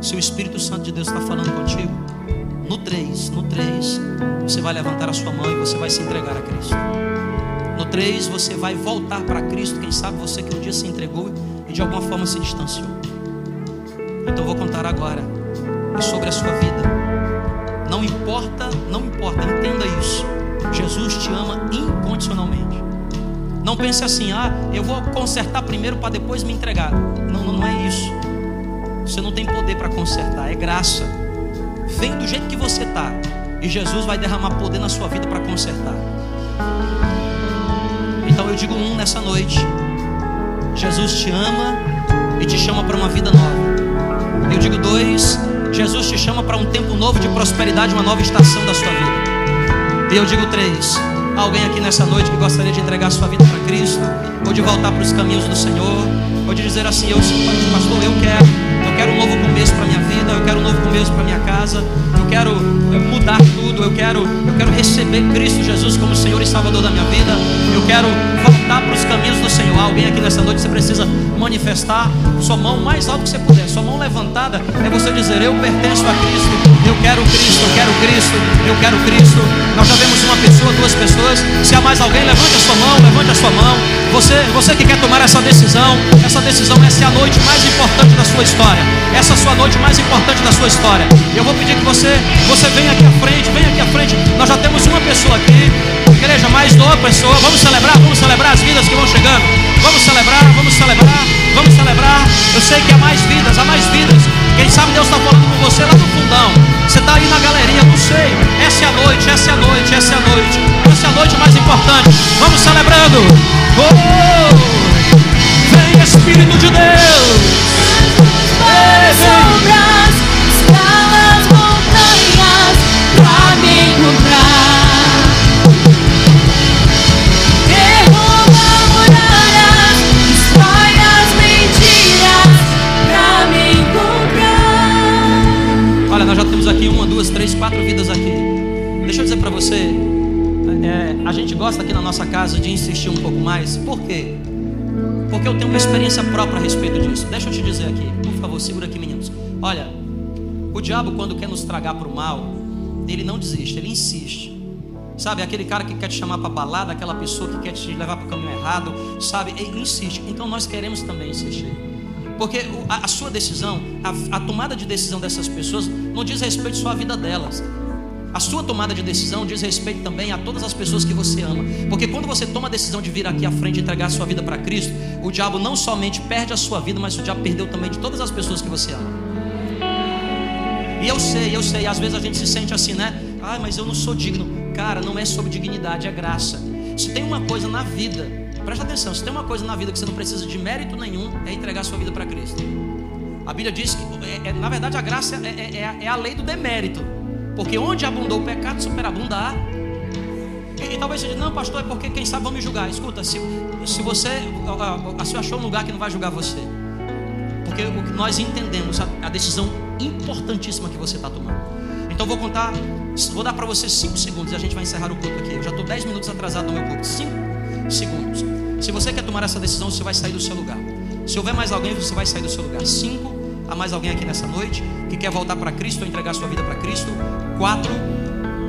Se 0.00 0.14
o 0.14 0.18
Espírito 0.18 0.58
Santo 0.58 0.82
de 0.82 0.92
Deus 0.92 1.08
está 1.08 1.20
falando 1.20 1.52
contigo, 1.52 1.92
no 2.68 2.78
três, 2.78 3.28
no 3.30 3.42
três, 3.42 4.00
você 4.42 4.60
vai 4.60 4.72
levantar 4.72 5.08
a 5.08 5.12
sua 5.12 5.32
mão 5.32 5.50
e 5.50 5.56
você 5.56 5.76
vai 5.76 5.90
se 5.90 6.00
entregar 6.00 6.36
a 6.36 6.42
Cristo. 6.42 6.74
No 7.76 7.84
três, 7.86 8.28
você 8.28 8.54
vai 8.54 8.74
voltar 8.74 9.22
para 9.22 9.42
Cristo. 9.42 9.80
Quem 9.80 9.90
sabe 9.90 10.18
você 10.18 10.42
que 10.42 10.54
um 10.56 10.60
dia 10.60 10.72
se 10.72 10.86
entregou 10.86 11.32
e 11.68 11.72
de 11.72 11.82
alguma 11.82 12.00
forma 12.00 12.26
se 12.26 12.38
distanciou. 12.38 12.88
Então 14.22 14.38
eu 14.38 14.44
vou 14.44 14.54
contar 14.54 14.86
agora. 14.86 15.39
É 15.96 16.00
sobre 16.00 16.28
a 16.28 16.32
sua 16.32 16.52
vida. 16.52 16.82
Não 17.90 18.04
importa, 18.04 18.70
não 18.90 19.00
importa, 19.06 19.42
entenda 19.42 19.84
isso. 19.98 20.24
Jesus 20.72 21.16
te 21.16 21.28
ama 21.28 21.68
incondicionalmente. 21.72 22.82
Não 23.64 23.76
pense 23.76 24.02
assim, 24.04 24.32
ah, 24.32 24.52
eu 24.72 24.82
vou 24.82 25.00
consertar 25.02 25.62
primeiro 25.62 25.96
para 25.96 26.10
depois 26.10 26.42
me 26.42 26.52
entregar. 26.52 26.92
Não, 26.92 27.44
não, 27.44 27.52
não 27.54 27.66
é 27.66 27.86
isso. 27.86 28.10
Você 29.04 29.20
não 29.20 29.32
tem 29.32 29.44
poder 29.44 29.76
para 29.76 29.88
consertar, 29.88 30.50
é 30.50 30.54
graça. 30.54 31.04
Vem 31.98 32.16
do 32.16 32.26
jeito 32.26 32.46
que 32.46 32.56
você 32.56 32.84
está. 32.84 33.12
E 33.60 33.68
Jesus 33.68 34.04
vai 34.04 34.16
derramar 34.16 34.50
poder 34.50 34.78
na 34.78 34.88
sua 34.88 35.08
vida 35.08 35.26
para 35.26 35.40
consertar. 35.40 35.94
Então 38.28 38.48
eu 38.48 38.54
digo 38.54 38.74
um 38.74 38.94
nessa 38.94 39.20
noite. 39.20 39.58
Jesus 40.74 41.20
te 41.20 41.30
ama 41.30 41.76
e 42.40 42.46
te 42.46 42.56
chama 42.56 42.84
para 42.84 42.96
uma 42.96 43.08
vida 43.08 43.30
nova. 43.30 44.52
Eu 44.52 44.58
digo 44.58 44.78
dois. 44.78 45.49
Jesus 45.72 46.08
te 46.08 46.18
chama 46.18 46.42
para 46.42 46.56
um 46.56 46.66
tempo 46.66 46.94
novo 46.94 47.18
de 47.18 47.28
prosperidade, 47.28 47.94
uma 47.94 48.02
nova 48.02 48.20
estação 48.20 48.64
da 48.66 48.74
sua 48.74 48.88
vida. 48.88 50.12
E 50.12 50.16
eu 50.16 50.24
digo 50.24 50.46
três. 50.46 51.00
Alguém 51.36 51.64
aqui 51.64 51.80
nessa 51.80 52.04
noite 52.04 52.30
que 52.30 52.36
gostaria 52.36 52.72
de 52.72 52.80
entregar 52.80 53.10
sua 53.10 53.28
vida 53.28 53.44
para 53.44 53.58
Cristo, 53.60 54.00
ou 54.46 54.52
de 54.52 54.60
voltar 54.60 54.90
para 54.90 55.00
os 55.00 55.12
caminhos 55.12 55.44
do 55.44 55.56
Senhor, 55.56 56.06
ou 56.46 56.52
de 56.52 56.62
dizer 56.62 56.86
assim: 56.86 57.10
Eu, 57.10 57.18
pastor, 57.72 58.02
eu 58.02 58.12
quero, 58.20 58.46
eu 58.84 58.96
quero 58.96 59.12
um 59.12 59.16
novo 59.16 59.36
começo 59.46 59.72
para 59.74 59.86
minha 59.86 60.00
vida, 60.00 60.32
eu 60.32 60.44
quero 60.44 60.58
um 60.58 60.62
novo 60.62 60.80
começo 60.82 61.12
para 61.12 61.24
minha 61.24 61.38
casa, 61.40 61.84
eu 62.18 62.26
quero 62.26 62.56
mudar 63.10 63.38
tudo, 63.38 63.84
eu 63.84 63.92
quero, 63.92 64.20
eu 64.20 64.54
quero 64.58 64.70
receber 64.72 65.22
Cristo 65.32 65.62
Jesus 65.62 65.96
como 65.96 66.14
Senhor 66.16 66.42
e 66.42 66.46
Salvador 66.46 66.82
da 66.82 66.90
minha 66.90 67.04
vida, 67.04 67.32
eu 67.72 67.82
quero 67.86 68.08
voltar 68.42 68.82
para 68.82 68.92
os 68.92 69.04
caminhos 69.04 69.38
do 69.38 69.48
Senhor. 69.48 69.78
Alguém 69.78 70.06
aqui 70.06 70.20
nessa 70.20 70.42
noite 70.42 70.60
você 70.60 70.68
precisa 70.68 71.06
manifestar 71.40 72.10
sua 72.38 72.56
mão 72.56 72.76
mais 72.84 73.08
alto 73.08 73.22
que 73.22 73.30
você 73.30 73.38
puder, 73.38 73.66
sua 73.66 73.82
mão 73.82 73.98
levantada 73.98 74.60
é 74.84 74.90
você 74.90 75.10
dizer: 75.10 75.40
Eu 75.40 75.54
pertenço 75.54 76.04
a 76.04 76.12
Cristo, 76.12 76.54
eu 76.86 76.94
quero 77.00 77.22
Cristo, 77.24 77.62
eu 77.64 77.74
quero 77.74 77.92
Cristo, 78.04 78.36
eu 78.68 78.76
quero 78.76 78.96
Cristo. 79.08 79.40
Nós 79.74 79.88
já 79.88 79.94
vemos 79.94 80.22
uma 80.24 80.36
pessoa, 80.36 80.72
duas 80.74 80.94
pessoas. 80.94 81.42
Se 81.64 81.74
há 81.74 81.80
mais 81.80 81.98
alguém, 82.00 82.22
levante 82.24 82.54
a 82.54 82.60
sua 82.60 82.76
mão, 82.76 82.94
levante 83.00 83.30
a 83.30 83.34
sua 83.34 83.50
mão. 83.50 83.76
Você, 84.12 84.34
você 84.52 84.74
que 84.74 84.84
quer 84.84 85.00
tomar 85.00 85.20
essa 85.22 85.40
decisão, 85.40 85.96
essa 86.24 86.40
decisão, 86.40 86.76
essa 86.84 87.04
é 87.04 87.06
a 87.06 87.10
noite 87.10 87.40
mais 87.40 87.64
importante 87.64 88.14
da 88.14 88.24
sua 88.24 88.42
história. 88.42 88.82
Essa 89.14 89.32
é 89.32 89.34
a 89.34 89.38
sua 89.38 89.54
noite 89.54 89.78
mais 89.78 89.98
importante 89.98 90.42
da 90.42 90.52
sua 90.52 90.68
história. 90.68 91.06
Eu 91.34 91.44
vou 91.44 91.54
pedir 91.54 91.74
que 91.74 91.84
você, 91.84 92.20
você 92.48 92.68
venha 92.68 92.92
aqui 92.92 93.04
à 93.04 93.12
frente, 93.24 93.50
venha 93.50 93.68
aqui 93.68 93.80
à 93.80 93.86
frente. 93.86 94.14
Nós 94.36 94.48
já 94.48 94.58
temos 94.58 94.84
uma 94.86 95.00
pessoa 95.00 95.36
aqui, 95.36 95.72
igreja, 96.20 96.48
mais 96.50 96.74
uma 96.74 96.96
pessoa. 96.98 97.34
Vamos 97.40 97.60
celebrar, 97.60 97.96
vamos 97.98 98.18
celebrar 98.18 98.52
as 98.52 98.60
vidas 98.60 98.86
que 98.86 98.94
vão 98.94 99.06
chegando. 99.06 99.42
Vamos 99.80 100.02
celebrar, 100.02 100.44
vamos 100.54 100.74
celebrar, 100.74 101.24
vamos 101.54 101.72
celebrar. 101.72 102.28
Eu 102.54 102.60
sei 102.60 102.80
que 102.82 102.92
há 102.92 102.98
mais 102.98 103.22
vidas, 103.22 103.58
há 103.58 103.64
mais 103.64 103.86
vidas. 103.86 104.22
Quem 104.56 104.68
sabe 104.68 104.92
Deus 104.92 105.06
está 105.06 105.18
falando 105.18 105.48
com 105.48 105.64
você 105.64 105.82
lá 105.82 105.92
no 105.92 106.08
fundão. 106.08 106.52
Você 106.86 106.98
está 106.98 107.14
aí 107.14 107.26
na 107.26 107.38
galeria, 107.38 107.82
não 107.84 107.96
sei. 107.96 108.36
Essa 108.66 108.84
é 108.84 108.88
a 108.88 108.92
noite, 108.92 109.30
essa 109.30 109.50
é 109.50 109.54
a 109.54 109.56
noite, 109.56 109.94
essa 109.94 110.14
é 110.14 110.16
a 110.18 110.20
noite. 110.20 110.60
Essa 110.92 111.06
é 111.06 111.08
a 111.08 111.12
noite 111.12 111.36
mais 111.38 111.56
importante. 111.56 112.10
Vamos 112.38 112.60
celebrando. 112.60 113.18
Oh, 113.78 114.09
Por 143.84 144.00
quê? 144.00 144.36
Porque 145.30 145.48
eu 145.48 145.56
tenho 145.56 145.68
uma 145.68 145.76
experiência 145.76 146.22
própria 146.24 146.58
a 146.58 146.62
respeito 146.62 147.00
disso. 147.00 147.26
Deixa 147.26 147.48
eu 147.48 147.52
te 147.52 147.62
dizer 147.62 147.84
aqui, 147.84 148.10
por 148.22 148.32
favor, 148.40 148.60
segura 148.60 148.86
aqui, 148.86 148.98
meninos. 148.98 149.30
Olha, 149.62 149.88
o 150.72 150.80
diabo 150.80 151.12
quando 151.12 151.36
quer 151.36 151.48
nos 151.48 151.62
tragar 151.64 151.94
para 151.94 152.08
o 152.08 152.14
mal, 152.14 152.44
ele 153.06 153.24
não 153.24 153.38
desiste, 153.38 153.78
ele 153.78 153.88
insiste. 153.88 154.58
Sabe, 155.16 155.42
aquele 155.42 155.64
cara 155.64 155.84
que 155.84 155.94
quer 155.94 156.08
te 156.08 156.14
chamar 156.14 156.38
para 156.38 156.48
balada, 156.48 156.92
aquela 156.92 157.14
pessoa 157.14 157.50
que 157.50 157.58
quer 157.58 157.72
te 157.72 157.92
levar 157.92 158.16
para 158.16 158.26
o 158.26 158.28
caminho 158.30 158.52
errado, 158.52 159.20
sabe, 159.20 159.52
ele 159.58 159.80
insiste. 159.80 160.22
Então 160.26 160.48
nós 160.48 160.66
queremos 160.66 161.02
também 161.02 161.30
insistir. 161.30 161.70
Porque 162.38 162.64
a, 162.88 163.04
a 163.04 163.08
sua 163.08 163.30
decisão, 163.30 163.82
a, 164.02 164.36
a 164.36 164.40
tomada 164.40 164.74
de 164.74 164.86
decisão 164.86 165.20
dessas 165.20 165.46
pessoas, 165.46 165.86
não 165.86 166.24
diz 166.24 166.40
respeito 166.40 166.78
só 166.78 166.88
à 166.88 166.94
vida 166.94 167.16
delas. 167.16 167.62
A 168.32 168.38
sua 168.38 168.62
tomada 168.62 168.94
de 168.94 169.02
decisão 169.02 169.44
diz 169.44 169.60
respeito 169.60 170.02
também 170.02 170.30
a 170.30 170.38
todas 170.38 170.62
as 170.62 170.72
pessoas 170.72 171.04
que 171.04 171.12
você 171.12 171.42
ama. 171.42 171.64
Porque 171.88 172.06
quando 172.06 172.26
você 172.26 172.46
toma 172.46 172.68
a 172.68 172.70
decisão 172.70 173.02
de 173.02 173.10
vir 173.10 173.26
aqui 173.26 173.44
à 173.44 173.50
frente 173.50 173.78
e 173.78 173.82
entregar 173.82 174.06
a 174.06 174.10
sua 174.10 174.24
vida 174.24 174.42
para 174.42 174.56
Cristo, 174.58 174.92
o 175.22 175.30
diabo 175.32 175.58
não 175.58 175.74
somente 175.74 176.20
perde 176.22 176.52
a 176.52 176.56
sua 176.56 176.80
vida, 176.80 177.00
mas 177.00 177.16
o 177.18 177.22
diabo 177.22 177.40
perdeu 177.42 177.66
também 177.68 177.90
de 177.90 177.98
todas 177.98 178.20
as 178.20 178.30
pessoas 178.30 178.62
que 178.62 178.68
você 178.68 178.92
ama. 178.92 179.10
E 181.02 181.08
eu 181.08 181.18
sei, 181.18 181.56
eu 181.56 181.62
sei, 181.62 181.86
às 181.86 181.98
vezes 181.98 182.14
a 182.14 182.20
gente 182.20 182.36
se 182.36 182.46
sente 182.46 182.72
assim, 182.74 182.92
né? 182.92 183.20
Ah, 183.42 183.58
mas 183.58 183.76
eu 183.78 183.84
não 183.86 183.94
sou 183.94 184.14
digno. 184.14 184.46
Cara, 184.74 185.00
não 185.00 185.18
é 185.18 185.24
sobre 185.24 185.50
dignidade, 185.50 186.06
é 186.06 186.12
graça. 186.12 186.60
Se 186.96 187.12
tem 187.12 187.24
uma 187.24 187.40
coisa 187.40 187.66
na 187.68 187.82
vida, 187.82 188.28
presta 188.64 188.84
atenção, 188.84 189.14
se 189.14 189.24
tem 189.24 189.32
uma 189.32 189.44
coisa 189.44 189.64
na 189.64 189.74
vida 189.74 189.90
que 189.90 189.98
você 189.98 190.04
não 190.06 190.14
precisa 190.14 190.46
de 190.46 190.58
mérito 190.58 190.96
nenhum, 190.96 191.30
é 191.46 191.52
entregar 191.52 191.80
a 191.80 191.84
sua 191.84 191.98
vida 191.98 192.12
para 192.12 192.26
Cristo. 192.26 192.62
A 193.46 193.52
Bíblia 193.54 193.72
diz 193.72 193.94
que, 193.94 194.02
é- 194.26 194.50
é- 194.50 194.52
na 194.52 194.68
verdade, 194.68 194.96
a 194.96 195.00
graça 195.00 195.34
é, 195.36 195.48
é- 195.48 195.76
é 195.78 196.04
é 196.04 196.06
a 196.08 196.14
lei 196.16 196.34
do 196.34 196.42
demérito. 196.42 197.02
Porque 197.56 197.78
onde 197.78 198.04
abundou 198.06 198.40
o 198.40 198.44
pecado, 198.44 198.82
superabunda 198.82 199.36
a. 199.36 199.54
E, 200.80 200.94
e 200.94 200.98
talvez 200.98 201.20
você 201.20 201.28
diga, 201.28 201.40
não, 201.40 201.52
pastor, 201.52 201.80
é 201.80 201.84
porque 201.84 202.10
quem 202.10 202.24
sabe 202.24 202.44
vão 202.44 202.52
me 202.52 202.60
julgar. 202.60 202.88
Escuta, 202.88 203.22
se, 203.22 203.40
se 203.86 204.02
você, 204.02 204.28
achou 205.38 205.58
um 205.58 205.62
lugar 205.62 205.84
que 205.84 205.92
não 205.92 205.98
vai 205.98 206.10
julgar 206.10 206.30
você, 206.30 206.58
porque 207.64 207.84
o 207.84 208.02
que 208.02 208.12
nós 208.12 208.38
entendemos 208.38 209.00
a, 209.00 209.06
a 209.22 209.28
decisão 209.28 209.68
importantíssima 210.00 210.88
que 210.88 210.96
você 210.96 211.16
está 211.16 211.28
tomando. 211.28 211.60
Então 212.10 212.26
vou 212.26 212.36
contar, 212.36 212.72
vou 213.32 213.42
dar 213.42 213.52
para 213.52 213.64
você 213.66 213.88
5 213.88 214.16
segundos 214.18 214.52
e 214.52 214.56
a 214.56 214.58
gente 214.58 214.74
vai 214.74 214.84
encerrar 214.84 215.10
o 215.10 215.16
culto 215.16 215.38
aqui. 215.38 215.54
Eu 215.54 215.62
já 215.62 215.70
estou 215.70 215.84
10 215.84 216.04
minutos 216.04 216.28
atrasado 216.28 216.66
no 216.66 216.72
meu 216.72 216.84
culto. 216.84 217.06
5 217.06 217.30
segundos. 217.90 218.44
Se 218.80 218.92
você 218.92 219.12
quer 219.12 219.22
tomar 219.22 219.42
essa 219.42 219.60
decisão, 219.60 219.90
você 219.90 220.02
vai 220.02 220.14
sair 220.14 220.32
do 220.32 220.40
seu 220.40 220.54
lugar. 220.54 220.76
Se 221.26 221.38
houver 221.38 221.54
mais 221.54 221.70
alguém, 221.72 221.94
você 221.94 222.14
vai 222.14 222.26
sair 222.26 222.42
do 222.42 222.48
seu 222.48 222.62
lugar. 222.62 222.84
5. 222.84 223.39
Há 223.70 223.76
mais 223.76 223.92
alguém 223.92 224.10
aqui 224.10 224.24
nessa 224.24 224.48
noite 224.48 224.82
que 225.08 225.16
quer 225.16 225.30
voltar 225.30 225.54
para 225.54 225.70
Cristo 225.70 226.00
ou 226.00 226.08
entregar 226.08 226.34
sua 226.34 226.48
vida 226.48 226.62
para 226.64 226.74
Cristo? 226.74 227.08
4. 227.56 227.92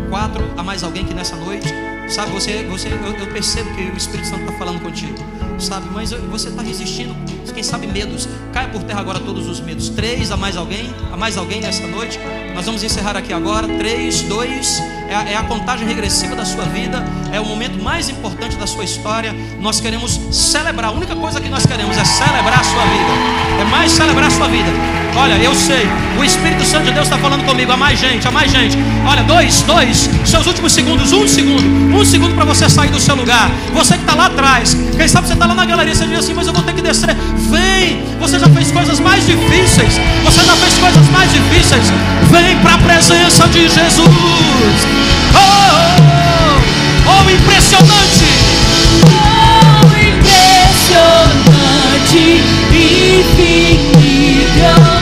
Quatro, 0.10 0.44
há 0.56 0.64
mais 0.64 0.84
alguém 0.84 1.04
que 1.06 1.14
nessa 1.14 1.36
noite, 1.36 1.68
sabe, 2.08 2.32
você, 2.32 2.64
você 2.66 2.90
eu, 2.90 3.18
eu 3.18 3.28
percebo 3.34 3.74
que 3.74 3.82
o 3.82 3.98
Espírito 3.98 4.28
Santo 4.28 4.42
está 4.42 4.54
falando 4.54 4.80
contigo, 4.82 5.16
sabe, 5.58 5.88
mas 5.92 6.12
você 6.12 6.50
está 6.50 6.62
resistindo, 6.62 7.16
quem 7.52 7.64
sabe 7.64 7.88
medos, 7.88 8.28
caia 8.52 8.68
por 8.70 8.84
terra 8.84 9.00
agora 9.00 9.20
todos 9.20 9.48
os 9.48 9.60
medos. 9.60 9.90
Três, 9.90 10.32
há 10.32 10.38
mais 10.38 10.58
alguém, 10.58 10.94
há 11.12 11.18
mais 11.18 11.38
alguém 11.38 11.62
nessa 11.62 11.88
noite, 11.88 12.20
nós 12.54 12.66
vamos 12.66 12.84
encerrar 12.84 13.16
aqui 13.18 13.34
agora. 13.34 13.68
Três, 13.68 14.22
dois, 14.22 14.82
é 15.10 15.16
a, 15.16 15.24
é 15.24 15.36
a 15.36 15.44
contagem 15.44 15.88
regressiva 15.88 16.36
da 16.36 16.46
sua 16.46 16.66
vida, 16.66 17.04
é 17.32 17.40
o 17.40 17.46
momento 17.46 17.82
mais 17.82 18.10
importante 18.10 18.56
da 18.56 18.68
sua 18.68 18.84
história. 18.84 19.36
Nós 19.60 19.80
queremos 19.80 20.20
celebrar, 20.32 20.92
a 20.92 20.94
única 20.94 21.16
coisa 21.16 21.40
que 21.42 21.50
nós 21.50 21.66
queremos 21.66 21.98
é 21.98 22.06
celebrar 22.06 22.60
a 22.60 22.64
sua 22.64 22.84
vida, 22.84 23.62
é 23.62 23.66
mais 23.66 23.92
celebrar 23.92 24.28
a 24.28 24.32
sua 24.32 24.48
vida. 24.48 24.70
Olha, 25.16 25.34
eu 25.44 25.54
sei, 25.54 25.86
o 26.18 26.24
Espírito 26.24 26.64
Santo 26.64 26.86
de 26.86 26.92
Deus 26.92 27.06
está 27.06 27.18
falando 27.18 27.46
comigo. 27.46 27.72
Há 27.72 27.78
mais 27.78 28.00
gente, 28.00 28.26
há 28.26 28.32
mais 28.32 28.50
gente. 28.50 28.78
Olha, 29.06 29.24
dois, 29.24 29.62
dois, 29.64 30.10
seus 30.26 30.48
últimos 30.48 30.72
segundos, 30.72 31.12
um 31.12 31.28
segundo, 31.28 31.64
um 31.94 32.06
segundo 32.06 32.34
para 32.34 32.46
você 32.46 32.70
sair 32.70 32.90
do 32.90 33.00
seu 33.00 33.16
lugar. 33.16 33.52
Você 33.74 33.96
que 33.96 34.02
está 34.02 34.16
lá 34.16 34.28
atrás, 34.28 34.74
quem 34.96 35.08
sabe 35.08 35.28
você 35.28 35.34
está 35.34 35.46
lá 35.46 35.54
na 35.54 35.66
galeria, 35.66 35.94
você 35.94 36.06
diz 36.06 36.20
assim, 36.20 36.34
mas 36.34 36.48
eu 36.48 36.54
vou 36.54 36.64
ter 36.64 36.74
que 36.74 36.82
descer. 36.82 37.14
Vem, 37.14 37.71
você 38.20 38.38
já 38.40 38.48
fez 38.50 38.72
coisas 38.72 39.00
mais 39.00 39.26
difíceis, 39.26 40.00
você 40.24 40.46
já 40.46 40.56
fez 40.56 40.78
coisas 40.78 41.10
mais 41.10 41.32
difíceis. 41.32 41.92
Vem 42.30 42.56
para 42.60 42.76
a 42.76 42.78
presença 42.78 43.48
de 43.48 43.68
Jesus. 43.68 44.06
Oh, 45.34 45.38
oh, 46.08 46.62
oh, 47.08 47.28
impressionante. 47.30 48.26
Oh, 49.06 49.88
impressionante, 49.98 52.44
infinito, 52.72 55.01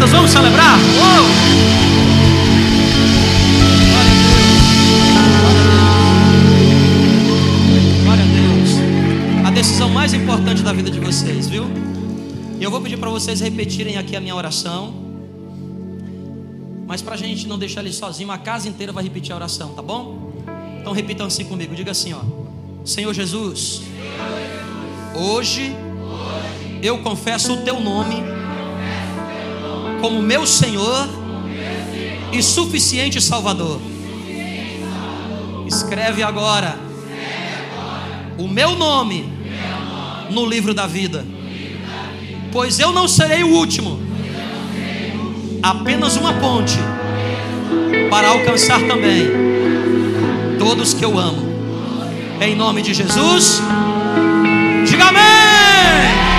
vidas, 0.00 0.10
vamos 0.10 0.30
celebrar. 0.30 0.78
Uou! 0.78 1.26
Glória 8.04 8.22
a 8.22 8.26
Deus. 8.26 9.46
A 9.46 9.50
decisão 9.50 9.90
mais 9.90 10.14
importante 10.14 10.62
da 10.62 10.72
vida 10.72 10.90
de 10.90 10.98
vocês, 10.98 11.48
viu? 11.48 11.66
E 12.58 12.64
eu 12.64 12.70
vou 12.70 12.80
pedir 12.80 12.96
para 12.96 13.10
vocês 13.10 13.40
repetirem 13.40 13.98
aqui 13.98 14.16
a 14.16 14.20
minha 14.20 14.34
oração. 14.34 14.94
Mas 16.86 17.02
para 17.02 17.14
a 17.14 17.18
gente 17.18 17.46
não 17.46 17.58
deixar 17.58 17.80
ele 17.80 17.92
sozinho, 17.92 18.30
a 18.30 18.38
casa 18.38 18.68
inteira 18.68 18.92
vai 18.92 19.04
repetir 19.04 19.32
a 19.32 19.36
oração, 19.36 19.74
tá 19.74 19.82
bom? 19.82 20.32
Então 20.80 20.92
repitam 20.92 21.26
assim 21.26 21.44
comigo. 21.44 21.74
Diga 21.74 21.90
assim, 21.90 22.14
ó. 22.14 22.20
Senhor 22.84 23.12
Jesus, 23.12 23.82
hoje 25.14 25.76
eu 26.82 26.98
confesso 26.98 27.52
o 27.52 27.56
teu 27.58 27.78
nome 27.78 28.39
como 30.00 30.22
meu 30.22 30.46
Senhor 30.46 31.08
e 32.32 32.42
suficiente 32.42 33.20
Salvador. 33.20 33.80
Escreve 35.66 36.22
agora 36.22 36.76
o 38.38 38.48
meu 38.48 38.74
nome 38.74 39.28
no 40.30 40.46
livro 40.46 40.72
da 40.72 40.86
vida, 40.86 41.24
pois 42.50 42.78
eu 42.78 42.92
não 42.92 43.06
serei 43.06 43.42
o 43.42 43.54
último, 43.54 44.00
apenas 45.62 46.16
uma 46.16 46.32
ponte 46.34 46.78
para 48.08 48.28
alcançar 48.28 48.80
também 48.80 49.28
todos 50.58 50.94
que 50.94 51.04
eu 51.04 51.18
amo. 51.18 51.50
Em 52.40 52.56
nome 52.56 52.80
de 52.82 52.94
Jesus, 52.94 53.60
diga 54.86 55.04
amém. 55.04 56.29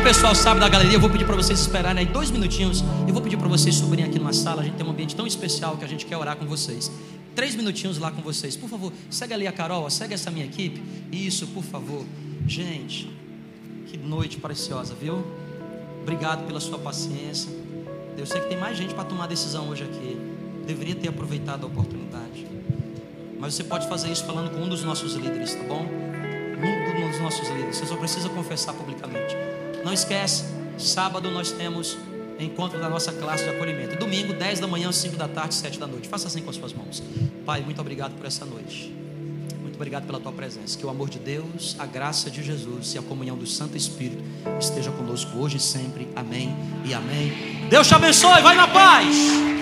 O 0.00 0.02
pessoal 0.02 0.34
sabe 0.34 0.58
da 0.58 0.68
galeria, 0.68 0.96
eu 0.96 1.00
vou 1.00 1.10
pedir 1.10 1.26
para 1.26 1.36
vocês 1.36 1.60
esperarem 1.60 2.00
aí 2.00 2.10
dois 2.10 2.30
minutinhos. 2.30 2.82
Eu 3.06 3.12
vou 3.12 3.20
pedir 3.20 3.36
para 3.36 3.48
vocês 3.48 3.74
subirem 3.74 4.06
aqui 4.06 4.18
numa 4.18 4.32
sala. 4.32 4.62
A 4.62 4.64
gente 4.64 4.76
tem 4.76 4.86
um 4.86 4.90
ambiente 4.90 5.14
tão 5.14 5.26
especial 5.26 5.76
que 5.76 5.84
a 5.84 5.88
gente 5.88 6.06
quer 6.06 6.16
orar 6.16 6.36
com 6.36 6.46
vocês. 6.46 6.90
Três 7.34 7.54
minutinhos 7.54 7.98
lá 7.98 8.10
com 8.10 8.22
vocês. 8.22 8.56
Por 8.56 8.66
favor, 8.66 8.94
segue 9.10 9.34
ali 9.34 9.46
a 9.46 9.52
Carol, 9.52 9.88
segue 9.90 10.14
essa 10.14 10.30
minha 10.30 10.46
equipe. 10.46 10.82
Isso, 11.12 11.46
por 11.48 11.62
favor. 11.62 12.06
Gente, 12.46 13.14
que 13.88 13.98
noite 13.98 14.38
preciosa, 14.38 14.94
viu? 14.98 15.22
Obrigado 16.00 16.46
pela 16.46 16.60
sua 16.60 16.78
paciência. 16.78 17.50
Eu 18.16 18.24
sei 18.24 18.40
que 18.40 18.48
tem 18.48 18.58
mais 18.58 18.78
gente 18.78 18.94
para 18.94 19.04
tomar 19.04 19.26
decisão 19.26 19.68
hoje 19.68 19.84
aqui. 19.84 20.16
Deveria 20.66 20.94
ter 20.94 21.08
aproveitado 21.08 21.64
a 21.64 21.66
oportunidade. 21.66 22.46
Mas 23.38 23.54
você 23.54 23.64
pode 23.64 23.86
fazer 23.86 24.10
isso 24.10 24.24
falando 24.24 24.50
com 24.50 24.62
um 24.62 24.68
dos 24.68 24.82
nossos 24.82 25.12
líderes, 25.12 25.54
tá 25.54 25.64
bom? 25.64 25.84
Um 25.84 27.10
dos 27.10 27.20
nossos 27.20 27.46
líderes. 27.50 27.76
Você 27.76 27.86
só 27.86 27.96
precisa 27.96 28.30
confessar 28.30 28.72
publicamente. 28.72 29.36
Não 29.84 29.92
esquece, 29.92 30.44
sábado 30.78 31.30
nós 31.30 31.50
temos 31.52 31.96
encontro 32.38 32.80
da 32.80 32.88
nossa 32.88 33.12
classe 33.12 33.44
de 33.44 33.50
acolhimento. 33.50 33.96
Domingo, 33.96 34.32
10 34.32 34.60
da 34.60 34.66
manhã, 34.66 34.90
5 34.90 35.16
da 35.16 35.28
tarde, 35.28 35.54
7 35.54 35.78
da 35.78 35.86
noite. 35.86 36.08
Faça 36.08 36.28
assim 36.28 36.42
com 36.42 36.50
as 36.50 36.56
suas 36.56 36.72
mãos. 36.72 37.02
Pai, 37.44 37.60
muito 37.60 37.80
obrigado 37.80 38.14
por 38.16 38.26
essa 38.26 38.44
noite. 38.44 38.94
Muito 39.60 39.76
obrigado 39.76 40.06
pela 40.06 40.20
tua 40.20 40.32
presença. 40.32 40.78
Que 40.78 40.84
o 40.84 40.90
amor 40.90 41.08
de 41.08 41.18
Deus, 41.18 41.76
a 41.78 41.86
graça 41.86 42.30
de 42.30 42.42
Jesus 42.42 42.94
e 42.94 42.98
a 42.98 43.02
comunhão 43.02 43.36
do 43.36 43.46
Santo 43.46 43.76
Espírito 43.76 44.22
esteja 44.58 44.90
conosco 44.90 45.38
hoje 45.38 45.56
e 45.58 45.60
sempre. 45.60 46.08
Amém 46.16 46.54
e 46.84 46.94
amém. 46.94 47.32
Deus 47.68 47.86
te 47.86 47.94
abençoe. 47.94 48.40
Vai 48.42 48.56
na 48.56 48.68
paz. 48.68 49.59